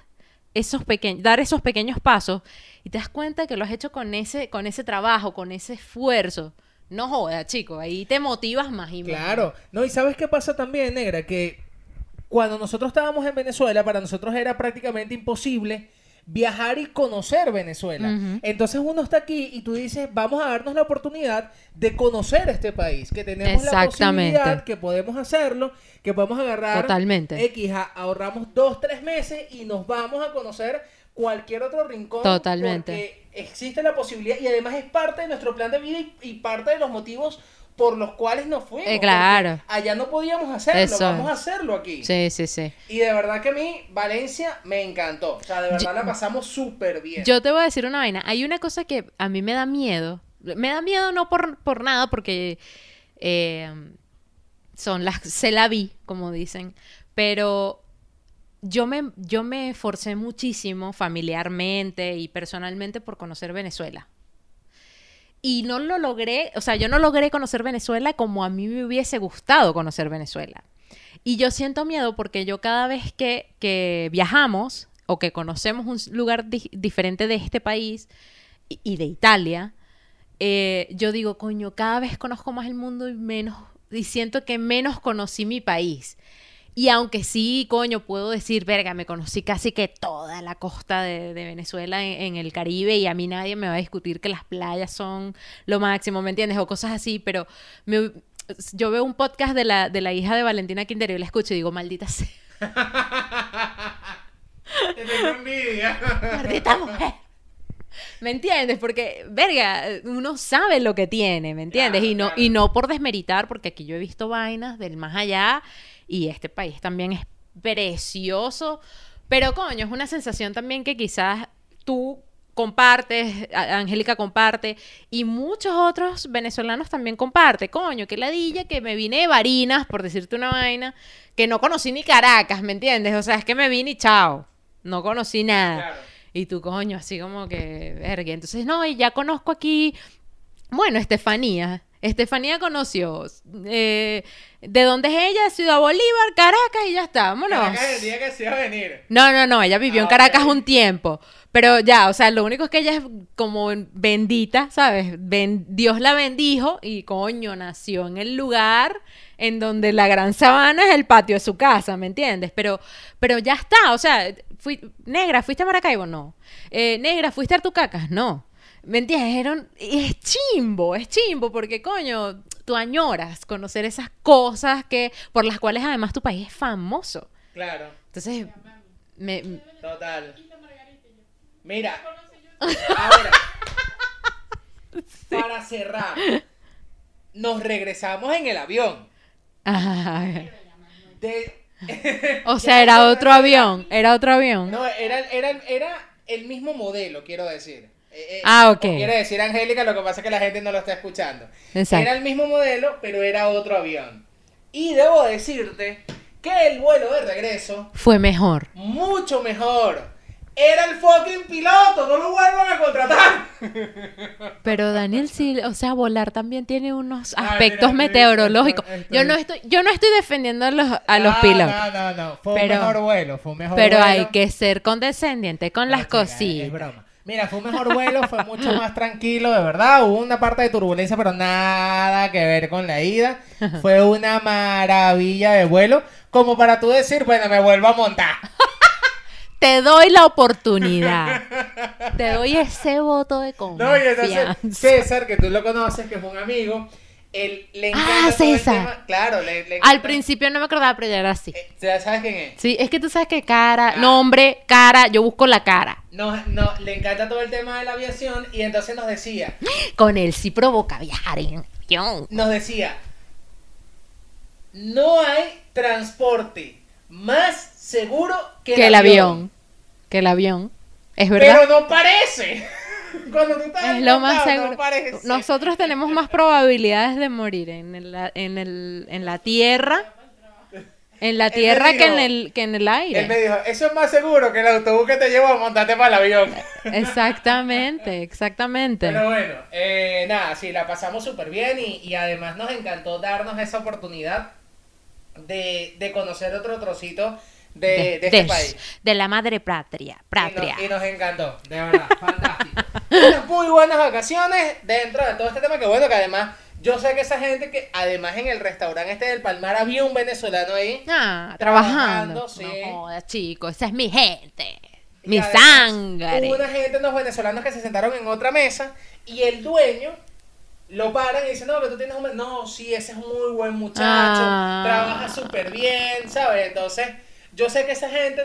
esos 0.55 0.85
pequeños, 0.85 1.23
dar 1.23 1.39
esos 1.39 1.61
pequeños 1.61 2.01
pasos 2.01 2.43
y 2.83 2.91
te 2.91 2.99
das 2.99 3.09
cuenta 3.09 3.47
que 3.47 3.57
lo 3.57 3.65
has 3.65 3.71
hecho 3.71 3.93
con 3.93 4.15
ese, 4.15 4.51
con 4.51 4.67
ese 4.67 4.83
trabajo, 4.83 5.35
con 5.35 5.53
ese 5.53 5.75
esfuerzo, 5.75 6.53
no 6.93 7.09
joda, 7.09 7.47
chico, 7.47 7.78
ahí 7.78 8.05
te 8.05 8.20
motivas 8.20 8.70
más 8.70 8.93
y 8.93 9.03
más. 9.03 9.12
Claro. 9.12 9.55
No, 9.72 9.84
y 9.84 9.90
¿sabes 9.90 10.16
qué 10.16 10.28
pasa 10.28 10.55
también, 10.55 10.95
negra? 10.95 11.22
Que 11.24 11.61
cuando 12.28 12.59
nosotros 12.59 12.88
estábamos 12.88 13.26
en 13.26 13.34
Venezuela, 13.34 13.84
para 13.84 14.01
nosotros 14.01 14.34
era 14.34 14.57
prácticamente 14.57 15.14
imposible 15.14 15.90
viajar 16.24 16.78
y 16.78 16.86
conocer 16.86 17.51
Venezuela. 17.53 18.38
Entonces 18.43 18.80
uno 18.82 19.03
está 19.03 19.18
aquí 19.18 19.51
y 19.53 19.62
tú 19.62 19.74
dices, 19.74 20.09
vamos 20.12 20.43
a 20.43 20.49
darnos 20.49 20.74
la 20.74 20.82
oportunidad 20.82 21.51
de 21.74 21.97
conocer 21.97 22.49
este 22.49 22.72
país, 22.72 23.11
que 23.12 23.24
tenemos 23.24 23.64
la 23.64 23.84
posibilidad, 23.84 24.64
que 24.64 24.76
podemos 24.76 25.16
hacerlo, 25.16 25.72
que 26.03 26.14
podemos 26.14 26.38
agarrar 26.38 26.82
Totalmente. 26.82 27.45
X, 27.47 27.72
ahorramos 27.95 28.55
dos, 28.55 28.80
tres 28.80 29.03
meses 29.03 29.53
y 29.53 29.64
nos 29.64 29.86
vamos 29.86 30.24
a 30.24 30.32
conocer 30.32 30.82
cualquier 31.15 31.63
otro 31.63 31.87
rincón. 31.87 32.23
Totalmente. 32.23 32.93
Porque 32.93 33.41
existe 33.41 33.83
la 33.83 33.95
posibilidad 33.95 34.39
y 34.41 34.47
además 34.47 34.75
es 34.75 34.85
parte 34.85 35.23
de 35.23 35.29
nuestro 35.29 35.55
plan 35.55 35.71
de 35.71 35.79
vida 35.79 35.99
y, 35.99 36.15
y 36.23 36.35
parte 36.35 36.71
de 36.71 36.79
los 36.79 36.91
motivos 36.91 37.41
por 37.77 37.97
los 37.97 38.13
cuales 38.13 38.47
nos 38.47 38.65
fuimos. 38.65 38.89
Eh, 38.89 39.01
claro. 39.01 39.61
Allá 39.67 39.95
no 39.95 40.11
podíamos 40.11 40.55
hacerlo, 40.55 40.81
Eso 40.81 41.05
vamos 41.05 41.29
a 41.31 41.33
hacerlo 41.33 41.75
aquí. 41.75 42.05
Sí, 42.05 42.31
sí, 42.31 42.47
sí. 42.47 42.73
Y 42.89 42.99
de 42.99 43.13
verdad 43.13 43.41
que 43.41 43.49
a 43.49 43.53
mí, 43.53 43.87
Valencia 43.91 44.61
me 44.65 44.83
encantó. 44.83 45.37
O 45.37 45.43
sea, 45.43 45.63
de 45.63 45.71
verdad 45.71 45.95
la 45.95 46.05
pasamos 46.05 46.47
súper 46.47 47.01
bien. 47.03 47.25
Yo 47.25 47.41
te 47.41 47.51
voy 47.51 47.61
a 47.61 47.65
decir 47.65 47.87
una 47.87 47.99
vaina. 47.99 48.23
Hay 48.27 48.45
una 48.45 48.59
cosa 48.59 48.85
que 48.85 49.11
a 49.19 49.29
mí 49.29 49.43
me 49.43 49.53
da 49.53 49.67
miedo. 49.67 50.21
Me 50.41 50.69
da 50.69 50.83
miedo 50.83 51.13
no 51.13 51.29
por, 51.29 51.59
por 51.59 51.83
nada, 51.83 52.09
porque 52.11 52.59
eh, 53.17 53.73
son 54.77 55.05
las... 55.05 55.21
Se 55.23 55.51
la 55.51 55.69
vi, 55.69 55.93
como 56.05 56.31
dicen. 56.31 56.75
Pero 57.15 57.82
yo 58.63 58.87
me, 58.87 59.11
yo 59.17 59.43
me 59.43 59.71
esforcé 59.71 60.17
muchísimo 60.17 60.93
familiarmente 60.93 62.17
y 62.17 62.29
personalmente 62.29 63.01
por 63.01 63.17
conocer 63.17 63.53
Venezuela. 63.53 64.09
Y 65.43 65.65
no 65.65 65.81
lo 65.81 65.99
logré, 65.99 66.53
o 66.55 66.61
sea, 66.61 66.77
yo 66.77 66.89
no 66.89 67.01
logré 67.01 67.31
conocer 67.31 67.65
Venezuela 67.65 68.13
como 68.13 68.45
a 68.45 68.49
mí 68.49 68.69
me 68.69 68.85
hubiese 68.85 69.19
gustado 69.19 69.75
conocer 69.75 70.09
Venezuela. 70.09 70.63
Y 71.25 71.37
yo 71.37 71.51
siento 71.51 71.85
miedo 71.85 72.15
porque 72.15 72.45
yo 72.45 72.61
cada 72.61 72.87
vez 72.87 73.13
que, 73.13 73.55
que 73.59 74.09
viajamos 74.13 74.89
o 75.07 75.19
que 75.19 75.33
conocemos 75.33 75.87
un 75.87 76.17
lugar 76.17 76.49
di- 76.49 76.71
diferente 76.73 77.27
de 77.27 77.35
este 77.35 77.61
país 77.61 78.09
y, 78.69 78.79
y 78.85 78.97
de 78.97 79.05
Italia, 79.05 79.75
eh, 80.39 80.89
yo 80.93 81.11
digo, 81.11 81.39
coño, 81.39 81.75
cada 81.75 81.99
vez 81.99 82.19
conozco 82.19 82.53
más 82.53 82.67
el 82.67 82.75
mundo 82.75 83.09
y 83.09 83.15
menos, 83.15 83.57
y 83.91 84.05
siento 84.05 84.45
que 84.45 84.59
menos 84.59 85.01
conocí 85.01 85.45
mi 85.45 85.61
país. 85.61 86.17
Y 86.75 86.89
aunque 86.89 87.23
sí, 87.23 87.66
coño, 87.68 88.01
puedo 88.01 88.31
decir, 88.31 88.64
verga, 88.64 88.95
me 88.95 89.05
conocí 89.05 89.43
casi 89.43 89.73
que 89.73 89.89
toda 89.89 90.41
la 90.41 90.55
costa 90.55 91.03
de, 91.03 91.35
de 91.35 91.45
Venezuela 91.45 92.03
en, 92.03 92.23
en 92.23 92.37
el 92.37 92.51
Caribe 92.53 92.97
y 92.97 93.07
a 93.07 93.12
mí 93.14 93.27
nadie 93.27 93.57
me 93.57 93.68
va 93.68 93.75
a 93.75 93.79
discutir 93.79 94.20
que 94.20 94.31
las 94.31 94.45
playas 94.45 94.91
son 94.91 95.37
lo 95.66 95.81
máximo, 95.81 96.23
¿me 96.23 96.31
entiendes? 96.31 96.57
O 96.59 96.66
cosas 96.66 96.93
así, 96.93 97.18
pero 97.18 97.47
me- 97.85 98.12
yo 98.73 98.91
veo 98.91 99.05
un 99.05 99.14
podcast 99.14 99.55
de 99.55 99.64
la, 99.64 99.89
de 99.91 100.01
la 100.01 100.12
hija 100.14 100.35
de 100.35 100.43
Valentina 100.43 100.85
Quintero 100.87 101.14
y 101.14 101.18
la 101.18 101.27
escucho 101.27 101.53
y 101.55 101.59
digo, 101.59 101.73
maldita 101.73 102.07
sea, 102.09 102.27
maldita 106.37 106.77
mujer. 106.79 107.12
¿Me 108.20 108.31
entiendes? 108.31 108.79
Porque, 108.79 109.27
verga, 109.29 109.85
uno 110.05 110.37
sabe 110.39 110.81
lo 110.81 110.95
que 110.95 111.07
tiene, 111.07 111.55
¿me 111.55 111.62
entiendes? 111.62 112.01
Claro, 112.01 112.12
y, 112.12 112.14
no, 112.14 112.27
claro. 112.29 112.41
y 112.41 112.49
no 112.49 112.73
por 112.73 112.87
desmeritar, 112.87 113.49
porque 113.49 113.68
aquí 113.68 113.85
yo 113.85 113.97
he 113.97 113.99
visto 113.99 114.29
vainas 114.29 114.79
del 114.79 114.97
más 114.97 115.14
allá 115.14 115.62
y 116.07 116.29
este 116.29 116.49
país 116.49 116.81
también 116.81 117.13
es 117.13 117.21
precioso. 117.61 118.81
Pero, 119.29 119.55
coño, 119.55 119.87
es 119.87 119.93
una 119.93 120.07
sensación 120.07 120.53
también 120.53 120.85
que 120.85 120.97
quizás 120.97 121.49
tú 121.85 122.23
compartes, 122.55 123.49
Angélica 123.55 124.17
comparte, 124.17 124.77
y 125.11 125.25
muchos 125.25 125.73
otros 125.75 126.31
venezolanos 126.31 126.91
también 126.91 127.17
comparte. 127.17 127.71
Coño, 127.71 128.07
qué 128.07 128.17
ladilla 128.17 128.65
que 128.65 128.81
me 128.81 128.95
vine 128.95 129.21
de 129.21 129.27
Barinas, 129.27 129.87
por 129.87 130.03
decirte 130.03 130.37
una 130.37 130.51
vaina, 130.51 130.95
que 131.35 131.47
no 131.47 131.61
conocí 131.61 131.93
ni 131.93 132.03
Caracas, 132.03 132.63
¿me 132.63 132.73
entiendes? 132.73 133.15
O 133.15 133.23
sea, 133.23 133.37
es 133.37 133.45
que 133.45 133.55
me 133.55 133.69
vine 133.69 133.93
y 133.93 133.97
chao. 133.97 134.47
No 134.83 135.03
conocí 135.03 135.45
nada. 135.45 135.77
Claro. 135.77 135.97
Y 136.35 136.47
tú, 136.47 136.61
coño, 136.61 136.99
así 136.99 137.19
como 137.19 137.49
que, 137.49 137.95
verga. 137.99 138.33
Entonces, 138.33 138.67
no, 138.67 138.85
y 138.85 138.97
ya 138.97 139.13
conozco 139.13 139.53
aquí, 139.53 139.95
bueno, 140.71 140.99
Estefanía. 140.99 141.83
Estefanía 142.03 142.59
conoció. 142.59 143.25
eh, 143.65 144.25
¿De 144.61 144.83
dónde 144.83 145.09
es 145.09 145.31
ella? 145.31 145.51
Ciudad 145.51 145.79
Bolívar, 145.81 146.35
Caracas 146.37 146.83
y 146.89 146.93
ya 146.93 147.05
está. 147.05 147.29
Vámonos. 147.31 147.59
Caracas 147.59 147.95
el 147.97 148.01
día 148.03 148.19
que 148.19 148.31
se 148.31 148.43
iba 148.45 148.53
a 148.53 148.57
venir. 148.59 149.01
No, 149.09 149.33
no, 149.33 149.47
no, 149.47 149.63
ella 149.63 149.79
vivió 149.79 150.03
Ah, 150.03 150.05
en 150.05 150.09
Caracas 150.11 150.43
ok. 150.45 150.49
un 150.51 150.63
tiempo. 150.65 151.21
Pero 151.53 151.81
ya, 151.81 152.09
o 152.09 152.13
sea, 152.13 152.31
lo 152.31 152.45
único 152.45 152.65
es 152.65 152.71
que 152.71 152.79
ella 152.79 152.93
es 152.93 153.03
como 153.35 153.69
bendita, 153.93 154.69
¿sabes? 154.71 155.15
Ben- 155.19 155.67
Dios 155.69 156.01
la 156.01 156.15
bendijo 156.15 156.79
y 156.83 157.03
coño, 157.03 157.55
nació 157.57 158.07
en 158.07 158.17
el 158.19 158.37
lugar 158.37 159.01
en 159.37 159.59
donde 159.61 159.93
la 159.93 160.09
gran 160.09 160.33
sabana 160.33 160.85
es 160.89 160.95
el 160.95 161.05
patio 161.07 161.37
de 161.37 161.41
su 161.41 161.57
casa, 161.57 161.97
¿me 161.97 162.07
entiendes? 162.07 162.53
Pero, 162.55 162.81
pero 163.21 163.39
ya 163.39 163.55
está, 163.55 163.93
o 163.93 163.99
sea, 163.99 164.35
fui, 164.59 164.81
negra, 165.05 165.43
¿fuiste 165.43 165.63
a 165.63 165.67
Maracaibo? 165.67 166.07
No. 166.07 166.35
Eh, 166.71 166.99
negra, 167.01 167.31
¿fuiste 167.33 167.53
a 167.55 167.57
Artucacas? 167.59 168.11
No. 168.11 168.47
¿Me 168.85 168.99
entiendes? 168.99 169.37
Era 169.37 169.64
es 169.76 170.18
chimbo, 170.20 170.97
es 170.97 171.09
chimbo, 171.09 171.53
porque 171.53 171.80
coño, 171.80 172.43
tú 172.64 172.76
añoras 172.76 173.47
conocer 173.47 173.85
esas 173.85 174.11
cosas 174.22 174.85
que, 174.85 175.12
por 175.33 175.45
las 175.45 175.59
cuales 175.61 175.85
además 175.85 176.12
tu 176.12 176.20
país 176.20 176.49
es 176.49 176.53
famoso. 176.55 177.28
Claro, 177.53 177.91
Entonces, 178.07 178.47
me, 179.16 179.43
total. 179.80 180.35
Mira, 181.64 182.03
ahora, 182.61 183.30
para 185.28 185.64
cerrar, 185.64 186.16
nos 187.35 187.62
regresamos 187.62 188.35
en 188.35 188.47
el 188.49 188.57
avión. 188.57 189.09
Ay, 189.64 190.51
De 191.20 191.62
O 192.47 192.59
sea, 192.59 192.83
era 192.83 193.09
otro 193.09 193.33
avión, 193.33 193.87
era 193.91 194.14
otro 194.14 194.33
avión. 194.33 194.70
No, 194.70 194.85
era, 194.87 195.20
era, 195.30 195.51
era 195.68 196.09
el 196.26 196.47
mismo 196.47 196.74
modelo, 196.74 197.24
quiero 197.24 197.45
decir. 197.45 197.91
Eh, 198.13 198.27
eh, 198.39 198.43
Ah, 198.45 198.71
ok. 198.71 198.81
Quiere 198.81 199.17
decir 199.17 199.41
Angélica, 199.41 199.85
lo 199.85 199.95
que 199.95 200.01
pasa 200.03 200.21
es 200.21 200.25
que 200.25 200.31
la 200.31 200.39
gente 200.39 200.61
no 200.61 200.71
lo 200.73 200.79
está 200.79 200.93
escuchando. 200.93 201.47
Exacto. 201.75 202.03
Era 202.03 202.17
el 202.17 202.23
mismo 202.23 202.47
modelo, 202.47 202.99
pero 203.01 203.23
era 203.23 203.49
otro 203.49 203.77
avión. 203.77 204.27
Y 204.71 204.95
debo 204.95 205.25
decirte 205.25 206.05
que 206.43 206.67
el 206.69 206.81
vuelo 206.81 207.13
de 207.13 207.23
regreso, 207.23 207.91
Fue 207.95 208.19
mejor. 208.19 208.67
mucho 208.75 209.43
mejor. 209.43 210.11
Era 210.55 210.85
el 210.85 210.97
fucking 210.97 211.45
piloto, 211.49 212.07
no 212.07 212.19
lo 212.19 212.33
vuelvan 212.33 212.73
a 212.73 212.79
contratar. 212.79 213.47
Pero 214.63 214.93
Daniel 214.93 215.29
sí, 215.31 215.59
o 215.65 215.73
sea, 215.73 215.95
volar 215.95 216.31
también 216.31 216.67
tiene 216.67 216.93
unos 216.93 217.35
Ay, 217.39 217.47
aspectos 217.49 217.93
mira, 217.93 218.05
meteorológicos. 218.05 218.85
Yo 219.11 219.25
no 219.25 219.35
estoy, 219.35 219.61
yo 219.65 219.83
no 219.83 219.91
estoy 219.91 220.11
defendiendo 220.17 220.67
a 220.67 220.71
los, 220.71 220.89
a 221.07 221.19
los 221.19 221.35
No, 221.37 221.41
pilotos. 221.41 221.75
No, 221.75 221.91
no, 221.93 222.13
no. 222.15 222.39
Fue 222.43 222.55
Pero- 222.61 222.75
mejor 222.75 223.01
vuelo, 223.01 223.39
fue 223.39 223.53
un 223.53 223.59
mejor 223.59 223.77
Pero 223.77 223.97
vuelo. 223.99 224.11
hay 224.13 224.27
que 224.27 224.51
ser 224.51 224.83
condescendiente 224.83 225.71
con 225.73 225.89
No, 225.89 225.97
las 225.97 226.03
chica, 226.07 226.23
es- 226.23 226.41
Es 226.41 226.73
broma. 226.73 227.05
Mira, 227.25 227.47
fue 227.47 227.59
un 227.61 227.64
mejor 227.70 227.93
vuelo, 227.95 228.27
fue 228.29 228.43
mucho 228.45 228.73
más 228.75 228.95
tranquilo, 228.95 229.53
de 229.53 229.62
verdad. 229.62 230.05
Hubo 230.05 230.18
una 230.18 230.41
parte 230.41 230.62
de 230.62 230.70
turbulencia, 230.70 231.16
pero 231.16 231.33
nada 231.33 232.33
que 232.33 232.45
ver 232.45 232.68
con 232.68 232.87
la 232.87 233.01
ida. 233.01 233.39
Fue 233.81 234.03
una 234.03 234.41
maravilla 234.41 235.53
de 235.53 235.64
vuelo, 235.64 236.03
como 236.31 236.57
para 236.57 236.81
tú 236.81 236.91
decir, 236.91 237.25
bueno, 237.25 237.49
me 237.49 237.61
vuelvo 237.61 237.87
a 237.89 237.93
montar. 237.93 238.35
Te 239.61 239.81
doy 239.83 240.11
la 240.11 240.27
oportunidad. 240.27 241.43
Te 242.16 242.33
doy 242.33 242.57
ese 242.57 242.99
voto 242.99 243.39
de 243.39 243.51
No, 243.51 243.53
y 243.53 243.57
confianza. 243.57 244.57
entonces 244.61 244.79
César, 244.79 245.25
que 245.29 245.37
tú 245.37 245.49
lo 245.51 245.62
conoces, 245.62 246.07
que 246.07 246.16
es 246.16 246.25
un 246.25 246.37
amigo, 246.37 246.89
le 247.33 247.93
Ah, 247.95 248.26
el 248.28 248.33
César. 248.35 249.05
Claro, 249.07 249.41
le, 249.43 249.66
le 249.68 249.78
Al 249.83 250.03
principio 250.03 250.51
no 250.51 250.59
me 250.59 250.66
acordaba, 250.66 250.95
pero 250.97 251.09
ya 251.09 251.18
era 251.18 251.30
así. 251.30 251.53
Eh, 251.57 251.72
¿Ya 251.80 251.99
sabes 252.01 252.20
quién 252.20 252.35
es? 252.35 252.61
Sí, 252.61 252.76
es 252.78 252.91
que 252.91 253.01
tú 253.01 253.09
sabes 253.09 253.28
que 253.28 253.43
cara, 253.43 253.95
Ah. 253.95 253.97
nombre, 253.97 254.59
cara, 254.66 255.07
yo 255.09 255.22
busco 255.22 255.47
la 255.47 255.64
cara. 255.64 256.03
No, 256.11 256.37
no, 256.49 256.72
le 256.80 256.99
encanta 256.99 257.28
todo 257.28 257.41
el 257.41 257.49
tema 257.51 257.78
de 257.78 257.87
la 257.87 257.93
aviación 257.93 258.47
y 258.53 258.61
entonces 258.62 258.95
nos 258.97 259.07
decía, 259.07 259.57
Con 259.97 260.16
él 260.18 260.33
sí 260.35 260.51
provoca 260.51 260.99
viajar 260.99 261.39
en 261.39 261.64
avión. 261.87 262.26
nos 262.30 262.49
decía, 262.51 262.97
no 264.72 265.20
hay 265.20 265.61
transporte 265.72 266.78
más 267.09 267.70
seguro 267.76 268.37
que, 268.64 268.74
Que 268.74 268.87
el 268.87 268.95
avión. 268.95 269.51
Que 270.09 270.18
el 270.18 270.26
avión. 270.26 270.70
Es 271.16 271.28
verdad. 271.30 271.59
Pero 271.61 271.80
no 271.80 271.89
parece. 271.89 272.66
Cuando 273.33 273.55
tú 273.57 273.63
estás 273.63 273.97
Es 273.97 274.03
lo 274.03 274.21
más 274.21 274.45
seguro. 274.45 274.77
No. 275.25 275.37
Nosotros 275.37 275.77
tenemos 275.77 276.11
más 276.11 276.29
probabilidades 276.29 277.17
de 277.17 277.29
morir 277.29 277.71
en, 277.71 277.95
el- 277.95 278.15
en, 278.35 278.59
el- 278.59 279.07
en 279.09 279.25
la 279.25 279.39
tierra. 279.39 280.05
En 281.21 281.39
la 281.39 281.51
tierra 281.51 281.93
que 281.93 282.07
en 282.07 282.19
el, 282.19 282.53
que 282.53 282.65
en 282.65 282.75
el 282.75 282.83
Él 282.83 282.85
me 282.89 282.91
aire. 282.91 283.41
dijo, 283.43 283.55
eso 283.65 283.87
es 283.87 283.95
más 283.95 284.11
seguro 284.11 284.53
que 284.53 284.59
el 284.59 284.67
autobús 284.67 285.07
que 285.07 285.17
te 285.17 285.31
lleva 285.31 285.51
a 285.53 285.55
montarte 285.57 285.95
para 285.95 286.09
el 286.09 286.15
avión. 286.35 286.55
Exactamente, 286.85 288.23
exactamente. 288.23 289.07
Pero 289.07 289.27
bueno, 289.27 289.55
eh, 289.71 290.25
nada, 290.29 290.57
sí, 290.57 290.73
la 290.73 290.85
pasamos 290.85 291.23
súper 291.23 291.49
bien 291.49 291.79
y, 291.79 291.99
y 292.03 292.17
además 292.17 292.57
nos 292.57 292.73
encantó 292.73 293.21
darnos 293.21 293.57
esa 293.61 293.79
oportunidad 293.79 294.51
de, 295.37 295.95
de 296.01 296.11
conocer 296.11 296.53
otro 296.57 296.81
trocito 296.81 297.39
de, 297.75 298.19
de 298.19 298.27
este 298.27 298.45
país. 298.45 298.77
de 299.05 299.15
la 299.15 299.29
madre 299.29 299.61
patria. 299.61 300.17
Y 300.21 300.25
patria. 300.29 300.75
nos, 300.75 300.83
y 300.85 300.89
nos 300.89 301.03
encantó, 301.05 301.59
de 301.69 301.81
verdad, 301.83 302.09
fantástico. 302.21 302.83
Unas 303.13 303.47
muy 303.47 303.67
buenas 303.69 303.99
vacaciones 303.99 304.77
dentro 304.83 305.25
de 305.25 305.35
todo 305.35 305.49
este 305.49 305.61
tema, 305.61 305.79
que 305.79 305.87
bueno, 305.87 306.09
que 306.09 306.15
además, 306.15 306.55
yo 306.81 306.99
sé 306.99 307.15
que 307.15 307.21
esa 307.21 307.39
gente 307.39 307.71
que 307.71 307.91
además 307.93 308.37
en 308.37 308.49
el 308.49 308.61
restaurante 308.61 309.13
este 309.13 309.27
del 309.27 309.43
Palmar 309.43 309.77
había 309.77 310.05
un 310.05 310.15
venezolano 310.15 310.75
ahí. 310.75 311.05
Ah, 311.09 311.55
Trabajando, 311.59 312.47
trabajando. 312.47 312.49
sí. 312.49 312.81
No 312.91 312.93
jodas, 313.03 313.27
chicos, 313.27 313.77
esa 313.77 313.87
es 313.87 313.93
mi 313.93 314.11
gente. 314.11 314.79
y 315.23 315.29
Mi 315.29 315.39
además 315.39 315.63
sangre. 315.63 316.41
Hubo 316.49 316.55
una 316.57 316.69
gente, 316.69 316.99
unos 316.99 317.15
venezolanos 317.15 317.63
que 317.65 317.73
se 317.73 317.81
sentaron 317.81 318.13
en 318.15 318.27
otra 318.27 318.51
mesa 318.51 318.93
y 319.27 319.43
el 319.43 319.63
dueño 319.63 320.11
lo 320.89 321.13
paran 321.13 321.47
y 321.47 321.51
dice, 321.51 321.65
no, 321.65 321.81
que 321.81 321.89
tú 321.89 321.97
tienes 321.97 322.15
un... 322.17 322.23
me-". 322.25 322.35
No, 322.35 322.67
sí, 322.67 322.93
ese 322.95 323.13
es 323.13 323.19
un 323.19 323.29
muy 323.29 323.53
buen 323.55 323.75
muchacho, 323.75 324.03
Ah. 324.05 324.83
trabaja 324.85 325.29
súper 325.29 325.71
bien, 325.71 326.29
¿sabes? 326.29 326.67
Entonces, 326.69 327.07
yo 327.53 327.71
sé 327.71 327.87
que 327.87 327.93
esa 327.93 328.11
gente, 328.11 328.43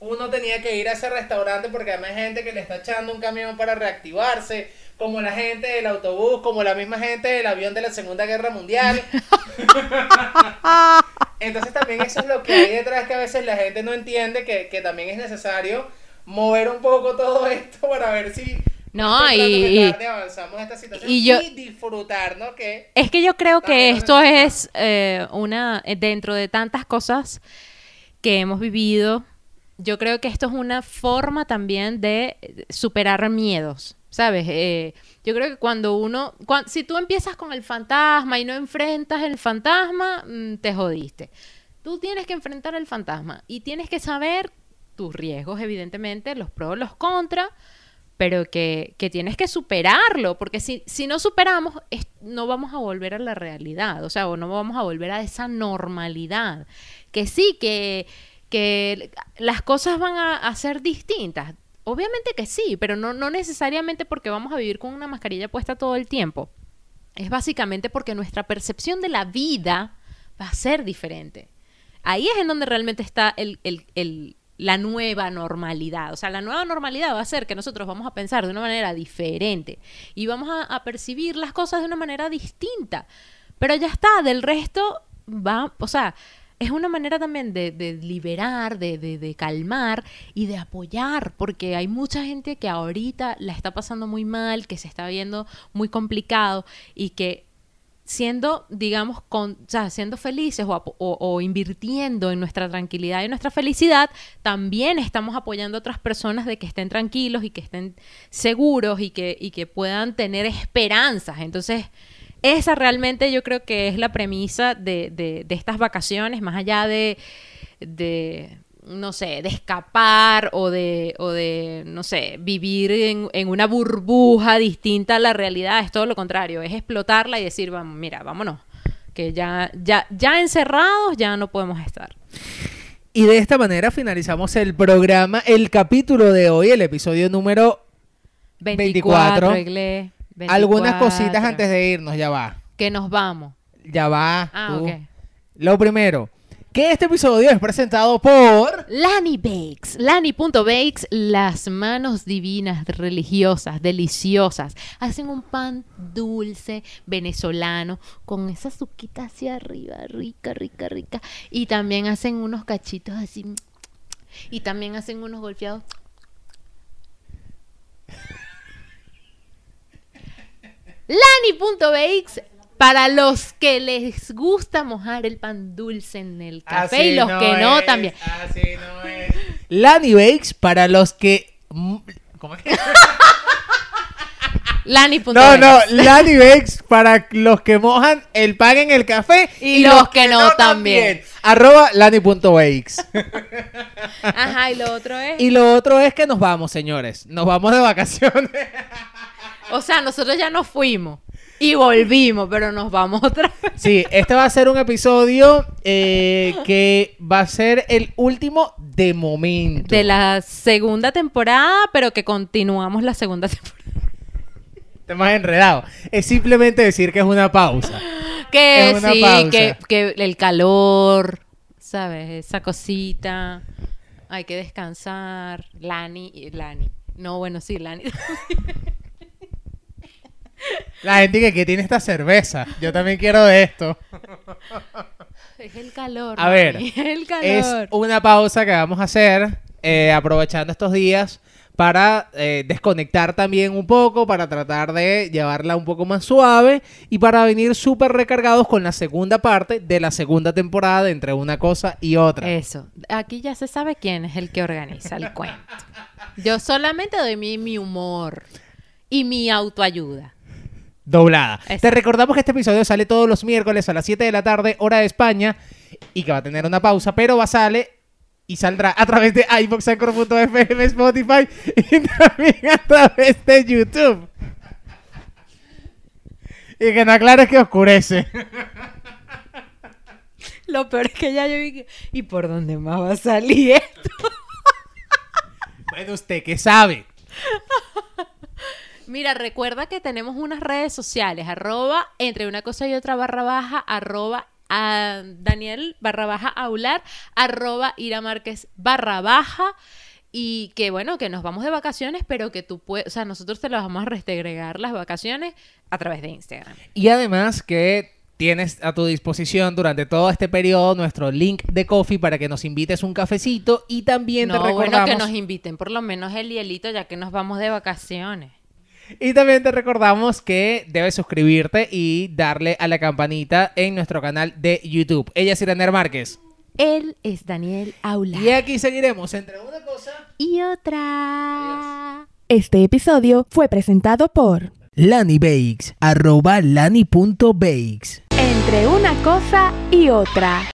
uno 0.00 0.30
tenía 0.30 0.62
que 0.62 0.76
ir 0.76 0.88
a 0.88 0.92
ese 0.92 1.10
restaurante 1.10 1.68
porque 1.68 1.92
además 1.92 2.10
hay 2.10 2.16
gente 2.24 2.44
que 2.44 2.52
le 2.52 2.60
está 2.60 2.76
echando 2.76 3.12
un 3.12 3.20
camión 3.20 3.56
para 3.56 3.74
reactivarse, 3.74 4.70
como 4.96 5.20
la 5.20 5.32
gente 5.32 5.66
del 5.68 5.86
autobús, 5.86 6.40
como 6.42 6.62
la 6.62 6.74
misma 6.74 6.98
gente 6.98 7.28
del 7.28 7.46
avión 7.46 7.74
de 7.74 7.80
la 7.82 7.90
Segunda 7.92 8.26
Guerra 8.26 8.50
Mundial. 8.50 9.02
Entonces 11.40 11.72
también 11.72 12.02
eso 12.02 12.20
es 12.20 12.26
lo 12.26 12.42
que 12.42 12.52
hay 12.52 12.70
detrás 12.76 13.06
que 13.06 13.14
a 13.14 13.18
veces 13.18 13.44
la 13.44 13.56
gente 13.56 13.82
no 13.82 13.92
entiende 13.92 14.44
que, 14.44 14.68
que 14.68 14.80
también 14.80 15.08
es 15.10 15.16
necesario 15.18 15.86
mover 16.24 16.68
un 16.68 16.80
poco 16.80 17.16
todo 17.16 17.46
esto 17.46 17.88
para 17.88 18.10
ver 18.12 18.34
si 18.34 18.58
No, 18.92 19.18
y- 19.32 19.90
tarde 19.92 20.06
avanzamos 20.06 20.60
esta 20.60 20.76
situación 20.76 21.10
y 21.10 21.18
y, 21.18 21.24
yo- 21.26 21.40
disfrutar, 21.54 22.36
¿no? 22.38 22.54
Que 22.54 22.90
Es 22.94 23.10
que 23.10 23.22
yo 23.22 23.36
creo 23.36 23.60
que 23.60 23.90
esto 23.90 24.20
es 24.20 24.68
eh, 24.74 25.26
una, 25.30 25.80
eh, 25.84 25.94
dentro 25.96 26.34
de 26.34 26.48
tantas 26.48 26.84
cosas 26.84 27.40
que 28.20 28.40
hemos 28.40 28.58
vivido, 28.58 29.24
yo 29.78 29.96
creo 29.96 30.20
que 30.20 30.28
esto 30.28 30.46
es 30.46 30.52
una 30.52 30.82
forma 30.82 31.46
también 31.46 32.00
de 32.00 32.36
eh, 32.42 32.66
superar 32.68 33.30
miedos, 33.30 33.96
¿sabes? 34.10 34.46
Eh, 34.48 34.94
yo 35.24 35.34
creo 35.34 35.48
que 35.48 35.56
cuando 35.56 35.96
uno, 35.96 36.34
si 36.66 36.82
tú 36.82 36.98
empiezas 36.98 37.36
con 37.36 37.52
el 37.52 37.62
fantasma 37.62 38.38
y 38.38 38.44
no 38.44 38.54
enfrentas 38.54 39.22
el 39.22 39.38
fantasma, 39.38 40.24
mm, 40.26 40.56
te 40.56 40.74
jodiste. 40.74 41.30
Tú 41.82 41.98
tienes 41.98 42.26
que 42.26 42.32
enfrentar 42.32 42.74
el 42.74 42.86
fantasma 42.86 43.44
y 43.46 43.60
tienes 43.60 43.88
que 43.88 44.00
saber 44.00 44.50
tus 44.96 45.14
riesgos, 45.14 45.60
evidentemente, 45.60 46.34
los 46.34 46.50
pros, 46.50 46.76
los 46.76 46.96
contras, 46.96 47.48
pero 48.16 48.46
que, 48.46 48.96
que 48.98 49.10
tienes 49.10 49.36
que 49.36 49.46
superarlo, 49.46 50.38
porque 50.38 50.58
si, 50.58 50.82
si 50.86 51.06
no 51.06 51.20
superamos, 51.20 51.74
no 52.20 52.48
vamos 52.48 52.74
a 52.74 52.78
volver 52.78 53.14
a 53.14 53.20
la 53.20 53.36
realidad, 53.36 54.04
o 54.04 54.10
sea, 54.10 54.26
o 54.26 54.36
no 54.36 54.48
vamos 54.48 54.76
a 54.76 54.82
volver 54.82 55.12
a 55.12 55.20
esa 55.20 55.46
normalidad. 55.46 56.66
Que 57.12 57.28
sí, 57.28 57.56
que, 57.60 58.08
que 58.48 59.10
las 59.38 59.62
cosas 59.62 59.98
van 59.98 60.16
a, 60.16 60.54
ser 60.54 60.82
distintas. 60.82 61.54
Obviamente 61.84 62.32
que 62.36 62.46
sí, 62.46 62.76
pero 62.76 62.96
no, 62.96 63.12
no 63.12 63.30
necesariamente 63.30 64.04
porque 64.04 64.30
vamos 64.30 64.52
a 64.52 64.56
vivir 64.56 64.78
con 64.78 64.92
una 64.94 65.06
mascarilla 65.06 65.48
puesta 65.48 65.76
todo 65.76 65.96
el 65.96 66.06
tiempo. 66.06 66.50
Es 67.14 67.30
básicamente 67.30 67.90
porque 67.90 68.14
nuestra 68.14 68.44
percepción 68.44 69.00
de 69.00 69.08
la 69.08 69.24
vida 69.24 69.96
va 70.40 70.48
a 70.48 70.54
ser 70.54 70.84
diferente. 70.84 71.48
Ahí 72.02 72.28
es 72.28 72.38
en 72.38 72.48
donde 72.48 72.66
realmente 72.66 73.02
está 73.02 73.32
el, 73.36 73.58
el- 73.64 73.86
el- 73.94 74.36
la 74.56 74.76
nueva 74.76 75.30
normalidad. 75.30 76.12
O 76.12 76.16
sea, 76.16 76.30
la 76.30 76.40
nueva 76.40 76.64
normalidad 76.64 77.14
va 77.14 77.20
a 77.20 77.24
ser 77.24 77.46
que 77.46 77.54
nosotros 77.54 77.86
vamos 77.86 78.06
a 78.06 78.14
pensar 78.14 78.44
de 78.44 78.50
una 78.50 78.60
manera 78.60 78.92
diferente 78.92 79.78
y 80.14 80.26
vamos 80.26 80.48
a, 80.48 80.62
a 80.64 80.82
percibir 80.84 81.36
las 81.36 81.52
cosas 81.52 81.80
de 81.80 81.86
una 81.86 81.96
manera 81.96 82.28
distinta. 82.28 83.06
Pero 83.58 83.74
ya 83.76 83.86
está, 83.86 84.08
del 84.24 84.42
resto 84.42 85.02
va, 85.28 85.72
o 85.78 85.86
sea, 85.86 86.14
es 86.58 86.70
una 86.70 86.88
manera 86.88 87.18
también 87.18 87.52
de, 87.52 87.70
de 87.70 87.94
liberar, 87.94 88.78
de, 88.78 88.98
de- 88.98 89.18
de 89.18 89.34
calmar 89.34 90.04
y 90.34 90.46
de 90.46 90.56
apoyar, 90.56 91.32
porque 91.36 91.76
hay 91.76 91.86
mucha 91.88 92.24
gente 92.24 92.56
que 92.56 92.68
ahorita 92.68 93.36
la 93.38 93.52
está 93.52 93.70
pasando 93.72 94.06
muy 94.06 94.24
mal, 94.24 94.66
que 94.66 94.76
se 94.76 94.88
está 94.88 95.06
viendo 95.08 95.46
muy 95.72 95.88
complicado 95.88 96.64
y 96.94 97.10
que 97.10 97.44
siendo, 98.04 98.64
digamos, 98.70 99.20
con, 99.28 99.52
o 99.52 99.56
sea, 99.70 99.90
siendo 99.90 100.16
felices 100.16 100.64
o, 100.66 100.82
o- 100.98 101.18
o 101.20 101.40
invirtiendo 101.42 102.30
en 102.32 102.40
nuestra 102.40 102.66
tranquilidad 102.68 103.22
y 103.22 103.28
nuestra 103.28 103.50
felicidad, 103.50 104.08
también 104.42 104.98
estamos 104.98 105.36
apoyando 105.36 105.76
a 105.76 105.80
otras 105.80 105.98
personas 105.98 106.46
de 106.46 106.56
que 106.58 106.66
estén 106.66 106.88
tranquilos 106.88 107.44
y 107.44 107.50
que 107.50 107.60
estén 107.60 107.94
seguros 108.30 108.98
y 109.00 109.10
que, 109.10 109.36
y 109.38 109.50
que 109.50 109.66
puedan 109.66 110.16
tener 110.16 110.46
esperanzas. 110.46 111.40
Entonces, 111.40 111.84
esa 112.42 112.74
realmente 112.74 113.30
yo 113.32 113.42
creo 113.42 113.64
que 113.64 113.88
es 113.88 113.98
la 113.98 114.10
premisa 114.12 114.74
de, 114.74 115.10
de- 115.12 115.44
de 115.46 115.54
estas 115.54 115.78
vacaciones, 115.78 116.40
más 116.42 116.54
allá 116.56 116.86
de, 116.86 117.18
de 117.80 118.58
no 118.86 119.12
sé, 119.12 119.42
de 119.42 119.48
escapar 119.50 120.48
o 120.52 120.70
de, 120.70 121.14
o 121.18 121.28
de 121.30 121.82
no 121.86 122.02
sé, 122.02 122.36
vivir 122.40 122.90
en, 122.90 123.28
en 123.34 123.48
una 123.48 123.66
burbuja 123.66 124.56
distinta 124.58 125.16
a 125.16 125.18
la 125.18 125.32
realidad, 125.34 125.80
es 125.80 125.92
todo 125.92 126.06
lo 126.06 126.14
contrario, 126.14 126.62
es 126.62 126.72
explotarla 126.72 127.38
y 127.38 127.44
decir, 127.44 127.70
vamos, 127.70 127.96
mira, 127.96 128.22
vámonos, 128.22 128.60
que 129.12 129.32
ya, 129.34 129.70
ya, 129.82 130.06
ya 130.10 130.40
encerrados 130.40 131.16
ya 131.18 131.36
no 131.36 131.48
podemos 131.50 131.80
estar. 131.84 132.16
Y 133.12 133.24
de 133.24 133.38
esta 133.38 133.58
manera 133.58 133.90
finalizamos 133.90 134.54
el 134.56 134.74
programa, 134.74 135.40
el 135.44 135.70
capítulo 135.70 136.32
de 136.32 136.48
hoy, 136.50 136.70
el 136.70 136.80
episodio 136.82 137.28
número 137.28 137.84
24, 138.60 139.50
24. 139.50 140.12
Algunas 140.48 140.94
cositas 140.94 141.42
24. 141.42 141.48
antes 141.48 141.68
de 141.68 141.88
irnos, 141.88 142.16
ya 142.16 142.30
va. 142.30 142.56
Que 142.76 142.90
nos 142.90 143.10
vamos. 143.10 143.54
Ya 143.84 144.08
va. 144.08 144.50
Ah, 144.52 144.76
tú. 144.78 144.84
ok. 144.86 144.92
Lo 145.56 145.76
primero, 145.76 146.30
que 146.72 146.92
este 146.92 147.06
episodio 147.06 147.50
es 147.50 147.58
presentado 147.58 148.20
por... 148.20 148.86
Lani 148.88 149.36
Bakes, 149.36 149.98
Lani.bakes, 149.98 151.08
las 151.10 151.66
manos 151.68 152.24
divinas, 152.24 152.84
religiosas, 152.86 153.82
deliciosas. 153.82 154.76
Hacen 155.00 155.28
un 155.28 155.42
pan 155.42 155.84
dulce 155.96 156.84
venezolano 157.06 157.98
con 158.24 158.48
esa 158.48 158.70
suquita 158.70 159.24
hacia 159.24 159.56
arriba, 159.56 159.96
rica, 160.06 160.54
rica, 160.54 160.88
rica. 160.88 161.20
Y 161.50 161.66
también 161.66 162.06
hacen 162.06 162.36
unos 162.36 162.64
cachitos 162.64 163.16
así. 163.16 163.44
Y 164.50 164.60
también 164.60 164.94
hacen 164.94 165.22
unos 165.22 165.40
golpeados. 165.40 165.82
Lani.bakes 171.08 172.44
para 172.76 173.08
los 173.08 173.54
que 173.54 173.80
les 173.80 174.32
gusta 174.32 174.84
mojar 174.84 175.26
el 175.26 175.38
pan 175.38 175.74
dulce 175.74 176.20
en 176.20 176.40
el 176.40 176.62
café 176.62 177.08
y 177.08 177.14
los 177.16 177.26
que 177.26 177.56
no 177.58 177.82
también. 177.82 178.14
Así 178.20 178.76
no 178.76 179.08
es. 179.08 179.34
Lani 179.68 180.14
Bakes 180.14 180.54
para 180.58 180.86
los 180.86 181.12
que... 181.12 181.58
¿Cómo 181.68 182.54
es? 182.54 182.62
Lani.bakes. 184.84 185.34
No, 185.34 185.56
no, 185.58 185.80
Lani 185.90 186.36
Bakes 186.36 186.82
para 186.86 187.26
los 187.32 187.60
que 187.62 187.78
mojan 187.78 188.24
el 188.32 188.56
pan 188.56 188.78
en 188.78 188.90
el 188.90 189.04
café 189.04 189.50
Y 189.60 189.80
los 189.80 190.08
que 190.08 190.28
no 190.28 190.52
también. 190.52 191.22
Arroba 191.42 191.90
Lani.bakes. 191.92 192.96
Ajá, 194.22 194.70
y 194.70 194.76
lo 194.76 194.92
otro 194.92 195.18
es. 195.18 195.40
y 195.40 195.50
lo 195.50 195.74
otro 195.74 195.98
es 196.00 196.14
que 196.14 196.26
nos 196.26 196.38
vamos, 196.38 196.70
señores. 196.70 197.26
Nos 197.26 197.44
vamos 197.44 197.72
de 197.72 197.80
vacaciones. 197.80 198.50
O 199.70 199.80
sea, 199.82 200.00
nosotros 200.00 200.36
ya 200.38 200.50
nos 200.50 200.66
fuimos 200.66 201.20
y 201.58 201.74
volvimos, 201.74 202.48
pero 202.48 202.72
nos 202.72 202.90
vamos 202.90 203.22
otra 203.22 203.52
vez. 203.62 203.72
Sí, 203.76 204.04
este 204.10 204.34
va 204.34 204.44
a 204.44 204.50
ser 204.50 204.68
un 204.68 204.78
episodio 204.78 205.66
eh, 205.82 206.54
que 206.64 207.16
va 207.20 207.40
a 207.40 207.46
ser 207.46 207.84
el 207.88 208.12
último 208.16 208.74
de 208.78 209.14
momento. 209.14 209.94
De 209.94 210.04
la 210.04 210.40
segunda 210.40 211.12
temporada, 211.12 211.90
pero 211.92 212.12
que 212.12 212.24
continuamos 212.24 213.02
la 213.02 213.14
segunda 213.14 213.48
temporada. 213.48 213.78
Te 215.06 215.14
más 215.14 215.32
enredado. 215.32 215.84
Es 216.12 216.26
simplemente 216.26 216.82
decir 216.82 217.12
que 217.12 217.20
es 217.20 217.24
una 217.24 217.50
pausa. 217.50 218.00
Que 218.50 218.94
una 218.96 219.12
sí, 219.12 219.20
pausa. 219.20 219.50
que, 219.50 219.76
que 219.86 220.14
el 220.16 220.38
calor, 220.38 221.40
¿sabes? 221.78 222.46
Esa 222.46 222.62
cosita. 222.62 223.62
Hay 224.30 224.44
que 224.44 224.56
descansar. 224.56 225.66
Lani, 225.78 226.48
Lani. 226.54 226.88
No, 227.14 227.36
bueno, 227.36 227.60
sí, 227.60 227.76
Lani. 227.76 228.04
La 231.02 231.18
gente 231.18 231.40
que, 231.40 231.52
que 231.52 231.64
tiene 231.66 231.82
esta 231.82 232.00
cerveza. 232.00 232.66
Yo 232.80 232.92
también 232.92 233.18
quiero 233.18 233.44
de 233.44 233.62
esto. 233.62 233.96
es 235.58 235.74
el 235.76 235.92
calor. 235.92 236.38
A 236.40 236.48
ver, 236.48 236.74
mami, 236.74 236.88
es 236.88 236.96
el 236.98 237.22
Es 237.42 237.66
calor. 237.66 237.88
una 237.92 238.20
pausa 238.20 238.64
que 238.64 238.70
vamos 238.72 238.98
a 239.00 239.04
hacer 239.04 239.58
eh, 239.82 240.12
aprovechando 240.12 240.72
estos 240.72 240.92
días 240.92 241.40
para 241.76 242.28
eh, 242.32 242.64
desconectar 242.66 243.34
también 243.36 243.70
un 243.76 243.86
poco, 243.86 244.26
para 244.26 244.48
tratar 244.48 244.92
de 244.92 245.30
llevarla 245.32 245.76
un 245.76 245.84
poco 245.84 246.04
más 246.04 246.24
suave 246.24 246.82
y 247.08 247.18
para 247.18 247.44
venir 247.44 247.72
súper 247.76 248.10
recargados 248.12 248.66
con 248.66 248.82
la 248.82 248.90
segunda 248.90 249.38
parte 249.38 249.78
de 249.78 250.00
la 250.00 250.10
segunda 250.10 250.52
temporada 250.52 251.04
de 251.04 251.12
entre 251.12 251.32
una 251.32 251.56
cosa 251.60 251.96
y 252.00 252.16
otra. 252.16 252.50
Eso. 252.50 252.88
Aquí 253.08 253.40
ya 253.40 253.54
se 253.54 253.68
sabe 253.68 253.94
quién 253.94 254.24
es 254.24 254.34
el 254.34 254.50
que 254.50 254.64
organiza 254.64 255.16
el 255.18 255.32
cuento. 255.32 255.56
Yo 256.36 256.58
solamente 256.58 257.16
doy 257.16 257.36
mi, 257.36 257.58
mi 257.58 257.78
humor 257.78 258.42
y 259.08 259.22
mi 259.22 259.48
autoayuda. 259.48 260.34
Doblada. 261.08 261.54
Exacto. 261.62 261.80
Te 261.80 261.90
recordamos 261.90 262.34
que 262.34 262.40
este 262.40 262.52
episodio 262.52 262.84
sale 262.84 263.06
todos 263.06 263.28
los 263.28 263.44
miércoles 263.44 263.88
a 263.88 263.94
las 263.94 264.04
7 264.04 264.24
de 264.24 264.32
la 264.32 264.42
tarde, 264.42 264.76
hora 264.78 264.98
de 264.98 265.06
España, 265.06 265.56
y 266.14 266.22
que 266.22 266.32
va 266.32 266.38
a 266.38 266.42
tener 266.42 266.66
una 266.66 266.80
pausa, 266.80 267.14
pero 267.14 267.36
va 267.36 267.44
a 267.44 267.46
sale 267.46 267.90
y 268.46 268.56
saldrá 268.56 268.94
a 268.96 269.06
través 269.06 269.34
de 269.34 269.46
iVoxanchor.fm, 269.62 270.84
Spotify 270.84 271.48
y 271.76 272.00
también 272.00 272.70
a 272.72 272.78
través 272.78 273.44
de 273.44 273.64
YouTube. 273.64 274.28
Y 276.80 276.92
que 276.92 277.04
no 277.04 277.12
aclares 277.12 277.48
que 277.48 277.58
oscurece. 277.58 278.26
Lo 280.66 280.88
peor 280.88 281.06
es 281.06 281.12
que 281.14 281.32
ya 281.32 281.46
yo 281.46 281.56
vi 281.56 281.72
que... 281.72 281.86
¿Y 282.12 282.22
por 282.22 282.46
dónde 282.46 282.78
más 282.78 283.00
va 283.00 283.12
a 283.12 283.16
salir 283.16 283.72
esto? 283.72 284.10
Bueno, 285.90 286.12
usted 286.12 286.42
que 286.44 286.56
sabe. 286.56 287.06
Mira, 289.08 289.32
recuerda 289.32 289.86
que 289.86 290.00
tenemos 290.00 290.36
unas 290.36 290.60
redes 290.60 290.92
sociales, 290.92 291.48
arroba 291.48 292.08
entre 292.18 292.46
una 292.46 292.62
cosa 292.62 292.86
y 292.86 292.94
otra 292.94 293.16
barra 293.16 293.42
baja, 293.42 293.78
arroba 293.78 294.48
a 294.68 295.22
Daniel 295.24 295.96
barra 296.00 296.26
baja 296.26 296.48
aular, 296.48 297.02
arroba 297.34 297.94
Ira 297.96 298.20
Márquez 298.20 298.68
barra 298.76 299.20
baja. 299.22 299.74
Y 300.30 300.72
que 300.76 300.90
bueno, 300.90 301.16
que 301.16 301.30
nos 301.30 301.42
vamos 301.42 301.64
de 301.64 301.70
vacaciones, 301.70 302.22
pero 302.26 302.52
que 302.52 302.62
tú 302.62 302.80
puedes, 302.80 303.06
o 303.06 303.10
sea, 303.10 303.24
nosotros 303.24 303.60
te 303.60 303.70
las 303.70 303.82
vamos 303.82 304.02
a 304.02 304.04
restregar 304.04 304.78
las 304.78 304.92
vacaciones 304.92 305.54
a 305.88 305.96
través 305.96 306.20
de 306.20 306.28
Instagram. 306.28 306.76
Y 306.92 307.08
además 307.08 307.62
que 307.62 308.12
tienes 308.36 308.78
a 308.82 308.94
tu 308.94 309.06
disposición 309.06 309.74
durante 309.74 310.04
todo 310.04 310.28
este 310.28 310.48
periodo 310.50 310.94
nuestro 310.94 311.30
link 311.30 311.62
de 311.64 311.86
coffee 311.86 312.18
para 312.18 312.38
que 312.38 312.48
nos 312.48 312.66
invites 312.66 313.02
un 313.02 313.14
cafecito 313.14 313.86
y 313.88 314.02
también 314.02 314.48
te 314.48 314.54
No, 314.54 314.60
bueno, 314.60 314.78
recordamos 314.78 315.10
que 315.10 315.16
nos 315.16 315.30
inviten 315.30 315.78
por 315.78 315.90
lo 315.90 316.02
menos 316.02 316.34
el 316.34 316.50
hielito 316.50 316.90
ya 316.90 317.04
que 317.04 317.16
nos 317.16 317.32
vamos 317.32 317.58
de 317.58 317.70
vacaciones. 317.70 318.57
Y 319.20 319.34
también 319.34 319.62
te 319.62 319.72
recordamos 319.72 320.42
que 320.42 320.86
debes 320.88 321.14
suscribirte 321.14 321.88
y 321.90 322.32
darle 322.34 322.76
a 322.78 322.88
la 322.88 322.98
campanita 322.98 323.72
en 323.76 323.94
nuestro 323.94 324.20
canal 324.20 324.54
de 324.56 324.80
YouTube. 324.84 325.30
Ella 325.34 325.52
es 325.52 325.62
Irene 325.62 325.90
Márquez. 325.90 326.38
Él 326.76 327.16
es 327.22 327.44
Daniel 327.44 327.94
Aular. 328.02 328.42
Y 328.42 328.50
aquí 328.50 328.78
seguiremos 328.78 329.34
entre 329.34 329.58
una 329.60 329.84
cosa. 329.84 330.12
Y 330.38 330.62
otra. 330.62 332.28
Este 332.48 332.84
episodio 332.84 333.46
fue 333.50 333.68
presentado 333.68 334.28
por 334.28 334.72
Lani 334.94 335.38
Bakes, 335.38 335.94
arroba 336.00 336.60
lani.bakes. 336.60 338.22
Entre 338.30 338.86
una 338.86 339.14
cosa 339.22 339.72
y 339.90 340.08
otra. 340.08 340.62